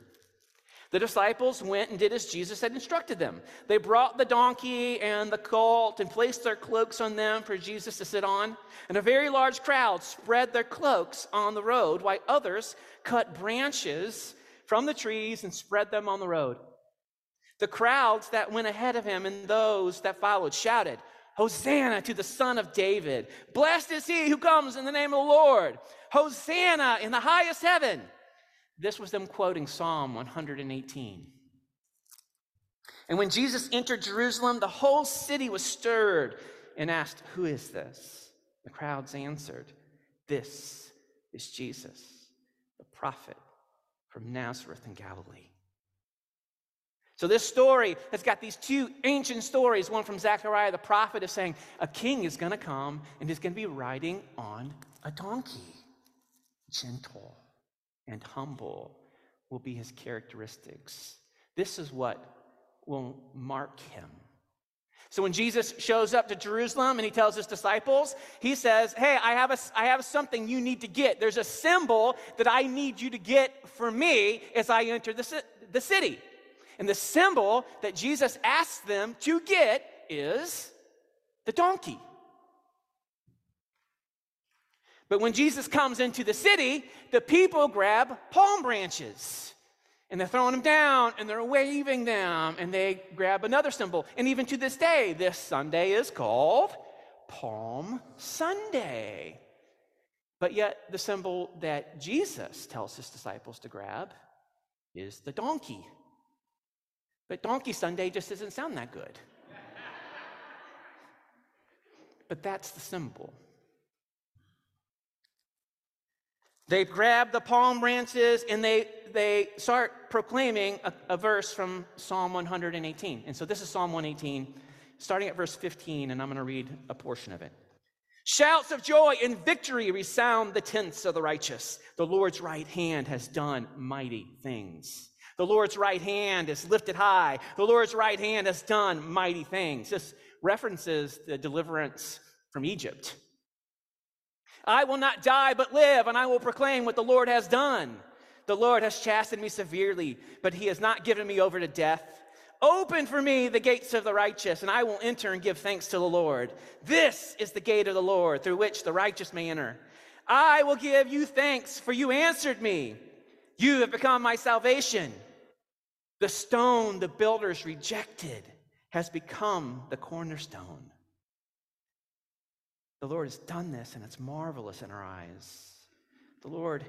The 0.94 1.00
disciples 1.00 1.60
went 1.60 1.90
and 1.90 1.98
did 1.98 2.12
as 2.12 2.26
Jesus 2.26 2.60
had 2.60 2.70
instructed 2.70 3.18
them. 3.18 3.42
They 3.66 3.78
brought 3.78 4.16
the 4.16 4.24
donkey 4.24 5.00
and 5.00 5.28
the 5.28 5.38
colt 5.38 5.98
and 5.98 6.08
placed 6.08 6.44
their 6.44 6.54
cloaks 6.54 7.00
on 7.00 7.16
them 7.16 7.42
for 7.42 7.58
Jesus 7.58 7.98
to 7.98 8.04
sit 8.04 8.22
on. 8.22 8.56
And 8.88 8.96
a 8.96 9.02
very 9.02 9.28
large 9.28 9.60
crowd 9.64 10.04
spread 10.04 10.52
their 10.52 10.62
cloaks 10.62 11.26
on 11.32 11.54
the 11.54 11.64
road, 11.64 12.00
while 12.00 12.20
others 12.28 12.76
cut 13.02 13.34
branches 13.34 14.36
from 14.66 14.86
the 14.86 14.94
trees 14.94 15.42
and 15.42 15.52
spread 15.52 15.90
them 15.90 16.08
on 16.08 16.20
the 16.20 16.28
road. 16.28 16.58
The 17.58 17.66
crowds 17.66 18.28
that 18.30 18.52
went 18.52 18.66
ahead 18.68 18.94
of 18.94 19.04
him 19.04 19.26
and 19.26 19.48
those 19.48 20.00
that 20.02 20.20
followed 20.20 20.54
shouted, 20.54 21.00
Hosanna 21.34 22.00
to 22.02 22.14
the 22.14 22.22
Son 22.22 22.58
of 22.58 22.72
David. 22.72 23.28
Blessed 23.52 23.90
is 23.90 24.06
he 24.06 24.28
who 24.28 24.38
comes 24.38 24.76
in 24.76 24.84
the 24.84 24.92
name 24.92 25.12
of 25.12 25.18
the 25.18 25.32
Lord. 25.32 25.78
Hosanna 26.10 26.98
in 27.02 27.10
the 27.10 27.20
highest 27.20 27.62
heaven. 27.62 28.00
This 28.78 28.98
was 28.98 29.10
them 29.10 29.26
quoting 29.26 29.66
Psalm 29.66 30.14
118. 30.14 31.26
And 33.08 33.18
when 33.18 33.30
Jesus 33.30 33.68
entered 33.72 34.02
Jerusalem, 34.02 34.60
the 34.60 34.68
whole 34.68 35.04
city 35.04 35.48
was 35.48 35.62
stirred 35.62 36.36
and 36.76 36.90
asked, 36.90 37.22
Who 37.34 37.44
is 37.44 37.70
this? 37.70 38.30
The 38.64 38.70
crowds 38.70 39.14
answered, 39.14 39.66
This 40.26 40.90
is 41.32 41.50
Jesus, 41.50 42.00
the 42.78 42.84
prophet 42.84 43.36
from 44.08 44.32
Nazareth 44.32 44.82
in 44.86 44.94
Galilee. 44.94 45.50
So, 47.16 47.28
this 47.28 47.46
story 47.46 47.96
has 48.10 48.22
got 48.22 48.40
these 48.40 48.56
two 48.56 48.90
ancient 49.04 49.44
stories. 49.44 49.88
One 49.88 50.02
from 50.02 50.18
Zechariah 50.18 50.72
the 50.72 50.78
prophet 50.78 51.22
is 51.22 51.30
saying, 51.30 51.54
A 51.78 51.86
king 51.86 52.24
is 52.24 52.36
going 52.36 52.52
to 52.52 52.58
come 52.58 53.02
and 53.20 53.28
he's 53.28 53.38
going 53.38 53.52
to 53.52 53.56
be 53.56 53.66
riding 53.66 54.22
on 54.36 54.74
a 55.04 55.10
donkey. 55.10 55.74
Gentle 56.70 57.36
and 58.08 58.22
humble 58.22 58.98
will 59.48 59.60
be 59.60 59.74
his 59.74 59.92
characteristics. 59.92 61.16
This 61.56 61.78
is 61.78 61.92
what 61.92 62.24
will 62.86 63.16
mark 63.32 63.78
him. 63.78 64.10
So 65.10 65.22
when 65.22 65.32
Jesus 65.32 65.74
shows 65.78 66.12
up 66.12 66.26
to 66.26 66.34
Jerusalem 66.34 66.98
and 66.98 67.04
he 67.04 67.10
tells 67.12 67.36
his 67.36 67.46
disciples, 67.46 68.16
he 68.40 68.56
says, 68.56 68.92
Hey, 68.94 69.16
I 69.22 69.34
have, 69.34 69.52
a, 69.52 69.58
I 69.76 69.84
have 69.84 70.04
something 70.04 70.48
you 70.48 70.60
need 70.60 70.80
to 70.80 70.88
get. 70.88 71.20
There's 71.20 71.36
a 71.36 71.44
symbol 71.44 72.16
that 72.36 72.50
I 72.50 72.62
need 72.62 73.00
you 73.00 73.10
to 73.10 73.18
get 73.18 73.68
for 73.68 73.92
me 73.92 74.42
as 74.56 74.68
I 74.68 74.82
enter 74.82 75.12
the, 75.12 75.44
the 75.70 75.80
city. 75.80 76.18
And 76.78 76.88
the 76.88 76.94
symbol 76.94 77.64
that 77.82 77.94
Jesus 77.94 78.38
asks 78.42 78.78
them 78.80 79.16
to 79.20 79.40
get 79.40 79.88
is 80.08 80.70
the 81.44 81.52
donkey. 81.52 81.98
But 85.08 85.20
when 85.20 85.32
Jesus 85.32 85.68
comes 85.68 86.00
into 86.00 86.24
the 86.24 86.34
city, 86.34 86.84
the 87.10 87.20
people 87.20 87.68
grab 87.68 88.16
palm 88.30 88.62
branches 88.62 89.54
and 90.10 90.20
they're 90.20 90.28
throwing 90.28 90.52
them 90.52 90.62
down 90.62 91.12
and 91.18 91.28
they're 91.28 91.44
waving 91.44 92.04
them 92.04 92.56
and 92.58 92.72
they 92.72 93.02
grab 93.14 93.44
another 93.44 93.70
symbol. 93.70 94.06
And 94.16 94.28
even 94.28 94.46
to 94.46 94.56
this 94.56 94.76
day, 94.76 95.14
this 95.16 95.38
Sunday 95.38 95.92
is 95.92 96.10
called 96.10 96.70
Palm 97.28 98.00
Sunday. 98.16 99.40
But 100.40 100.52
yet, 100.52 100.78
the 100.90 100.98
symbol 100.98 101.50
that 101.60 102.00
Jesus 102.00 102.66
tells 102.66 102.96
his 102.96 103.08
disciples 103.08 103.58
to 103.60 103.68
grab 103.68 104.10
is 104.94 105.20
the 105.20 105.32
donkey. 105.32 105.86
But 107.34 107.42
Donkey 107.42 107.72
Sunday 107.72 108.10
just 108.10 108.28
doesn't 108.28 108.52
sound 108.52 108.76
that 108.76 108.92
good. 108.92 109.18
but 112.28 112.44
that's 112.44 112.70
the 112.70 112.78
symbol. 112.78 113.32
They 116.68 116.84
grab 116.84 117.32
the 117.32 117.40
palm 117.40 117.80
branches 117.80 118.44
and 118.48 118.62
they, 118.62 118.86
they 119.12 119.48
start 119.56 120.10
proclaiming 120.10 120.78
a, 120.84 120.92
a, 121.08 121.16
verse 121.16 121.52
from 121.52 121.84
Psalm 121.96 122.34
118. 122.34 123.24
And 123.26 123.34
so 123.34 123.44
this 123.44 123.60
is 123.60 123.68
Psalm 123.68 123.92
118, 123.92 124.54
starting 124.98 125.26
at 125.26 125.36
verse 125.36 125.56
15, 125.56 126.12
and 126.12 126.22
I'm 126.22 126.28
going 126.28 126.36
to 126.36 126.44
read 126.44 126.68
a 126.88 126.94
portion 126.94 127.32
of 127.32 127.42
it. 127.42 127.50
Shouts 128.22 128.70
of 128.70 128.80
joy 128.80 129.14
and 129.24 129.44
victory 129.44 129.90
resound 129.90 130.54
the 130.54 130.60
tents 130.60 131.04
of 131.04 131.14
the 131.14 131.22
righteous. 131.22 131.80
The 131.96 132.06
Lord's 132.06 132.40
right 132.40 132.68
hand 132.68 133.08
has 133.08 133.26
done 133.26 133.66
mighty 133.76 134.24
things. 134.44 135.10
The 135.36 135.46
Lord's 135.46 135.76
right 135.76 136.00
hand 136.00 136.48
is 136.48 136.68
lifted 136.68 136.94
high. 136.94 137.38
The 137.56 137.64
Lord's 137.64 137.94
right 137.94 138.18
hand 138.18 138.46
has 138.46 138.62
done 138.62 139.06
mighty 139.08 139.44
things. 139.44 139.90
This 139.90 140.14
references 140.42 141.18
the 141.26 141.36
deliverance 141.38 142.20
from 142.50 142.64
Egypt. 142.64 143.16
I 144.64 144.84
will 144.84 144.96
not 144.96 145.22
die 145.22 145.54
but 145.54 145.74
live, 145.74 146.06
and 146.06 146.16
I 146.16 146.26
will 146.26 146.40
proclaim 146.40 146.84
what 146.84 146.96
the 146.96 147.02
Lord 147.02 147.28
has 147.28 147.48
done. 147.48 147.96
The 148.46 148.56
Lord 148.56 148.82
has 148.82 149.00
chastened 149.00 149.42
me 149.42 149.48
severely, 149.48 150.18
but 150.42 150.54
he 150.54 150.66
has 150.66 150.80
not 150.80 151.04
given 151.04 151.26
me 151.26 151.40
over 151.40 151.58
to 151.58 151.68
death. 151.68 152.02
Open 152.62 153.04
for 153.06 153.20
me 153.20 153.48
the 153.48 153.60
gates 153.60 153.92
of 153.92 154.04
the 154.04 154.14
righteous, 154.14 154.62
and 154.62 154.70
I 154.70 154.84
will 154.84 154.98
enter 155.02 155.32
and 155.32 155.42
give 155.42 155.58
thanks 155.58 155.88
to 155.88 155.98
the 155.98 156.08
Lord. 156.08 156.52
This 156.84 157.34
is 157.38 157.52
the 157.52 157.60
gate 157.60 157.88
of 157.88 157.94
the 157.94 158.02
Lord 158.02 158.42
through 158.42 158.56
which 158.56 158.84
the 158.84 158.92
righteous 158.92 159.32
may 159.32 159.50
enter. 159.50 159.76
I 160.26 160.62
will 160.62 160.76
give 160.76 161.08
you 161.08 161.26
thanks, 161.26 161.78
for 161.78 161.92
you 161.92 162.10
answered 162.10 162.62
me. 162.62 162.96
You 163.56 163.80
have 163.80 163.90
become 163.90 164.22
my 164.22 164.36
salvation. 164.36 165.12
The 166.20 166.28
stone 166.28 167.00
the 167.00 167.08
builders 167.08 167.66
rejected 167.66 168.44
has 168.90 169.10
become 169.10 169.82
the 169.90 169.96
cornerstone. 169.96 170.90
The 173.00 173.08
Lord 173.08 173.26
has 173.26 173.38
done 173.38 173.72
this, 173.72 173.94
and 173.94 174.04
it's 174.04 174.18
marvelous 174.18 174.82
in 174.82 174.90
our 174.90 175.04
eyes. 175.04 175.72
The 176.42 176.48
Lord 176.48 176.84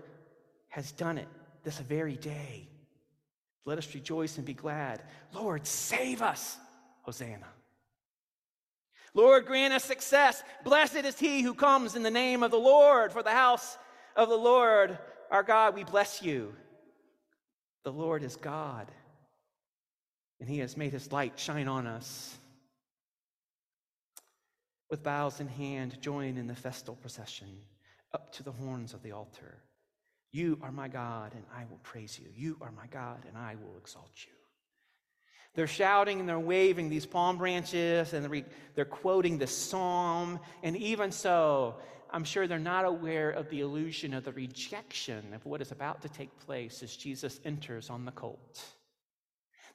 has 0.69 0.91
done 0.91 1.17
it 1.17 1.27
this 1.63 1.79
very 1.79 2.15
day. 2.15 2.69
Let 3.65 3.77
us 3.77 3.93
rejoice 3.93 4.37
and 4.37 4.45
be 4.45 4.53
glad. 4.53 5.01
Lord, 5.33 5.65
save 5.65 6.21
us. 6.21 6.57
Hosanna. 7.01 7.47
Lord, 9.13 9.45
grant 9.45 9.73
us 9.73 9.83
success. 9.83 10.43
Blessed 10.63 10.97
is 10.97 11.17
he 11.17 11.41
who 11.41 11.53
comes 11.53 11.95
in 11.95 12.03
the 12.03 12.11
name 12.11 12.43
of 12.43 12.51
the 12.51 12.57
Lord. 12.57 13.11
For 13.11 13.23
the 13.23 13.31
house 13.31 13.77
of 14.15 14.29
the 14.29 14.37
Lord, 14.37 14.97
our 15.31 15.43
God, 15.43 15.75
we 15.75 15.83
bless 15.83 16.21
you. 16.21 16.53
The 17.83 17.91
Lord 17.91 18.23
is 18.23 18.35
God 18.35 18.91
and 20.39 20.49
he 20.49 20.59
has 20.59 20.77
made 20.77 20.91
his 20.91 21.11
light 21.11 21.39
shine 21.39 21.67
on 21.67 21.87
us. 21.87 22.37
With 24.89 25.03
boughs 25.03 25.39
in 25.39 25.47
hand, 25.47 26.01
join 26.01 26.37
in 26.37 26.47
the 26.47 26.55
festal 26.55 26.95
procession 26.95 27.47
up 28.13 28.31
to 28.33 28.43
the 28.43 28.51
horns 28.51 28.93
of 28.93 29.01
the 29.01 29.11
altar. 29.11 29.57
You 30.31 30.59
are 30.61 30.71
my 30.71 30.87
God, 30.87 31.33
and 31.33 31.43
I 31.55 31.65
will 31.65 31.79
praise 31.83 32.19
you. 32.19 32.27
You 32.35 32.57
are 32.61 32.71
my 32.71 32.87
God, 32.87 33.25
and 33.27 33.37
I 33.37 33.55
will 33.55 33.77
exalt 33.77 34.11
you. 34.25 34.33
They're 35.55 35.67
shouting 35.67 36.19
and 36.19 36.27
they're 36.27 36.37
waving 36.37 36.89
these 36.89 37.05
palm 37.05 37.37
branches 37.37 38.13
and 38.13 38.43
they're 38.75 38.83
quoting 38.83 39.37
the 39.37 39.47
psalm. 39.47 40.41
And 40.63 40.75
even 40.75 41.13
so, 41.13 41.75
I'm 42.15 42.23
sure 42.23 42.47
they're 42.47 42.59
not 42.59 42.85
aware 42.85 43.29
of 43.29 43.49
the 43.49 43.59
illusion 43.59 44.13
of 44.13 44.23
the 44.23 44.31
rejection 44.31 45.33
of 45.33 45.45
what 45.45 45.59
is 45.61 45.73
about 45.73 46.01
to 46.03 46.07
take 46.07 46.29
place 46.45 46.81
as 46.81 46.95
Jesus 46.95 47.41
enters 47.43 47.89
on 47.89 48.05
the 48.05 48.11
colt. 48.13 48.63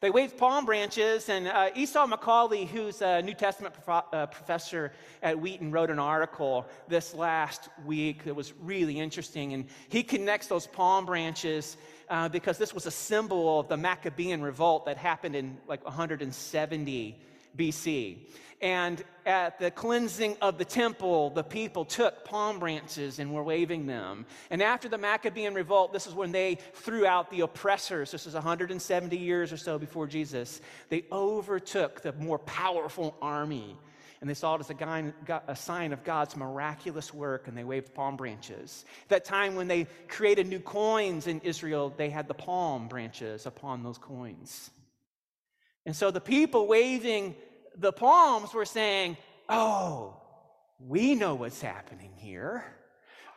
They 0.01 0.09
waved 0.09 0.39
palm 0.39 0.65
branches, 0.65 1.29
and 1.29 1.47
uh, 1.47 1.69
Esau 1.77 2.07
McCaulley, 2.07 2.67
who's 2.67 3.03
a 3.03 3.21
New 3.21 3.35
Testament 3.35 3.75
prof- 3.85 4.05
uh, 4.15 4.25
professor 4.25 4.91
at 5.23 5.39
Wheaton, 5.39 5.71
wrote 5.71 5.91
an 5.91 5.99
article 5.99 6.67
this 6.89 7.13
last 7.13 7.69
week 7.85 8.25
that 8.25 8.35
was 8.35 8.55
really 8.63 8.99
interesting. 8.99 9.53
And 9.53 9.67
he 9.91 10.03
connects 10.03 10.47
those 10.47 10.67
palm 10.67 11.05
branches 11.05 11.77
uh, 12.09 12.31
because 12.31 12.57
this 12.57 12.73
was 12.73 12.87
a 12.87 12.91
symbol 12.91 13.61
of 13.61 13.69
the 13.69 13.77
Maccabean 13.77 14.41
revolt 14.41 14.87
that 14.87 14.97
happened 14.97 15.37
in 15.37 15.59
like 15.69 15.85
170 15.85 17.21
BC. 17.55 18.19
And 18.61 19.03
at 19.25 19.59
the 19.59 19.71
cleansing 19.71 20.37
of 20.43 20.59
the 20.59 20.67
temple, 20.67 21.31
the 21.31 21.43
people 21.43 21.87
took 21.87 22.27
palm 22.27 22.59
branches 22.59 23.19
and 23.19 23.33
were 23.33 23.43
waving 23.43 23.87
them. 23.87 24.27
And 24.51 24.63
after 24.63 24.87
the 24.87 24.99
Maccabean 24.99 25.55
revolt, 25.55 25.95
this 25.95 26.07
is 26.07 26.13
when 26.13 26.31
they 26.31 26.59
threw 26.75 27.07
out 27.07 27.31
the 27.31 27.41
oppressors. 27.41 28.11
This 28.11 28.27
is 28.27 28.35
170 28.35 29.17
years 29.17 29.51
or 29.51 29.57
so 29.57 29.79
before 29.79 30.07
Jesus. 30.07 30.61
They 30.91 31.07
overtook 31.11 32.03
the 32.03 32.13
more 32.13 32.39
powerful 32.39 33.17
army. 33.23 33.79
And 34.21 34.29
they 34.29 34.35
saw 34.35 34.57
it 34.57 34.61
as 34.61 34.69
a, 34.69 35.43
a 35.49 35.57
sign 35.57 35.95
of 35.95 36.05
God's 36.05 36.37
miraculous 36.37 37.15
work, 37.15 37.49
and 37.49 37.57
they 37.57 37.65
waved 37.65 37.95
palm 37.95 38.17
branches. 38.17 38.85
At 39.05 39.09
that 39.09 39.25
time, 39.25 39.55
when 39.55 39.67
they 39.67 39.87
created 40.09 40.47
new 40.47 40.61
coins 40.61 41.27
in 41.27 41.41
Israel, 41.41 41.95
they 41.97 42.11
had 42.11 42.29
the 42.29 42.35
palm 42.35 42.89
branches 42.89 43.47
upon 43.47 43.83
those 43.83 43.97
coins. 43.97 44.71
And 45.87 45.97
so 45.97 46.11
the 46.11 46.21
people 46.21 46.67
waving 46.67 47.35
the 47.81 47.93
palms 47.93 48.53
were 48.53 48.65
saying, 48.65 49.17
Oh, 49.49 50.17
we 50.79 51.15
know 51.15 51.35
what's 51.35 51.61
happening 51.61 52.13
here. 52.17 52.65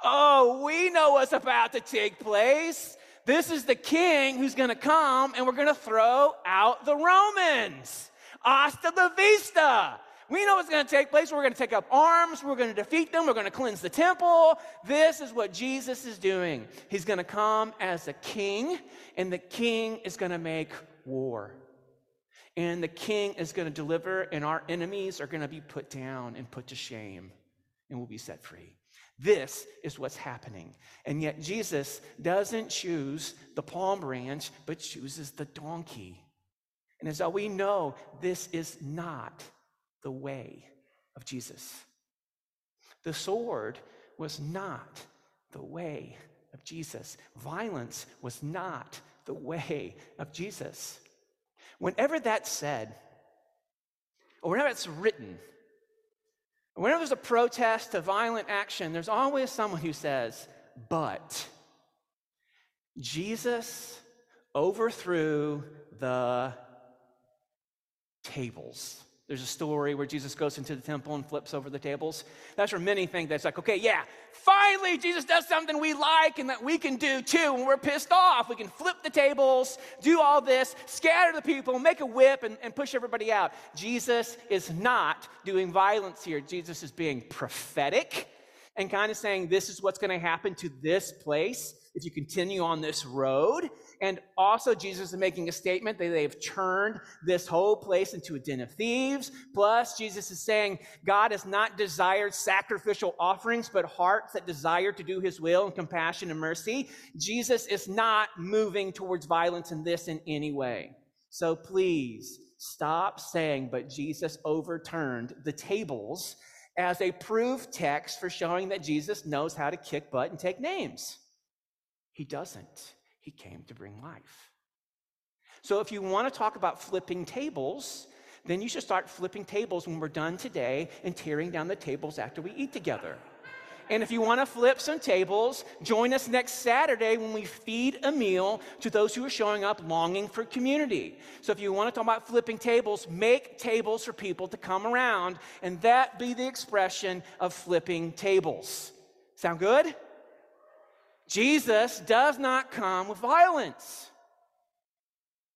Oh, 0.03 0.63
we 0.65 0.89
know 0.89 1.13
what's 1.13 1.33
about 1.33 1.73
to 1.73 1.79
take 1.79 2.19
place. 2.19 2.97
This 3.25 3.49
is 3.49 3.63
the 3.63 3.75
king 3.75 4.37
who's 4.37 4.53
going 4.53 4.69
to 4.69 4.75
come 4.75 5.33
and 5.35 5.47
we're 5.47 5.53
going 5.53 5.69
to 5.69 5.73
throw 5.73 6.33
out 6.45 6.85
the 6.85 6.95
Romans. 6.95 8.11
Hasta 8.41 8.91
la 8.95 9.09
vista. 9.09 9.99
We 10.29 10.45
know 10.45 10.55
what's 10.55 10.69
going 10.69 10.85
to 10.85 10.89
take 10.89 11.09
place. 11.09 11.31
We're 11.31 11.41
going 11.41 11.53
to 11.53 11.57
take 11.57 11.73
up 11.73 11.85
arms. 11.89 12.43
We're 12.43 12.55
going 12.55 12.69
to 12.69 12.75
defeat 12.75 13.11
them. 13.11 13.25
We're 13.25 13.33
going 13.33 13.45
to 13.45 13.51
cleanse 13.51 13.81
the 13.81 13.89
temple. 13.89 14.59
This 14.85 15.21
is 15.21 15.31
what 15.31 15.53
Jesus 15.53 16.05
is 16.05 16.17
doing. 16.17 16.67
He's 16.89 17.05
going 17.05 17.17
to 17.17 17.23
come 17.23 17.73
as 17.79 18.07
a 18.07 18.13
king, 18.13 18.79
and 19.15 19.31
the 19.31 19.37
king 19.37 19.97
is 19.97 20.17
going 20.17 20.31
to 20.31 20.37
make 20.37 20.71
war 21.05 21.53
and 22.55 22.83
the 22.83 22.87
king 22.87 23.33
is 23.33 23.51
going 23.51 23.67
to 23.67 23.73
deliver, 23.73 24.21
and 24.23 24.45
our 24.45 24.63
enemies 24.69 25.19
are 25.19 25.27
going 25.27 25.41
to 25.41 25.47
be 25.47 25.61
put 25.61 25.89
down 25.89 26.35
and 26.35 26.49
put 26.49 26.67
to 26.67 26.75
shame, 26.75 27.31
and 27.89 27.97
we'll 27.97 28.07
be 28.07 28.17
set 28.17 28.43
free. 28.43 28.75
This 29.19 29.65
is 29.83 29.97
what's 29.97 30.17
happening. 30.17 30.75
And 31.05 31.21
yet, 31.21 31.41
Jesus 31.41 32.01
doesn't 32.21 32.69
choose 32.69 33.35
the 33.55 33.63
palm 33.63 34.01
branch, 34.01 34.51
but 34.65 34.79
chooses 34.79 35.31
the 35.31 35.45
donkey. 35.45 36.19
And 36.99 37.09
as 37.09 37.21
we 37.21 37.49
know, 37.49 37.95
this 38.21 38.49
is 38.51 38.77
not 38.81 39.43
the 40.03 40.11
way 40.11 40.65
of 41.15 41.25
Jesus. 41.25 41.73
The 43.03 43.13
sword 43.13 43.79
was 44.17 44.39
not 44.39 45.01
the 45.51 45.63
way 45.63 46.17
of 46.53 46.63
Jesus, 46.63 47.17
violence 47.37 48.05
was 48.21 48.41
not 48.43 48.99
the 49.25 49.33
way 49.33 49.95
of 50.19 50.31
Jesus. 50.31 50.99
Whenever 51.83 52.17
that's 52.17 52.49
said, 52.49 52.95
or 54.41 54.51
whenever 54.51 54.69
it's 54.69 54.87
written, 54.87 55.37
whenever 56.75 56.99
there's 56.99 57.11
a 57.11 57.17
protest 57.17 57.91
to 57.91 57.99
violent 57.99 58.47
action, 58.49 58.93
there's 58.93 59.09
always 59.09 59.51
someone 59.51 59.81
who 59.81 59.91
says, 59.91 60.47
but 60.87 61.45
Jesus 62.97 63.99
overthrew 64.55 65.61
the 65.99 66.53
tables. 68.23 69.02
There's 69.27 69.41
a 69.41 69.45
story 69.45 69.95
where 69.95 70.05
Jesus 70.05 70.35
goes 70.35 70.57
into 70.57 70.75
the 70.75 70.81
temple 70.81 71.15
and 71.15 71.25
flips 71.25 71.53
over 71.53 71.69
the 71.69 71.79
tables. 71.79 72.25
That's 72.57 72.73
where 72.73 72.81
many 72.81 73.05
think 73.05 73.29
that's 73.29 73.45
like, 73.45 73.57
okay, 73.57 73.77
yeah, 73.77 74.01
finally 74.33 74.97
Jesus 74.97 75.23
does 75.23 75.47
something 75.47 75.79
we 75.79 75.93
like 75.93 76.39
and 76.39 76.49
that 76.49 76.61
we 76.61 76.77
can 76.77 76.97
do 76.97 77.21
too 77.21 77.53
when 77.53 77.65
we're 77.65 77.77
pissed 77.77 78.11
off. 78.11 78.49
We 78.49 78.57
can 78.57 78.67
flip 78.67 78.97
the 79.01 79.09
tables, 79.09 79.77
do 80.01 80.19
all 80.19 80.41
this, 80.41 80.75
scatter 80.87 81.31
the 81.33 81.41
people, 81.41 81.79
make 81.79 82.01
a 82.01 82.05
whip, 82.05 82.43
and, 82.43 82.57
and 82.61 82.75
push 82.75 82.93
everybody 82.93 83.31
out. 83.31 83.53
Jesus 83.75 84.35
is 84.49 84.69
not 84.71 85.29
doing 85.45 85.71
violence 85.71 86.21
here. 86.25 86.41
Jesus 86.41 86.83
is 86.83 86.91
being 86.91 87.21
prophetic 87.29 88.27
and 88.75 88.89
kind 88.89 89.09
of 89.09 89.15
saying, 89.15 89.47
this 89.47 89.69
is 89.69 89.81
what's 89.81 89.99
going 89.99 90.11
to 90.11 90.19
happen 90.19 90.53
to 90.55 90.69
this 90.81 91.13
place 91.13 91.75
if 91.95 92.03
you 92.03 92.11
continue 92.11 92.61
on 92.61 92.81
this 92.81 93.05
road. 93.05 93.69
And 94.01 94.19
also, 94.37 94.73
Jesus 94.73 95.13
is 95.13 95.19
making 95.19 95.49
a 95.49 95.51
statement 95.51 95.97
that 95.99 96.09
they've 96.09 96.41
turned 96.41 96.99
this 97.25 97.47
whole 97.47 97.75
place 97.75 98.13
into 98.13 98.35
a 98.35 98.39
den 98.39 98.61
of 98.61 98.71
thieves. 98.71 99.31
Plus, 99.53 99.97
Jesus 99.97 100.31
is 100.31 100.39
saying 100.39 100.79
God 101.05 101.31
has 101.31 101.45
not 101.45 101.77
desired 101.77 102.33
sacrificial 102.33 103.15
offerings, 103.19 103.69
but 103.69 103.85
hearts 103.85 104.33
that 104.33 104.47
desire 104.47 104.91
to 104.91 105.03
do 105.03 105.19
his 105.19 105.39
will 105.39 105.65
and 105.65 105.75
compassion 105.75 106.31
and 106.31 106.39
mercy. 106.39 106.89
Jesus 107.17 107.67
is 107.67 107.87
not 107.87 108.29
moving 108.37 108.91
towards 108.91 109.25
violence 109.25 109.71
in 109.71 109.83
this 109.83 110.07
in 110.07 110.19
any 110.27 110.51
way. 110.51 110.95
So 111.29 111.55
please 111.55 112.39
stop 112.57 113.19
saying, 113.19 113.69
but 113.71 113.89
Jesus 113.89 114.37
overturned 114.45 115.33
the 115.43 115.51
tables 115.51 116.35
as 116.77 117.01
a 117.01 117.11
proof 117.11 117.69
text 117.71 118.19
for 118.19 118.29
showing 118.29 118.69
that 118.69 118.83
Jesus 118.83 119.25
knows 119.25 119.53
how 119.53 119.69
to 119.69 119.77
kick 119.77 120.09
butt 120.11 120.31
and 120.31 120.39
take 120.39 120.59
names. 120.59 121.19
He 122.13 122.23
doesn't. 122.23 122.93
He 123.19 123.31
came 123.31 123.63
to 123.67 123.73
bring 123.73 124.01
life. 124.01 124.51
So 125.61 125.79
if 125.79 125.91
you 125.91 126.01
want 126.01 126.31
to 126.31 126.37
talk 126.37 126.55
about 126.55 126.81
flipping 126.81 127.25
tables, 127.25 128.07
then 128.45 128.61
you 128.61 128.69
should 128.69 128.83
start 128.83 129.09
flipping 129.09 129.45
tables 129.45 129.87
when 129.87 129.99
we're 129.99 130.09
done 130.09 130.37
today 130.37 130.89
and 131.03 131.15
tearing 131.15 131.51
down 131.51 131.67
the 131.67 131.75
tables 131.75 132.19
after 132.19 132.41
we 132.41 132.51
eat 132.51 132.73
together. 132.73 133.17
And 133.89 134.01
if 134.01 134.11
you 134.11 134.21
want 134.21 134.39
to 134.39 134.45
flip 134.45 134.79
some 134.79 134.99
tables, 134.99 135.65
join 135.81 136.13
us 136.13 136.27
next 136.27 136.53
Saturday 136.53 137.17
when 137.17 137.33
we 137.33 137.43
feed 137.43 137.99
a 138.03 138.11
meal 138.11 138.61
to 138.79 138.89
those 138.89 139.13
who 139.13 139.25
are 139.25 139.29
showing 139.29 139.63
up 139.63 139.81
longing 139.85 140.27
for 140.27 140.45
community. 140.45 141.17
So 141.41 141.51
if 141.51 141.59
you 141.59 141.73
want 141.73 141.93
to 141.93 141.97
talk 141.97 142.05
about 142.05 142.27
flipping 142.27 142.57
tables, 142.57 143.07
make 143.09 143.57
tables 143.57 144.05
for 144.05 144.13
people 144.13 144.47
to 144.47 144.57
come 144.57 144.87
around, 144.87 145.37
and 145.61 145.81
that 145.81 146.17
be 146.17 146.33
the 146.33 146.47
expression 146.47 147.23
of 147.39 147.53
flipping 147.53 148.13
tables. 148.13 148.93
Sound 149.35 149.59
good? 149.59 149.93
Jesus 151.33 151.99
does 152.01 152.37
not 152.37 152.69
come 152.69 153.07
with 153.07 153.17
violence, 153.17 154.11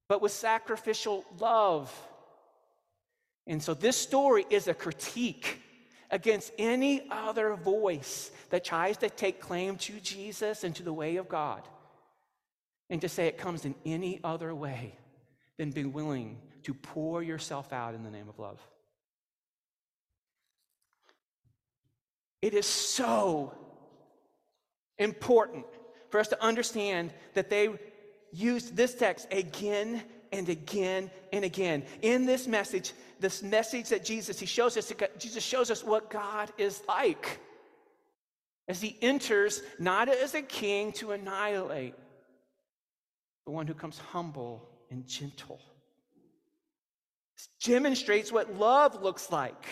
but 0.10 0.24
with 0.24 0.32
sacrificial 0.32 1.24
love. 1.38 1.94
And 3.46 3.62
so 3.62 3.76
this 3.76 3.96
story 3.96 4.44
is 4.50 4.68
a 4.68 4.74
critique 4.74 5.62
against 6.10 6.52
any 6.58 7.08
other 7.12 7.54
voice 7.54 8.32
that 8.50 8.66
tries 8.66 8.98
to 8.98 9.10
take 9.12 9.40
claim 9.40 9.76
to 9.76 10.00
Jesus 10.00 10.64
and 10.64 10.76
to 10.78 10.82
the 10.82 10.92
way 10.92 11.18
of 11.18 11.30
God 11.30 11.62
and 12.90 13.00
to 13.02 13.08
say 13.08 13.28
it 13.28 13.38
comes 13.38 13.64
in 13.64 13.76
any 13.86 14.20
other 14.24 14.56
way 14.56 14.96
than 15.58 15.70
being 15.70 15.94
willing 15.94 16.40
to 16.64 16.74
pour 16.74 17.22
yourself 17.22 17.72
out 17.72 17.94
in 17.94 18.04
the 18.04 18.10
name 18.10 18.28
of 18.30 18.40
love. 18.40 18.60
It 22.42 22.56
is 22.56 22.66
so 22.66 23.54
important 25.00 25.66
for 26.10 26.20
us 26.20 26.28
to 26.30 26.44
understand 26.44 27.14
that 27.34 27.50
they 27.50 27.70
used 28.32 28.76
this 28.76 28.96
text 28.96 29.28
again 29.32 30.04
and 30.32 30.50
again 30.50 31.10
and 31.32 31.46
again. 31.46 31.84
In 32.02 32.26
this 32.26 32.48
message, 32.48 32.94
this 33.20 33.44
message 33.44 33.90
that 33.90 34.04
Jesus, 34.04 34.40
he 34.40 34.46
shows 34.46 34.78
us, 34.78 34.92
Jesus 35.18 35.44
shows 35.44 35.72
us 35.72 35.84
what 35.84 36.10
God 36.10 36.52
is 36.58 36.82
like 36.88 37.40
as 38.68 38.82
he 38.82 38.98
enters 39.02 39.62
not 39.80 40.10
as 40.10 40.34
a 40.34 40.42
king 40.42 40.92
to 40.94 41.12
annihilate, 41.12 41.96
but 43.46 43.54
one 43.54 43.68
who 43.68 43.74
comes 43.74 43.98
humble 43.98 44.68
and 44.92 45.08
gentle. 45.08 45.60
This 47.36 47.50
demonstrates 47.64 48.32
what 48.32 48.56
love 48.56 49.02
looks 49.02 49.32
like. 49.32 49.66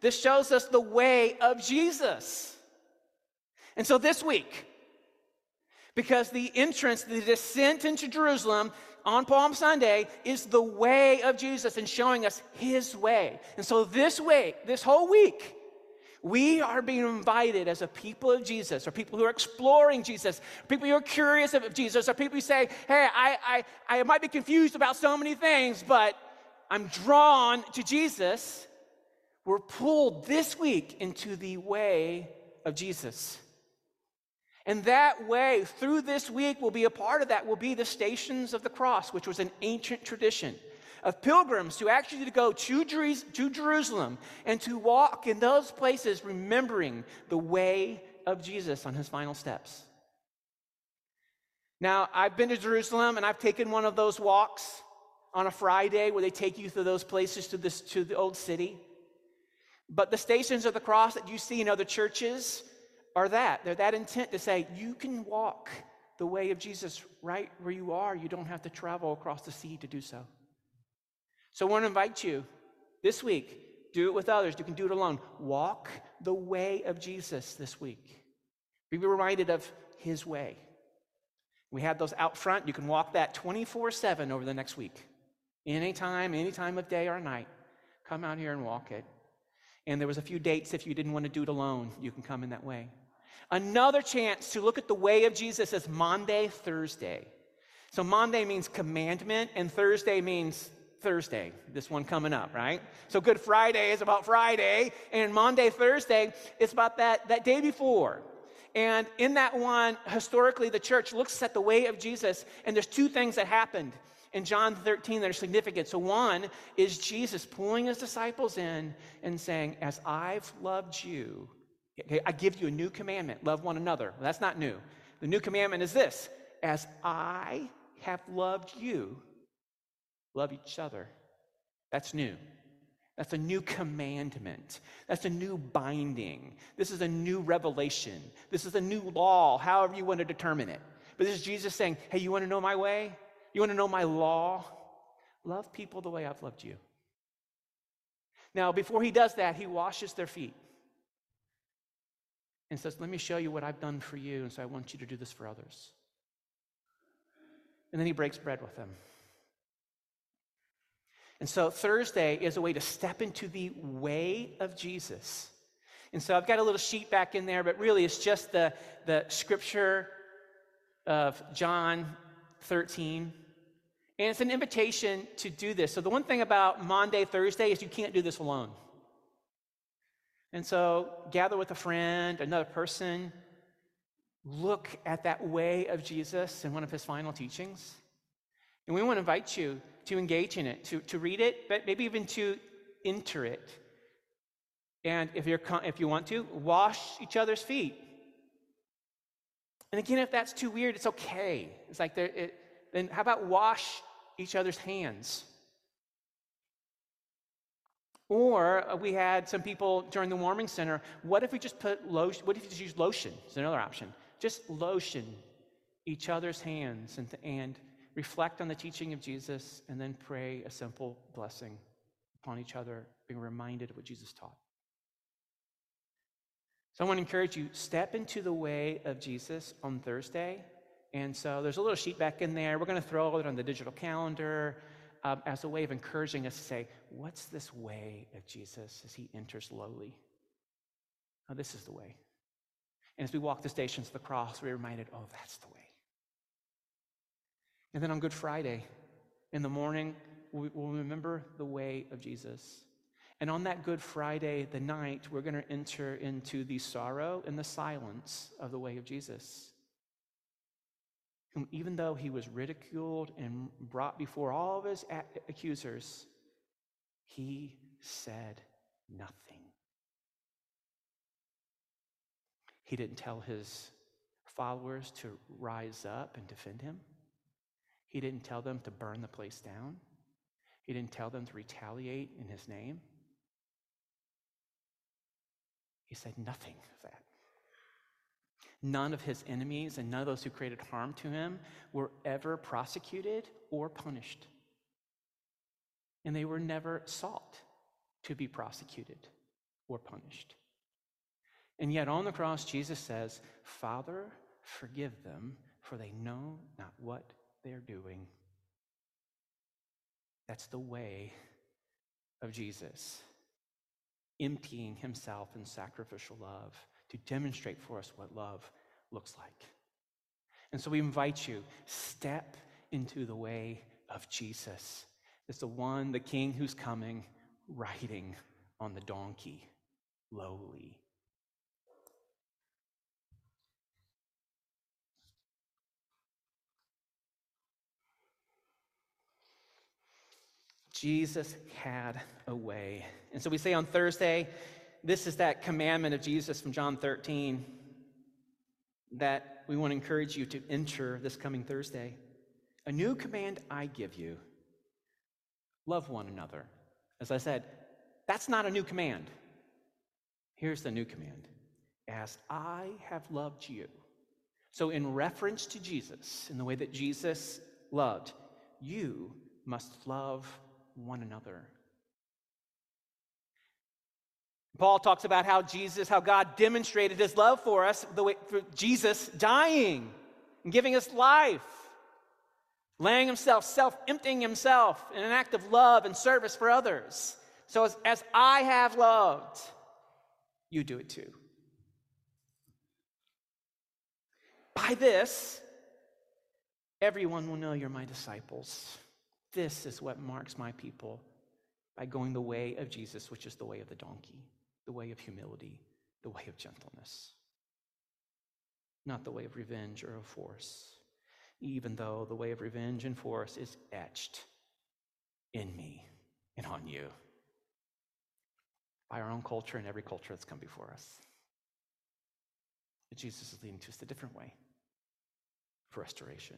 This 0.00 0.20
shows 0.20 0.52
us 0.52 0.66
the 0.66 0.80
way 0.80 1.36
of 1.38 1.60
Jesus. 1.60 2.54
And 3.78 3.86
so 3.86 3.96
this 3.96 4.22
week, 4.22 4.66
because 5.94 6.30
the 6.30 6.52
entrance, 6.54 7.04
the 7.04 7.20
descent 7.20 7.84
into 7.84 8.08
Jerusalem 8.08 8.72
on 9.04 9.24
Palm 9.24 9.54
Sunday 9.54 10.08
is 10.24 10.46
the 10.46 10.60
way 10.60 11.22
of 11.22 11.38
Jesus 11.38 11.78
and 11.78 11.88
showing 11.88 12.26
us 12.26 12.42
his 12.54 12.94
way. 12.94 13.40
And 13.56 13.64
so 13.64 13.84
this 13.84 14.20
way, 14.20 14.54
this 14.66 14.82
whole 14.82 15.08
week, 15.08 15.54
we 16.22 16.60
are 16.60 16.82
being 16.82 17.06
invited 17.06 17.68
as 17.68 17.80
a 17.80 17.86
people 17.86 18.32
of 18.32 18.44
Jesus, 18.44 18.88
or 18.88 18.90
people 18.90 19.18
who 19.18 19.24
are 19.24 19.30
exploring 19.30 20.02
Jesus, 20.02 20.40
people 20.66 20.88
who 20.88 20.94
are 20.94 21.00
curious 21.00 21.54
of 21.54 21.72
Jesus, 21.72 22.08
or 22.08 22.14
people 22.14 22.34
who 22.34 22.40
say, 22.40 22.68
hey, 22.88 23.06
I, 23.14 23.64
I, 23.88 23.98
I 24.00 24.02
might 24.02 24.20
be 24.20 24.28
confused 24.28 24.74
about 24.74 24.96
so 24.96 25.16
many 25.16 25.36
things, 25.36 25.84
but 25.86 26.16
I'm 26.68 26.88
drawn 26.88 27.62
to 27.74 27.84
Jesus. 27.84 28.66
We're 29.44 29.60
pulled 29.60 30.26
this 30.26 30.58
week 30.58 30.96
into 30.98 31.36
the 31.36 31.58
way 31.58 32.28
of 32.64 32.74
Jesus. 32.74 33.38
And 34.68 34.84
that 34.84 35.26
way, 35.26 35.64
through 35.80 36.02
this 36.02 36.28
week, 36.28 36.60
will 36.60 36.70
be 36.70 36.84
a 36.84 36.90
part 36.90 37.22
of 37.22 37.28
that, 37.28 37.46
will 37.46 37.56
be 37.56 37.72
the 37.72 37.86
Stations 37.86 38.52
of 38.52 38.62
the 38.62 38.68
Cross, 38.68 39.14
which 39.14 39.26
was 39.26 39.38
an 39.38 39.50
ancient 39.62 40.04
tradition 40.04 40.54
of 41.02 41.22
pilgrims 41.22 41.78
to 41.78 41.88
actually 41.88 42.26
to 42.26 42.30
go 42.30 42.52
to, 42.52 42.84
to 42.84 43.50
Jerusalem 43.50 44.18
and 44.44 44.60
to 44.60 44.76
walk 44.76 45.26
in 45.26 45.40
those 45.40 45.70
places, 45.70 46.22
remembering 46.22 47.02
the 47.30 47.38
way 47.38 48.02
of 48.26 48.42
Jesus 48.42 48.84
on 48.84 48.92
his 48.92 49.08
final 49.08 49.32
steps. 49.32 49.84
Now, 51.80 52.10
I've 52.12 52.36
been 52.36 52.50
to 52.50 52.58
Jerusalem 52.58 53.16
and 53.16 53.24
I've 53.24 53.38
taken 53.38 53.70
one 53.70 53.86
of 53.86 53.96
those 53.96 54.20
walks 54.20 54.82
on 55.32 55.46
a 55.46 55.50
Friday 55.50 56.10
where 56.10 56.20
they 56.20 56.28
take 56.28 56.58
you 56.58 56.68
through 56.68 56.84
those 56.84 57.04
places 57.04 57.46
to, 57.48 57.56
this, 57.56 57.80
to 57.92 58.04
the 58.04 58.16
old 58.16 58.36
city. 58.36 58.76
But 59.88 60.10
the 60.10 60.18
stations 60.18 60.66
of 60.66 60.74
the 60.74 60.80
cross 60.80 61.14
that 61.14 61.30
you 61.30 61.38
see 61.38 61.62
in 61.62 61.70
other 61.70 61.84
churches, 61.84 62.62
are 63.18 63.28
that. 63.28 63.64
They're 63.64 63.74
that 63.74 63.94
intent 63.94 64.32
to 64.32 64.38
say, 64.38 64.66
you 64.76 64.94
can 64.94 65.24
walk 65.24 65.70
the 66.18 66.26
way 66.26 66.50
of 66.50 66.58
Jesus 66.58 67.04
right 67.22 67.50
where 67.62 67.72
you 67.72 67.92
are. 67.92 68.14
You 68.14 68.28
don't 68.28 68.46
have 68.46 68.62
to 68.62 68.70
travel 68.70 69.12
across 69.12 69.42
the 69.42 69.52
sea 69.52 69.76
to 69.78 69.86
do 69.86 70.00
so. 70.00 70.24
So 71.52 71.66
I 71.66 71.70
want 71.70 71.82
to 71.82 71.88
invite 71.88 72.22
you 72.22 72.44
this 73.02 73.22
week, 73.22 73.92
do 73.92 74.06
it 74.06 74.14
with 74.14 74.28
others. 74.28 74.54
You 74.58 74.64
can 74.64 74.74
do 74.74 74.86
it 74.86 74.92
alone. 74.92 75.18
Walk 75.40 75.90
the 76.20 76.34
way 76.34 76.82
of 76.84 77.00
Jesus 77.00 77.54
this 77.54 77.80
week. 77.80 78.22
Be 78.90 78.98
reminded 78.98 79.50
of 79.50 79.68
his 79.98 80.24
way. 80.24 80.56
We 81.70 81.82
have 81.82 81.98
those 81.98 82.14
out 82.16 82.36
front. 82.36 82.66
You 82.66 82.72
can 82.72 82.86
walk 82.86 83.14
that 83.14 83.34
24 83.34 83.90
7 83.90 84.32
over 84.32 84.44
the 84.44 84.54
next 84.54 84.76
week. 84.76 84.94
Anytime, 85.66 86.34
any 86.34 86.52
time 86.52 86.78
of 86.78 86.88
day 86.88 87.08
or 87.08 87.20
night. 87.20 87.48
Come 88.08 88.24
out 88.24 88.38
here 88.38 88.52
and 88.52 88.64
walk 88.64 88.90
it. 88.90 89.04
And 89.86 90.00
there 90.00 90.08
was 90.08 90.18
a 90.18 90.22
few 90.22 90.38
dates 90.38 90.72
if 90.72 90.86
you 90.86 90.94
didn't 90.94 91.12
want 91.12 91.24
to 91.24 91.30
do 91.30 91.42
it 91.42 91.48
alone, 91.48 91.90
you 92.00 92.10
can 92.10 92.22
come 92.22 92.42
in 92.44 92.50
that 92.50 92.64
way. 92.64 92.88
Another 93.50 94.02
chance 94.02 94.52
to 94.52 94.60
look 94.60 94.78
at 94.78 94.88
the 94.88 94.94
way 94.94 95.24
of 95.24 95.34
Jesus 95.34 95.72
is 95.72 95.88
Maundy, 95.88 96.48
Thursday. 96.48 97.26
So 97.90 98.04
Maundy 98.04 98.44
means 98.44 98.68
commandment, 98.68 99.50
and 99.54 99.72
Thursday 99.72 100.20
means 100.20 100.70
Thursday, 101.00 101.52
this 101.72 101.90
one 101.90 102.04
coming 102.04 102.32
up, 102.32 102.54
right? 102.54 102.82
So 103.08 103.20
Good 103.20 103.40
Friday 103.40 103.92
is 103.92 104.02
about 104.02 104.24
Friday, 104.24 104.92
and 105.12 105.32
Maundy, 105.32 105.70
Thursday 105.70 106.32
is 106.58 106.72
about 106.72 106.98
that, 106.98 107.28
that 107.28 107.44
day 107.44 107.60
before. 107.60 108.20
And 108.74 109.06
in 109.16 109.34
that 109.34 109.56
one, 109.56 109.96
historically, 110.06 110.68
the 110.68 110.78
church 110.78 111.12
looks 111.12 111.42
at 111.42 111.54
the 111.54 111.60
way 111.60 111.86
of 111.86 111.98
Jesus, 111.98 112.44
and 112.64 112.76
there's 112.76 112.86
two 112.86 113.08
things 113.08 113.36
that 113.36 113.46
happened 113.46 113.92
in 114.32 114.44
John 114.44 114.74
13 114.74 115.20
that 115.22 115.30
are 115.30 115.32
significant. 115.32 115.88
So, 115.88 115.98
one 115.98 116.46
is 116.76 116.98
Jesus 116.98 117.46
pulling 117.46 117.86
his 117.86 117.98
disciples 117.98 118.58
in 118.58 118.94
and 119.22 119.40
saying, 119.40 119.76
As 119.80 120.00
I've 120.04 120.52
loved 120.60 121.02
you, 121.02 121.48
I 122.26 122.32
give 122.32 122.60
you 122.60 122.68
a 122.68 122.70
new 122.70 122.90
commandment 122.90 123.44
love 123.44 123.64
one 123.64 123.76
another. 123.76 124.12
Well, 124.16 124.24
that's 124.24 124.40
not 124.40 124.58
new. 124.58 124.76
The 125.20 125.26
new 125.26 125.40
commandment 125.40 125.82
is 125.82 125.92
this 125.92 126.28
As 126.62 126.86
I 127.02 127.68
have 128.00 128.20
loved 128.32 128.72
you, 128.76 129.16
love 130.34 130.52
each 130.52 130.78
other. 130.78 131.08
That's 131.90 132.14
new. 132.14 132.36
That's 133.16 133.32
a 133.32 133.38
new 133.38 133.60
commandment. 133.60 134.80
That's 135.08 135.24
a 135.24 135.30
new 135.30 135.58
binding. 135.58 136.54
This 136.76 136.92
is 136.92 137.00
a 137.00 137.08
new 137.08 137.40
revelation. 137.40 138.22
This 138.50 138.64
is 138.64 138.76
a 138.76 138.80
new 138.80 139.00
law, 139.00 139.58
however 139.58 139.96
you 139.96 140.04
want 140.04 140.18
to 140.18 140.24
determine 140.24 140.68
it. 140.68 140.80
But 141.16 141.26
this 141.26 141.36
is 141.36 141.42
Jesus 141.42 141.74
saying, 141.74 141.96
Hey, 142.10 142.18
you 142.18 142.30
want 142.30 142.44
to 142.44 142.48
know 142.48 142.60
my 142.60 142.76
way? 142.76 143.12
You 143.52 143.60
want 143.60 143.72
to 143.72 143.76
know 143.76 143.88
my 143.88 144.04
law? 144.04 144.64
Love 145.44 145.72
people 145.72 146.00
the 146.00 146.10
way 146.10 146.26
I've 146.26 146.42
loved 146.42 146.62
you. 146.62 146.76
Now, 148.54 148.70
before 148.72 149.02
he 149.02 149.10
does 149.10 149.34
that, 149.34 149.56
he 149.56 149.66
washes 149.66 150.12
their 150.12 150.26
feet 150.26 150.54
and 152.70 152.78
says, 152.78 152.96
Let 153.00 153.08
me 153.08 153.18
show 153.18 153.36
you 153.36 153.50
what 153.50 153.64
I've 153.64 153.80
done 153.80 154.00
for 154.00 154.16
you, 154.16 154.42
and 154.42 154.52
so 154.52 154.62
I 154.62 154.66
want 154.66 154.92
you 154.92 154.98
to 155.00 155.06
do 155.06 155.16
this 155.16 155.32
for 155.32 155.46
others. 155.46 155.90
And 157.92 157.98
then 157.98 158.06
he 158.06 158.12
breaks 158.12 158.36
bread 158.36 158.60
with 158.60 158.76
them. 158.76 158.90
And 161.40 161.48
so 161.48 161.70
Thursday 161.70 162.36
is 162.40 162.56
a 162.56 162.60
way 162.60 162.72
to 162.72 162.80
step 162.80 163.22
into 163.22 163.48
the 163.48 163.72
way 163.80 164.50
of 164.60 164.76
Jesus. 164.76 165.48
And 166.12 166.22
so 166.22 166.36
I've 166.36 166.46
got 166.46 166.58
a 166.58 166.62
little 166.62 166.78
sheet 166.78 167.10
back 167.10 167.34
in 167.34 167.46
there, 167.46 167.62
but 167.62 167.78
really 167.78 168.04
it's 168.04 168.18
just 168.18 168.50
the, 168.50 168.72
the 169.06 169.24
scripture 169.28 170.08
of 171.06 171.40
John 171.54 172.06
13. 172.62 173.32
And 174.18 174.30
it's 174.30 174.40
an 174.40 174.50
invitation 174.50 175.28
to 175.36 175.48
do 175.48 175.74
this. 175.74 175.92
So 175.92 176.00
the 176.00 176.10
one 176.10 176.24
thing 176.24 176.40
about 176.40 176.84
Maundy, 176.84 177.24
Thursday 177.24 177.70
is 177.70 177.80
you 177.82 177.88
can't 177.88 178.12
do 178.12 178.22
this 178.22 178.38
alone. 178.38 178.70
And 180.52 180.64
so 180.64 181.08
gather 181.30 181.56
with 181.56 181.70
a 181.70 181.74
friend, 181.74 182.40
another 182.40 182.64
person, 182.64 183.32
look 184.44 184.88
at 185.04 185.24
that 185.24 185.46
way 185.46 185.86
of 185.86 186.02
Jesus 186.02 186.64
in 186.64 186.72
one 186.72 186.82
of 186.82 186.90
his 186.90 187.04
final 187.04 187.32
teachings. 187.32 187.94
And 188.86 188.94
we 188.94 189.02
want 189.02 189.16
to 189.16 189.20
invite 189.20 189.56
you 189.56 189.80
to 190.06 190.18
engage 190.18 190.56
in 190.56 190.66
it, 190.66 190.84
to, 190.84 191.00
to 191.00 191.18
read 191.18 191.40
it, 191.40 191.68
but 191.68 191.86
maybe 191.86 192.04
even 192.04 192.24
to 192.26 192.58
enter 193.04 193.44
it. 193.44 193.68
And 195.04 195.28
if, 195.34 195.46
you're, 195.46 195.60
if 195.84 196.00
you 196.00 196.08
want 196.08 196.26
to, 196.28 196.46
wash 196.52 196.98
each 197.20 197.36
other's 197.36 197.62
feet. 197.62 198.02
And 199.92 199.98
again, 199.98 200.18
if 200.18 200.30
that's 200.30 200.52
too 200.52 200.70
weird, 200.70 200.96
it's 200.96 201.06
okay. 201.06 201.68
It's 201.90 202.00
like, 202.00 202.14
there, 202.14 202.26
it, 202.26 202.54
then 202.92 203.08
how 203.08 203.22
about 203.22 203.46
wash 203.46 204.02
each 204.38 204.54
other's 204.54 204.78
hands? 204.78 205.44
Or 208.28 208.88
uh, 208.88 208.96
we 208.96 209.12
had 209.12 209.48
some 209.48 209.62
people 209.62 210.02
during 210.02 210.28
the 210.28 210.36
warming 210.36 210.68
center. 210.68 211.00
What 211.22 211.42
if 211.42 211.52
we 211.52 211.58
just 211.58 211.78
put 211.78 212.10
lotion? 212.10 212.44
What 212.44 212.56
if 212.56 212.64
you 212.64 212.68
just 212.68 212.80
use 212.80 212.96
lotion? 212.96 213.32
It's 213.46 213.56
another 213.56 213.80
option. 213.80 214.12
Just 214.38 214.68
lotion 214.68 215.24
each 216.04 216.28
other's 216.28 216.60
hands 216.60 217.18
and, 217.18 217.28
and 217.42 217.78
reflect 218.14 218.60
on 218.60 218.68
the 218.68 218.74
teaching 218.74 219.12
of 219.12 219.20
Jesus 219.20 219.82
and 219.88 220.00
then 220.00 220.14
pray 220.26 220.62
a 220.66 220.70
simple 220.70 221.18
blessing 221.34 221.78
upon 222.42 222.58
each 222.58 222.76
other, 222.76 223.06
being 223.28 223.40
reminded 223.40 223.90
of 223.90 223.96
what 223.96 224.04
Jesus 224.04 224.32
taught. 224.32 224.56
So 226.94 227.04
I 227.04 227.06
want 227.06 227.18
to 227.18 227.22
encourage 227.22 227.56
you, 227.56 227.68
step 227.72 228.14
into 228.14 228.42
the 228.42 228.52
way 228.52 229.00
of 229.04 229.20
Jesus 229.20 229.74
on 229.84 230.00
Thursday. 230.00 230.64
And 231.14 231.34
so 231.34 231.62
there's 231.62 231.76
a 231.76 231.80
little 231.80 231.96
sheet 231.96 232.18
back 232.18 232.42
in 232.42 232.54
there. 232.54 232.78
We're 232.78 232.86
going 232.86 233.00
to 233.00 233.08
throw 233.08 233.36
it 233.38 233.46
on 233.46 233.54
the 233.54 233.62
digital 233.62 233.92
calendar 233.92 234.76
um, 235.24 235.42
as 235.46 235.64
a 235.64 235.68
way 235.68 235.84
of 235.84 235.92
encouraging 235.92 236.46
us 236.46 236.56
to 236.56 236.62
say, 236.62 236.88
what's 237.10 237.46
this 237.46 237.74
way 237.74 238.28
of 238.36 238.46
Jesus 238.46 239.02
as 239.04 239.12
he 239.12 239.28
enters 239.34 239.70
lowly? 239.70 240.14
Oh, 241.50 241.54
this 241.54 241.74
is 241.74 241.82
the 241.82 241.92
way. 241.92 242.14
And 243.16 243.24
as 243.24 243.32
we 243.32 243.38
walk 243.38 243.62
the 243.62 243.68
stations 243.68 244.08
of 244.08 244.12
the 244.12 244.18
cross, 244.18 244.62
we're 244.62 244.72
reminded, 244.72 245.08
oh, 245.12 245.26
that's 245.32 245.56
the 245.58 245.66
way. 245.68 245.74
And 247.94 248.02
then 248.02 248.10
on 248.10 248.20
Good 248.20 248.32
Friday, 248.32 248.84
in 249.52 249.62
the 249.62 249.68
morning, 249.68 250.14
we'll 250.52 250.92
remember 250.92 251.44
the 251.56 251.64
way 251.64 252.06
of 252.12 252.20
Jesus. 252.20 252.84
And 253.40 253.50
on 253.50 253.64
that 253.64 253.84
Good 253.84 254.02
Friday, 254.02 254.66
the 254.70 254.80
night, 254.80 255.28
we're 255.30 255.40
going 255.40 255.54
to 255.54 255.70
enter 255.70 256.16
into 256.16 256.64
the 256.64 256.78
sorrow 256.78 257.42
and 257.46 257.58
the 257.58 257.64
silence 257.64 258.50
of 258.60 258.70
the 258.70 258.78
way 258.78 258.98
of 258.98 259.04
Jesus. 259.04 259.70
Whom, 261.54 261.66
even 261.70 261.96
though 261.96 262.14
he 262.14 262.30
was 262.30 262.48
ridiculed 262.48 263.32
and 263.38 263.68
brought 263.80 264.18
before 264.18 264.52
all 264.52 264.78
of 264.78 264.84
his 264.84 265.04
accusers, 265.48 266.26
he 267.24 267.76
said 268.00 268.60
nothing. 269.08 269.62
He 272.84 272.96
didn't 272.96 273.16
tell 273.16 273.40
his 273.40 273.90
followers 274.44 275.12
to 275.18 275.38
rise 275.58 276.06
up 276.08 276.36
and 276.36 276.46
defend 276.46 276.82
him. 276.82 277.00
He 278.08 278.20
didn't 278.20 278.44
tell 278.44 278.62
them 278.62 278.80
to 278.84 278.90
burn 278.90 279.20
the 279.20 279.28
place 279.28 279.60
down. 279.60 279.96
He 280.84 280.94
didn't 280.94 281.12
tell 281.12 281.28
them 281.28 281.44
to 281.44 281.52
retaliate 281.52 282.30
in 282.40 282.48
his 282.48 282.66
name. 282.66 283.00
He 286.06 286.14
said 286.14 286.32
nothing 286.38 286.74
of 286.74 287.02
that. 287.02 287.20
None 288.82 289.12
of 289.12 289.22
his 289.22 289.44
enemies 289.48 289.98
and 289.98 290.10
none 290.10 290.20
of 290.20 290.26
those 290.26 290.42
who 290.42 290.50
created 290.50 290.80
harm 290.90 291.12
to 291.14 291.28
him 291.28 291.58
were 291.92 292.10
ever 292.24 292.56
prosecuted 292.56 293.48
or 293.70 293.88
punished. 293.88 294.46
And 296.24 296.34
they 296.34 296.44
were 296.44 296.60
never 296.60 297.02
sought 297.04 297.58
to 298.24 298.34
be 298.34 298.46
prosecuted 298.46 299.28
or 299.88 299.98
punished. 299.98 300.54
And 301.78 301.92
yet 301.92 302.08
on 302.08 302.24
the 302.24 302.32
cross, 302.32 302.64
Jesus 302.64 302.98
says, 302.98 303.40
Father, 303.62 304.26
forgive 304.62 305.22
them, 305.22 305.56
for 305.80 305.96
they 305.96 306.12
know 306.22 306.58
not 306.78 306.92
what 306.98 307.32
they're 307.64 307.80
doing. 307.80 308.26
That's 310.48 310.66
the 310.66 310.78
way 310.78 311.32
of 312.42 312.52
Jesus 312.52 313.22
emptying 314.40 314.96
himself 314.96 315.48
in 315.56 315.64
sacrificial 315.64 316.36
love 316.40 316.74
to 317.10 317.16
demonstrate 317.18 317.80
for 317.80 317.98
us 317.98 318.12
what 318.16 318.34
love 318.34 318.70
looks 319.10 319.34
like. 319.38 319.68
And 320.72 320.80
so 320.80 320.90
we 320.90 320.98
invite 320.98 321.48
you, 321.48 321.64
step 321.86 322.56
into 322.92 323.24
the 323.24 323.34
way 323.34 323.82
of 324.08 324.28
Jesus. 324.28 325.06
It's 325.48 325.58
the 325.58 325.66
one, 325.66 326.12
the 326.12 326.20
king 326.20 326.52
who's 326.52 326.74
coming, 326.74 327.24
riding 327.68 328.36
on 328.80 328.94
the 328.94 329.00
donkey, 329.00 329.62
lowly. 330.30 330.98
Jesus 340.92 341.54
had 341.76 342.20
a 342.48 342.54
way. 342.54 343.06
And 343.32 343.40
so 343.40 343.50
we 343.50 343.58
say 343.58 343.72
on 343.72 343.84
Thursday, 343.84 344.48
this 345.08 345.26
is 345.26 345.36
that 345.36 345.62
commandment 345.62 346.14
of 346.14 346.20
Jesus 346.20 346.60
from 346.60 346.70
John 346.70 346.98
13 346.98 347.64
that 349.12 349.64
we 349.66 349.74
want 349.74 349.90
to 349.90 349.94
encourage 349.94 350.36
you 350.36 350.44
to 350.44 350.60
enter 350.68 351.18
this 351.22 351.34
coming 351.34 351.64
Thursday. 351.64 352.14
A 352.84 352.92
new 352.92 353.14
command 353.14 353.58
I 353.70 353.86
give 353.86 354.16
you 354.16 354.36
love 355.86 356.10
one 356.10 356.28
another. 356.28 356.66
As 357.22 357.30
I 357.30 357.38
said, 357.38 357.64
that's 358.26 358.50
not 358.50 358.66
a 358.66 358.70
new 358.70 358.82
command. 358.82 359.30
Here's 360.56 360.82
the 360.82 360.90
new 360.90 361.06
command 361.06 361.48
as 362.06 362.36
I 362.50 362.88
have 363.08 363.22
loved 363.30 363.66
you. 363.66 363.88
So, 364.72 364.90
in 364.90 365.14
reference 365.14 365.64
to 365.68 365.80
Jesus, 365.80 366.48
in 366.50 366.58
the 366.58 366.64
way 366.64 366.74
that 366.74 366.92
Jesus 366.92 367.62
loved, 367.90 368.34
you 368.78 369.32
must 369.64 369.90
love 370.06 370.46
one 370.96 371.22
another. 371.22 371.66
Paul 374.78 375.00
talks 375.00 375.24
about 375.24 375.44
how 375.44 375.62
Jesus, 375.62 376.08
how 376.08 376.20
God 376.20 376.56
demonstrated 376.56 377.18
his 377.18 377.36
love 377.36 377.60
for 377.62 377.84
us, 377.84 378.06
the 378.14 378.22
way 378.22 378.36
for 378.46 378.60
Jesus 378.76 379.26
dying 379.26 380.08
and 380.62 380.72
giving 380.72 380.94
us 380.94 381.12
life, 381.12 381.66
laying 383.00 383.26
himself, 383.26 383.64
self 383.64 383.96
emptying 384.06 384.40
himself 384.40 385.04
in 385.14 385.22
an 385.22 385.32
act 385.32 385.52
of 385.54 385.72
love 385.72 386.04
and 386.04 386.16
service 386.16 386.54
for 386.54 386.70
others. 386.70 387.36
So 387.66 387.84
as, 387.84 387.96
as 388.04 388.22
I 388.32 388.60
have 388.60 388.96
loved, 388.96 389.60
you 390.70 390.84
do 390.84 390.98
it 390.98 391.08
too. 391.08 391.32
By 394.74 394.94
this, 394.94 395.60
everyone 397.02 397.48
will 397.48 397.56
know 397.56 397.72
you're 397.72 397.88
my 397.88 398.04
disciples. 398.04 398.96
This 399.54 399.86
is 399.86 400.00
what 400.00 400.20
marks 400.20 400.56
my 400.56 400.70
people 400.72 401.20
by 401.96 402.06
going 402.06 402.32
the 402.32 402.40
way 402.40 402.76
of 402.76 402.90
Jesus, 402.90 403.28
which 403.28 403.44
is 403.44 403.56
the 403.56 403.64
way 403.64 403.80
of 403.80 403.88
the 403.88 403.96
donkey 403.96 404.44
the 404.88 404.92
way 404.92 405.10
of 405.10 405.18
humility, 405.18 405.78
the 406.22 406.30
way 406.30 406.44
of 406.48 406.56
gentleness, 406.56 407.32
not 409.04 409.22
the 409.22 409.30
way 409.30 409.44
of 409.44 409.54
revenge 409.54 410.02
or 410.02 410.16
of 410.16 410.26
force, 410.26 410.96
even 411.60 411.94
though 411.94 412.24
the 412.26 412.34
way 412.34 412.52
of 412.52 412.62
revenge 412.62 413.04
and 413.04 413.18
force 413.18 413.58
is 413.58 413.76
etched 413.92 414.46
in 415.52 415.76
me 415.76 416.06
and 416.56 416.64
on 416.64 416.86
you 416.86 417.06
by 419.10 419.20
our 419.20 419.30
own 419.30 419.42
culture 419.42 419.76
and 419.76 419.86
every 419.86 420.00
culture 420.00 420.30
that's 420.30 420.46
come 420.46 420.58
before 420.58 420.90
us. 420.90 421.06
But 423.10 423.18
Jesus 423.18 423.52
is 423.52 423.62
leading 423.62 423.80
to 423.80 423.90
us 423.90 424.00
a 424.00 424.06
different 424.06 424.34
way 424.34 424.54
for 425.90 426.00
restoration. 426.00 426.56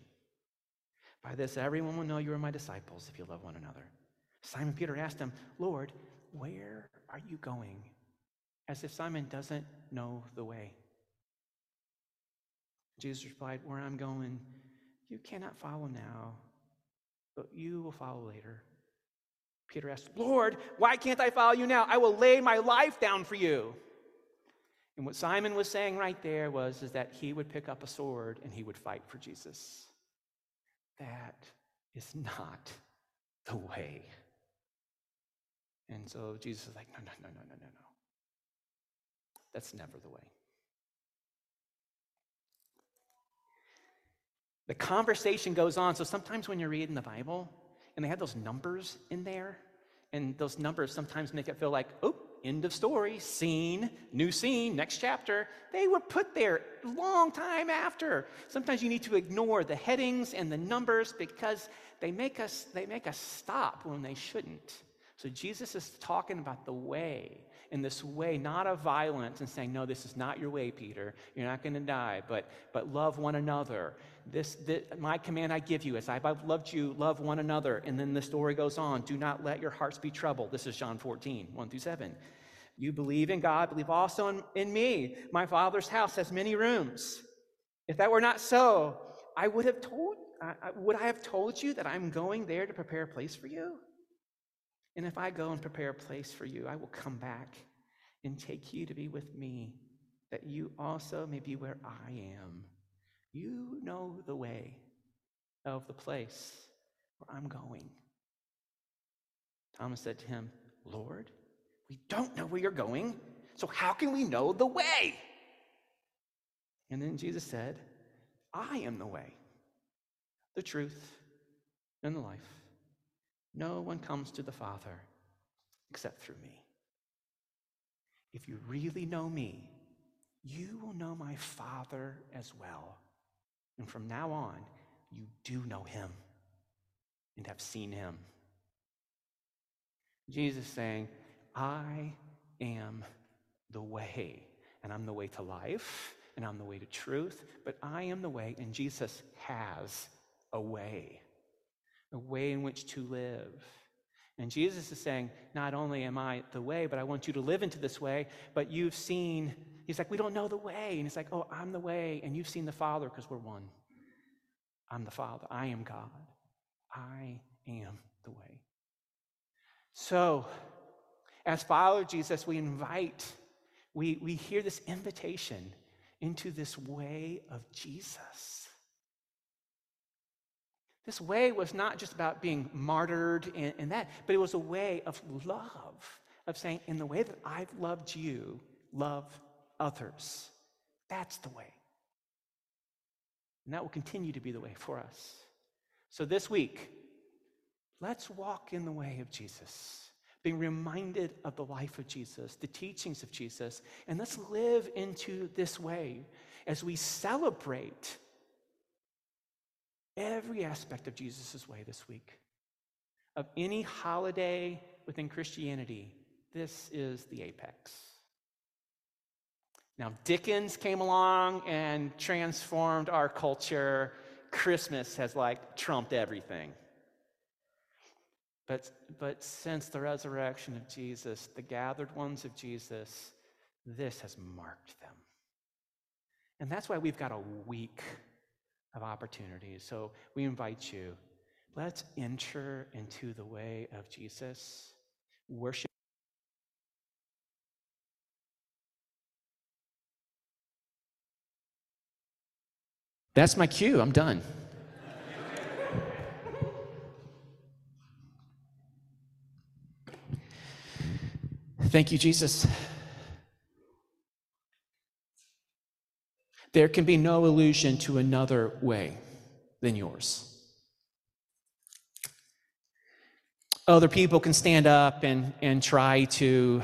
By 1.24 1.34
this, 1.34 1.56
everyone 1.56 1.96
will 1.96 2.04
know 2.04 2.18
you 2.18 2.32
are 2.32 2.38
my 2.38 2.52
disciples 2.52 3.10
if 3.12 3.18
you 3.18 3.26
love 3.28 3.42
one 3.42 3.56
another. 3.56 3.88
Simon 4.44 4.72
Peter 4.72 4.96
asked 4.96 5.18
him, 5.18 5.32
Lord, 5.58 5.90
where 6.30 6.90
are 7.08 7.20
you 7.28 7.36
going? 7.38 7.82
As 8.70 8.84
if 8.84 8.92
Simon 8.92 9.26
doesn't 9.28 9.64
know 9.90 10.22
the 10.36 10.44
way. 10.44 10.72
Jesus 13.00 13.24
replied, 13.24 13.60
Where 13.64 13.78
I'm 13.78 13.96
going, 13.96 14.38
you 15.08 15.18
cannot 15.18 15.58
follow 15.58 15.88
now, 15.88 16.34
but 17.36 17.48
you 17.52 17.82
will 17.82 17.92
follow 17.92 18.28
later. 18.28 18.62
Peter 19.66 19.90
asked, 19.90 20.10
Lord, 20.16 20.56
why 20.78 20.96
can't 20.96 21.20
I 21.20 21.30
follow 21.30 21.52
you 21.52 21.66
now? 21.66 21.84
I 21.88 21.98
will 21.98 22.16
lay 22.16 22.40
my 22.40 22.58
life 22.58 23.00
down 23.00 23.24
for 23.24 23.34
you. 23.34 23.74
And 24.96 25.06
what 25.06 25.16
Simon 25.16 25.54
was 25.54 25.68
saying 25.68 25.96
right 25.96 26.20
there 26.22 26.50
was 26.50 26.82
is 26.82 26.92
that 26.92 27.12
he 27.12 27.32
would 27.32 27.48
pick 27.48 27.68
up 27.68 27.82
a 27.82 27.86
sword 27.88 28.38
and 28.44 28.52
he 28.52 28.62
would 28.62 28.76
fight 28.76 29.02
for 29.08 29.18
Jesus. 29.18 29.86
That 30.98 31.44
is 31.94 32.14
not 32.14 32.70
the 33.46 33.56
way 33.56 34.04
And 35.90 36.08
so 36.08 36.36
Jesus 36.40 36.68
is 36.68 36.76
like, 36.76 36.88
no, 36.92 36.98
no, 37.04 37.12
no, 37.22 37.28
no, 37.28 37.40
no, 37.48 37.56
no, 37.56 37.66
no. 37.66 37.89
That's 39.52 39.74
never 39.74 39.98
the 40.00 40.08
way. 40.08 40.20
The 44.68 44.74
conversation 44.74 45.54
goes 45.54 45.76
on. 45.76 45.96
So 45.96 46.04
sometimes 46.04 46.48
when 46.48 46.60
you're 46.60 46.68
reading 46.68 46.94
the 46.94 47.02
Bible 47.02 47.50
and 47.96 48.04
they 48.04 48.08
have 48.08 48.20
those 48.20 48.36
numbers 48.36 48.98
in 49.10 49.24
there, 49.24 49.58
and 50.12 50.36
those 50.38 50.58
numbers 50.58 50.92
sometimes 50.92 51.32
make 51.32 51.48
it 51.48 51.56
feel 51.56 51.70
like, 51.70 51.88
oh, 52.02 52.16
end 52.44 52.64
of 52.64 52.72
story, 52.72 53.18
scene, 53.18 53.90
new 54.12 54.32
scene, 54.32 54.74
next 54.74 54.98
chapter. 54.98 55.46
They 55.72 55.86
were 55.86 56.00
put 56.00 56.34
there 56.34 56.62
a 56.84 56.88
long 56.88 57.30
time 57.30 57.70
after. 57.70 58.26
Sometimes 58.48 58.82
you 58.82 58.88
need 58.88 59.02
to 59.04 59.14
ignore 59.14 59.62
the 59.62 59.76
headings 59.76 60.34
and 60.34 60.50
the 60.50 60.56
numbers 60.56 61.14
because 61.16 61.68
they 62.00 62.10
make 62.10 62.40
us 62.40 62.66
they 62.74 62.86
make 62.86 63.06
us 63.06 63.18
stop 63.18 63.84
when 63.84 64.02
they 64.02 64.14
shouldn't. 64.14 64.72
So 65.16 65.28
Jesus 65.28 65.74
is 65.74 65.90
talking 66.00 66.38
about 66.38 66.64
the 66.64 66.72
way 66.72 67.40
in 67.70 67.82
this 67.82 68.02
way, 68.02 68.36
not 68.36 68.66
of 68.66 68.80
violence, 68.80 69.40
and 69.40 69.48
saying, 69.48 69.72
No, 69.72 69.86
this 69.86 70.04
is 70.04 70.16
not 70.16 70.38
your 70.40 70.50
way, 70.50 70.70
Peter. 70.70 71.14
You're 71.34 71.46
not 71.46 71.62
going 71.62 71.74
to 71.74 71.80
die, 71.80 72.22
but, 72.28 72.50
but 72.72 72.92
love 72.92 73.18
one 73.18 73.36
another. 73.36 73.94
This, 74.26 74.56
this, 74.56 74.82
my 74.98 75.18
command 75.18 75.52
I 75.52 75.60
give 75.60 75.84
you, 75.84 75.96
as 75.96 76.08
I've 76.08 76.24
loved 76.44 76.72
you, 76.72 76.94
love 76.98 77.20
one 77.20 77.38
another. 77.38 77.82
And 77.84 77.98
then 77.98 78.12
the 78.12 78.22
story 78.22 78.54
goes 78.54 78.78
on 78.78 79.02
do 79.02 79.16
not 79.16 79.44
let 79.44 79.60
your 79.60 79.70
hearts 79.70 79.98
be 79.98 80.10
troubled. 80.10 80.50
This 80.50 80.66
is 80.66 80.76
John 80.76 80.98
14, 80.98 81.48
1 81.52 81.68
through 81.68 81.80
7. 81.80 82.14
You 82.76 82.92
believe 82.92 83.30
in 83.30 83.40
God, 83.40 83.70
believe 83.70 83.90
also 83.90 84.28
in, 84.28 84.42
in 84.54 84.72
me. 84.72 85.16
My 85.32 85.46
Father's 85.46 85.88
house 85.88 86.16
has 86.16 86.32
many 86.32 86.56
rooms. 86.56 87.22
If 87.88 87.96
that 87.98 88.10
were 88.10 88.20
not 88.20 88.40
so, 88.40 88.96
I 89.36 89.48
would 89.48 89.64
have 89.64 89.80
told, 89.80 90.16
I, 90.40 90.54
would 90.76 90.96
I 90.96 91.06
have 91.06 91.22
told 91.22 91.62
you 91.62 91.74
that 91.74 91.86
I'm 91.86 92.10
going 92.10 92.46
there 92.46 92.66
to 92.66 92.72
prepare 92.72 93.02
a 93.02 93.08
place 93.08 93.36
for 93.36 93.46
you? 93.46 93.78
And 94.96 95.06
if 95.06 95.16
I 95.16 95.30
go 95.30 95.52
and 95.52 95.60
prepare 95.60 95.90
a 95.90 95.94
place 95.94 96.32
for 96.32 96.44
you, 96.44 96.66
I 96.68 96.76
will 96.76 96.88
come 96.88 97.16
back 97.16 97.54
and 98.24 98.38
take 98.38 98.72
you 98.72 98.86
to 98.86 98.94
be 98.94 99.08
with 99.08 99.34
me, 99.34 99.74
that 100.30 100.44
you 100.44 100.72
also 100.78 101.26
may 101.26 101.40
be 101.40 101.56
where 101.56 101.78
I 101.84 102.10
am. 102.10 102.64
You 103.32 103.78
know 103.82 104.18
the 104.26 104.34
way 104.34 104.76
of 105.64 105.86
the 105.86 105.92
place 105.92 106.52
where 107.18 107.36
I'm 107.36 107.48
going. 107.48 107.88
Thomas 109.78 110.00
said 110.00 110.18
to 110.18 110.26
him, 110.26 110.50
Lord, 110.84 111.30
we 111.88 111.98
don't 112.08 112.36
know 112.36 112.46
where 112.46 112.60
you're 112.60 112.70
going, 112.70 113.18
so 113.56 113.66
how 113.66 113.92
can 113.92 114.12
we 114.12 114.24
know 114.24 114.52
the 114.52 114.66
way? 114.66 115.18
And 116.90 117.00
then 117.00 117.16
Jesus 117.16 117.44
said, 117.44 117.76
I 118.52 118.78
am 118.78 118.98
the 118.98 119.06
way, 119.06 119.34
the 120.56 120.62
truth, 120.62 121.12
and 122.02 122.16
the 122.16 122.20
life. 122.20 122.59
No 123.54 123.80
one 123.80 123.98
comes 123.98 124.30
to 124.32 124.42
the 124.42 124.52
Father 124.52 125.02
except 125.90 126.22
through 126.22 126.36
me. 126.42 126.62
If 128.32 128.48
you 128.48 128.58
really 128.68 129.06
know 129.06 129.28
me, 129.28 129.68
you 130.42 130.78
will 130.82 130.94
know 130.94 131.14
my 131.14 131.34
Father 131.34 132.16
as 132.34 132.52
well. 132.58 132.96
And 133.78 133.88
from 133.88 134.08
now 134.08 134.30
on, 134.30 134.56
you 135.10 135.24
do 135.44 135.64
know 135.66 135.82
him 135.82 136.10
and 137.36 137.46
have 137.46 137.60
seen 137.60 137.90
him. 137.90 138.18
Jesus 140.28 140.66
saying, 140.66 141.08
I 141.54 142.12
am 142.60 143.04
the 143.72 143.82
way, 143.82 144.44
and 144.82 144.92
I'm 144.92 145.06
the 145.06 145.12
way 145.12 145.26
to 145.28 145.42
life, 145.42 146.14
and 146.36 146.46
I'm 146.46 146.58
the 146.58 146.64
way 146.64 146.78
to 146.78 146.86
truth, 146.86 147.44
but 147.64 147.76
I 147.82 148.04
am 148.04 148.22
the 148.22 148.28
way, 148.28 148.54
and 148.58 148.72
Jesus 148.72 149.22
has 149.46 150.08
a 150.52 150.60
way 150.60 151.20
a 152.12 152.18
way 152.18 152.52
in 152.52 152.62
which 152.62 152.86
to 152.86 153.02
live. 153.02 153.64
And 154.38 154.50
Jesus 154.50 154.90
is 154.90 155.00
saying, 155.00 155.30
Not 155.54 155.74
only 155.74 156.02
am 156.04 156.16
I 156.16 156.42
the 156.52 156.62
way, 156.62 156.86
but 156.86 156.98
I 156.98 157.02
want 157.04 157.26
you 157.26 157.34
to 157.34 157.40
live 157.40 157.62
into 157.62 157.78
this 157.78 158.00
way, 158.00 158.26
but 158.54 158.70
you've 158.70 158.94
seen, 158.94 159.54
he's 159.86 159.98
like, 159.98 160.10
We 160.10 160.16
don't 160.16 160.32
know 160.32 160.48
the 160.48 160.56
way. 160.56 160.92
And 160.92 161.02
he's 161.02 161.16
like, 161.16 161.28
Oh, 161.30 161.46
I'm 161.50 161.72
the 161.72 161.80
way, 161.80 162.20
and 162.24 162.34
you've 162.34 162.48
seen 162.48 162.64
the 162.64 162.72
Father 162.72 163.08
because 163.08 163.28
we're 163.28 163.36
one. 163.36 163.68
I'm 164.90 165.04
the 165.04 165.10
Father. 165.10 165.46
I 165.50 165.66
am 165.66 165.82
God. 165.82 166.10
I 166.92 167.40
am 167.68 167.98
the 168.24 168.30
way. 168.30 168.60
So, 169.92 170.46
as 171.46 171.62
followers 171.62 172.04
of 172.04 172.10
Jesus, 172.10 172.46
we 172.46 172.56
invite, 172.56 173.24
we, 173.94 174.18
we 174.22 174.34
hear 174.34 174.62
this 174.62 174.80
invitation 174.86 175.72
into 176.20 176.50
this 176.50 176.76
way 176.78 177.42
of 177.50 177.70
Jesus. 177.72 178.59
This 181.06 181.20
way 181.20 181.50
was 181.52 181.74
not 181.74 181.98
just 181.98 182.12
about 182.12 182.42
being 182.42 182.68
martyred 182.72 183.50
and, 183.56 183.72
and, 183.78 183.92
that, 183.92 184.10
but 184.26 184.34
it 184.34 184.38
was 184.38 184.54
a 184.54 184.58
way 184.58 185.02
of 185.06 185.20
love, 185.44 186.20
of 186.46 186.58
saying, 186.58 186.80
in 186.86 186.98
the 186.98 187.06
way 187.06 187.22
that 187.22 187.38
I've 187.44 187.72
loved 187.78 188.14
you, 188.14 188.60
love 188.92 189.24
others. 189.78 190.50
That's 191.08 191.38
the 191.38 191.48
way. 191.50 191.72
And 193.64 193.74
that 193.74 193.82
will 193.82 193.90
continue 193.90 194.32
to 194.32 194.40
be 194.40 194.52
the 194.52 194.60
way 194.60 194.74
for 194.76 195.00
us. 195.00 195.36
So 196.10 196.24
this 196.24 196.50
week, 196.50 196.90
let's 198.00 198.28
walk 198.28 198.72
in 198.72 198.84
the 198.84 198.92
way 198.92 199.18
of 199.20 199.30
Jesus, 199.30 200.10
being 200.42 200.58
reminded 200.58 201.34
of 201.44 201.56
the 201.56 201.64
life 201.64 201.98
of 201.98 202.06
Jesus, 202.06 202.56
the 202.56 202.66
teachings 202.66 203.22
of 203.22 203.30
Jesus, 203.30 203.80
and 204.06 204.18
let's 204.18 204.38
live 204.50 204.90
into 204.96 205.48
this 205.54 205.78
way 205.78 206.26
as 206.66 206.84
we 206.84 206.96
celebrate 206.96 208.18
every 210.20 210.64
aspect 210.64 211.06
of 211.06 211.14
Jesus' 211.14 211.68
way 211.68 211.82
this 211.86 212.08
week. 212.08 212.38
Of 213.36 213.46
any 213.56 213.82
holiday 213.82 214.80
within 215.06 215.28
Christianity, 215.28 216.14
this 216.52 216.90
is 216.92 217.24
the 217.26 217.42
apex. 217.42 217.92
Now, 219.98 220.12
Dickens 220.24 220.76
came 220.76 221.00
along 221.00 221.62
and 221.66 222.16
transformed 222.18 223.08
our 223.08 223.28
culture. 223.28 224.12
Christmas 224.50 225.16
has 225.16 225.36
like 225.36 225.76
trumped 225.76 226.12
everything. 226.12 226.72
But, 228.66 228.90
but 229.18 229.42
since 229.42 229.88
the 229.88 230.00
resurrection 230.00 230.76
of 230.76 230.88
Jesus, 230.88 231.48
the 231.54 231.62
gathered 231.62 232.14
ones 232.14 232.44
of 232.44 232.54
Jesus, 232.54 233.32
this 233.86 234.20
has 234.20 234.36
marked 234.54 234.98
them. 235.00 235.10
And 236.60 236.70
that's 236.70 236.88
why 236.88 236.98
we've 236.98 237.18
got 237.18 237.32
a 237.32 237.40
week 237.66 238.02
of 238.94 239.02
opportunities. 239.02 239.82
So 239.82 240.12
we 240.34 240.44
invite 240.44 240.92
you, 240.92 241.16
let's 241.76 242.04
enter 242.16 242.88
into 242.92 243.32
the 243.34 243.44
way 243.44 243.88
of 243.96 244.08
Jesus, 244.08 244.94
worship. 245.48 245.90
That's 253.34 253.56
my 253.56 253.66
cue. 253.66 254.00
I'm 254.00 254.12
done. 254.12 254.42
Thank 261.90 262.12
you, 262.12 262.18
Jesus. 262.18 262.66
There 266.72 266.88
can 266.88 267.04
be 267.04 267.16
no 267.16 267.44
illusion 267.44 267.98
to 267.98 268.18
another 268.18 268.78
way 268.80 269.18
than 269.80 269.96
yours. 269.96 270.46
Other 273.88 274.08
people 274.08 274.38
can 274.38 274.52
stand 274.52 274.86
up 274.86 275.24
and, 275.24 275.52
and 275.62 275.82
try 275.82 276.24
to 276.24 276.82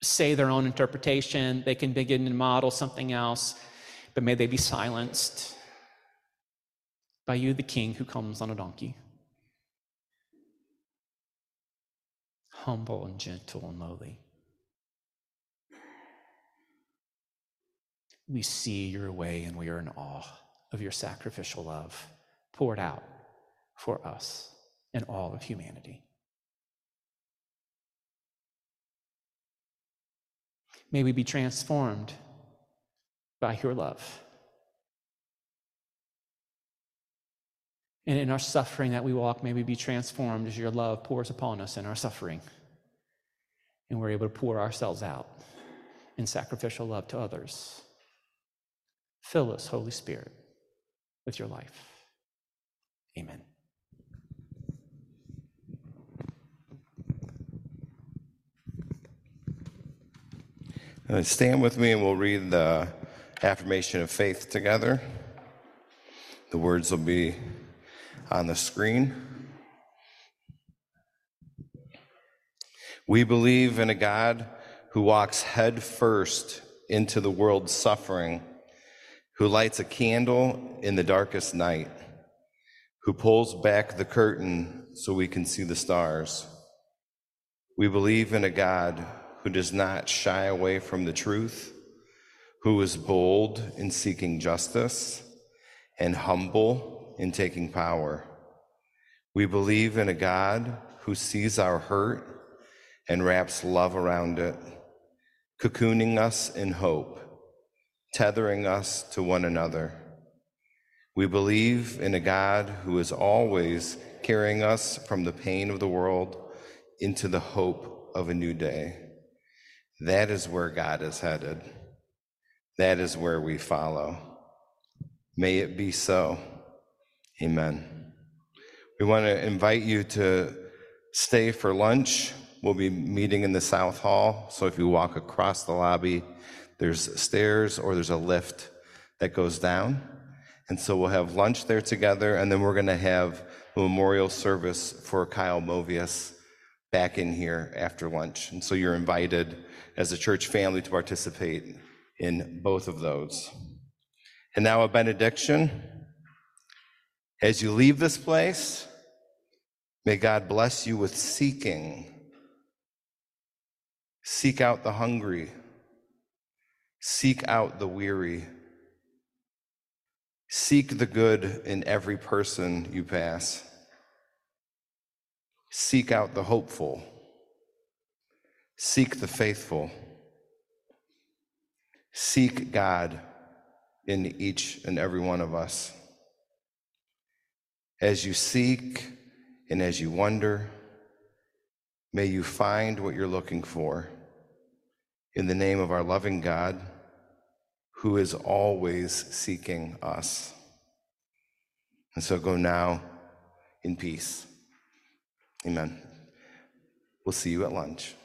say 0.00 0.34
their 0.34 0.50
own 0.50 0.64
interpretation. 0.64 1.62
They 1.64 1.74
can 1.74 1.92
begin 1.92 2.24
to 2.26 2.30
model 2.30 2.70
something 2.70 3.12
else, 3.12 3.56
but 4.14 4.22
may 4.22 4.34
they 4.34 4.46
be 4.46 4.56
silenced 4.56 5.56
by 7.26 7.34
you, 7.34 7.52
the 7.52 7.62
king 7.62 7.94
who 7.94 8.04
comes 8.04 8.40
on 8.40 8.50
a 8.50 8.54
donkey. 8.54 8.94
Humble 12.48 13.06
and 13.06 13.18
gentle 13.18 13.68
and 13.68 13.78
lowly. 13.78 14.20
We 18.28 18.42
see 18.42 18.86
your 18.88 19.10
way 19.10 19.44
and 19.44 19.56
we 19.56 19.68
are 19.68 19.78
in 19.78 19.88
awe 19.88 20.26
of 20.72 20.82
your 20.82 20.90
sacrificial 20.90 21.64
love 21.64 22.06
poured 22.52 22.78
out 22.78 23.02
for 23.74 24.06
us 24.06 24.50
and 24.92 25.04
all 25.04 25.32
of 25.34 25.42
humanity. 25.42 26.02
May 30.90 31.02
we 31.02 31.12
be 31.12 31.24
transformed 31.24 32.12
by 33.40 33.58
your 33.62 33.74
love. 33.74 34.20
And 38.06 38.18
in 38.18 38.30
our 38.30 38.38
suffering 38.38 38.92
that 38.92 39.04
we 39.04 39.12
walk, 39.12 39.44
may 39.44 39.52
we 39.52 39.62
be 39.62 39.76
transformed 39.76 40.46
as 40.46 40.56
your 40.56 40.70
love 40.70 41.04
pours 41.04 41.28
upon 41.28 41.60
us 41.60 41.76
in 41.76 41.84
our 41.84 41.94
suffering. 41.94 42.40
And 43.90 44.00
we're 44.00 44.10
able 44.10 44.26
to 44.28 44.34
pour 44.34 44.58
ourselves 44.58 45.02
out 45.02 45.28
in 46.16 46.26
sacrificial 46.26 46.86
love 46.86 47.06
to 47.08 47.18
others. 47.18 47.82
Fill 49.28 49.52
us, 49.52 49.66
Holy 49.66 49.90
Spirit, 49.90 50.32
with 51.26 51.38
your 51.38 51.48
life. 51.48 51.86
Amen. 53.18 53.42
Uh, 61.10 61.22
stand 61.22 61.60
with 61.60 61.76
me 61.76 61.92
and 61.92 62.02
we'll 62.02 62.16
read 62.16 62.50
the 62.50 62.88
affirmation 63.42 64.00
of 64.00 64.10
faith 64.10 64.48
together. 64.48 65.02
The 66.50 66.56
words 66.56 66.90
will 66.90 66.96
be 66.96 67.34
on 68.30 68.46
the 68.46 68.56
screen. 68.56 69.14
We 73.06 73.24
believe 73.24 73.78
in 73.78 73.90
a 73.90 73.94
God 73.94 74.46
who 74.92 75.02
walks 75.02 75.42
headfirst 75.42 76.62
into 76.88 77.20
the 77.20 77.30
world's 77.30 77.72
suffering 77.72 78.42
who 79.38 79.46
lights 79.46 79.78
a 79.78 79.84
candle 79.84 80.78
in 80.82 80.96
the 80.96 81.04
darkest 81.04 81.54
night, 81.54 81.90
who 83.04 83.12
pulls 83.12 83.54
back 83.54 83.96
the 83.96 84.04
curtain 84.04 84.86
so 84.94 85.12
we 85.12 85.28
can 85.28 85.44
see 85.44 85.62
the 85.62 85.76
stars. 85.76 86.44
We 87.76 87.86
believe 87.86 88.32
in 88.34 88.42
a 88.42 88.50
God 88.50 89.04
who 89.42 89.50
does 89.50 89.72
not 89.72 90.08
shy 90.08 90.46
away 90.46 90.80
from 90.80 91.04
the 91.04 91.12
truth, 91.12 91.72
who 92.62 92.80
is 92.82 92.96
bold 92.96 93.62
in 93.76 93.92
seeking 93.92 94.40
justice 94.40 95.22
and 96.00 96.16
humble 96.16 97.14
in 97.20 97.30
taking 97.30 97.70
power. 97.70 98.24
We 99.34 99.46
believe 99.46 99.98
in 99.98 100.08
a 100.08 100.14
God 100.14 100.76
who 101.02 101.14
sees 101.14 101.60
our 101.60 101.78
hurt 101.78 102.24
and 103.08 103.24
wraps 103.24 103.62
love 103.62 103.94
around 103.94 104.40
it, 104.40 104.56
cocooning 105.62 106.18
us 106.18 106.54
in 106.56 106.72
hope, 106.72 107.20
tethering 108.12 108.66
us 108.66 109.02
to 109.14 109.22
one 109.22 109.44
another. 109.44 109.92
We 111.14 111.26
believe 111.26 112.00
in 112.00 112.14
a 112.14 112.20
God 112.20 112.68
who 112.84 112.98
is 112.98 113.10
always 113.10 113.96
carrying 114.22 114.62
us 114.62 114.98
from 115.06 115.24
the 115.24 115.32
pain 115.32 115.70
of 115.70 115.80
the 115.80 115.88
world 115.88 116.36
into 117.00 117.28
the 117.28 117.40
hope 117.40 118.12
of 118.14 118.28
a 118.28 118.34
new 118.34 118.54
day. 118.54 118.96
That 120.00 120.30
is 120.30 120.48
where 120.48 120.70
God 120.70 121.02
is 121.02 121.20
headed. 121.20 121.60
That 122.78 122.98
is 122.98 123.16
where 123.16 123.40
we 123.40 123.58
follow. 123.58 124.16
May 125.36 125.58
it 125.58 125.76
be 125.76 125.90
so. 125.90 126.38
Amen. 127.42 128.12
We 129.00 129.06
want 129.06 129.26
to 129.26 129.44
invite 129.44 129.82
you 129.82 130.04
to 130.04 130.56
stay 131.12 131.52
for 131.52 131.74
lunch. 131.74 132.32
We'll 132.62 132.74
be 132.74 132.90
meeting 132.90 133.42
in 133.42 133.52
the 133.52 133.60
South 133.60 133.98
Hall. 134.00 134.48
So 134.50 134.66
if 134.66 134.78
you 134.78 134.88
walk 134.88 135.16
across 135.16 135.64
the 135.64 135.72
lobby, 135.72 136.22
there's 136.78 137.20
stairs 137.20 137.78
or 137.78 137.94
there's 137.94 138.10
a 138.10 138.16
lift 138.16 138.70
that 139.20 139.34
goes 139.34 139.58
down. 139.58 140.02
And 140.68 140.78
so 140.78 140.96
we'll 140.96 141.08
have 141.08 141.34
lunch 141.34 141.66
there 141.66 141.80
together, 141.80 142.36
and 142.36 142.52
then 142.52 142.60
we're 142.60 142.74
going 142.74 142.86
to 142.86 142.96
have 142.96 143.42
a 143.74 143.80
memorial 143.80 144.28
service 144.28 144.92
for 144.92 145.24
Kyle 145.24 145.62
Movius 145.62 146.34
back 146.92 147.18
in 147.18 147.32
here 147.32 147.72
after 147.76 148.08
lunch. 148.08 148.52
And 148.52 148.62
so 148.62 148.74
you're 148.74 148.94
invited 148.94 149.64
as 149.96 150.12
a 150.12 150.18
church 150.18 150.46
family 150.46 150.82
to 150.82 150.90
participate 150.90 151.76
in 152.18 152.60
both 152.62 152.86
of 152.86 153.00
those. 153.00 153.50
And 154.54 154.64
now 154.64 154.82
a 154.82 154.88
benediction. 154.88 155.70
As 157.40 157.62
you 157.62 157.70
leave 157.70 157.98
this 157.98 158.18
place, 158.18 158.86
may 160.04 160.16
God 160.16 160.48
bless 160.48 160.86
you 160.86 160.96
with 160.96 161.16
seeking. 161.16 162.12
Seek 164.24 164.60
out 164.60 164.82
the 164.82 164.92
hungry. 164.92 165.50
Seek 167.00 167.46
out 167.46 167.78
the 167.78 167.88
weary. 167.88 168.44
Seek 170.48 170.98
the 170.98 171.06
good 171.06 171.62
in 171.64 171.84
every 171.84 172.16
person 172.16 172.88
you 172.92 173.04
pass. 173.04 173.62
Seek 175.70 176.10
out 176.10 176.34
the 176.34 176.42
hopeful. 176.42 177.02
Seek 178.76 179.20
the 179.20 179.28
faithful. 179.28 179.90
Seek 182.12 182.72
God 182.72 183.20
in 184.06 184.26
each 184.40 184.80
and 184.84 184.98
every 184.98 185.20
one 185.20 185.40
of 185.40 185.54
us. 185.54 185.92
As 188.00 188.24
you 188.24 188.32
seek 188.32 189.06
and 189.68 189.82
as 189.82 190.00
you 190.00 190.10
wonder, 190.10 190.70
may 192.12 192.26
you 192.26 192.42
find 192.42 192.98
what 192.98 193.14
you're 193.14 193.28
looking 193.28 193.62
for. 193.62 194.08
In 195.38 195.46
the 195.46 195.54
name 195.54 195.78
of 195.78 195.92
our 195.92 196.02
loving 196.02 196.40
God, 196.40 196.80
who 197.92 198.16
is 198.16 198.34
always 198.34 199.12
seeking 199.12 199.96
us. 200.02 200.52
And 202.16 202.24
so 202.24 202.40
go 202.40 202.56
now 202.56 203.00
in 203.84 203.96
peace. 203.96 204.48
Amen. 205.64 206.02
We'll 207.24 207.32
see 207.34 207.50
you 207.50 207.64
at 207.64 207.72
lunch. 207.72 208.16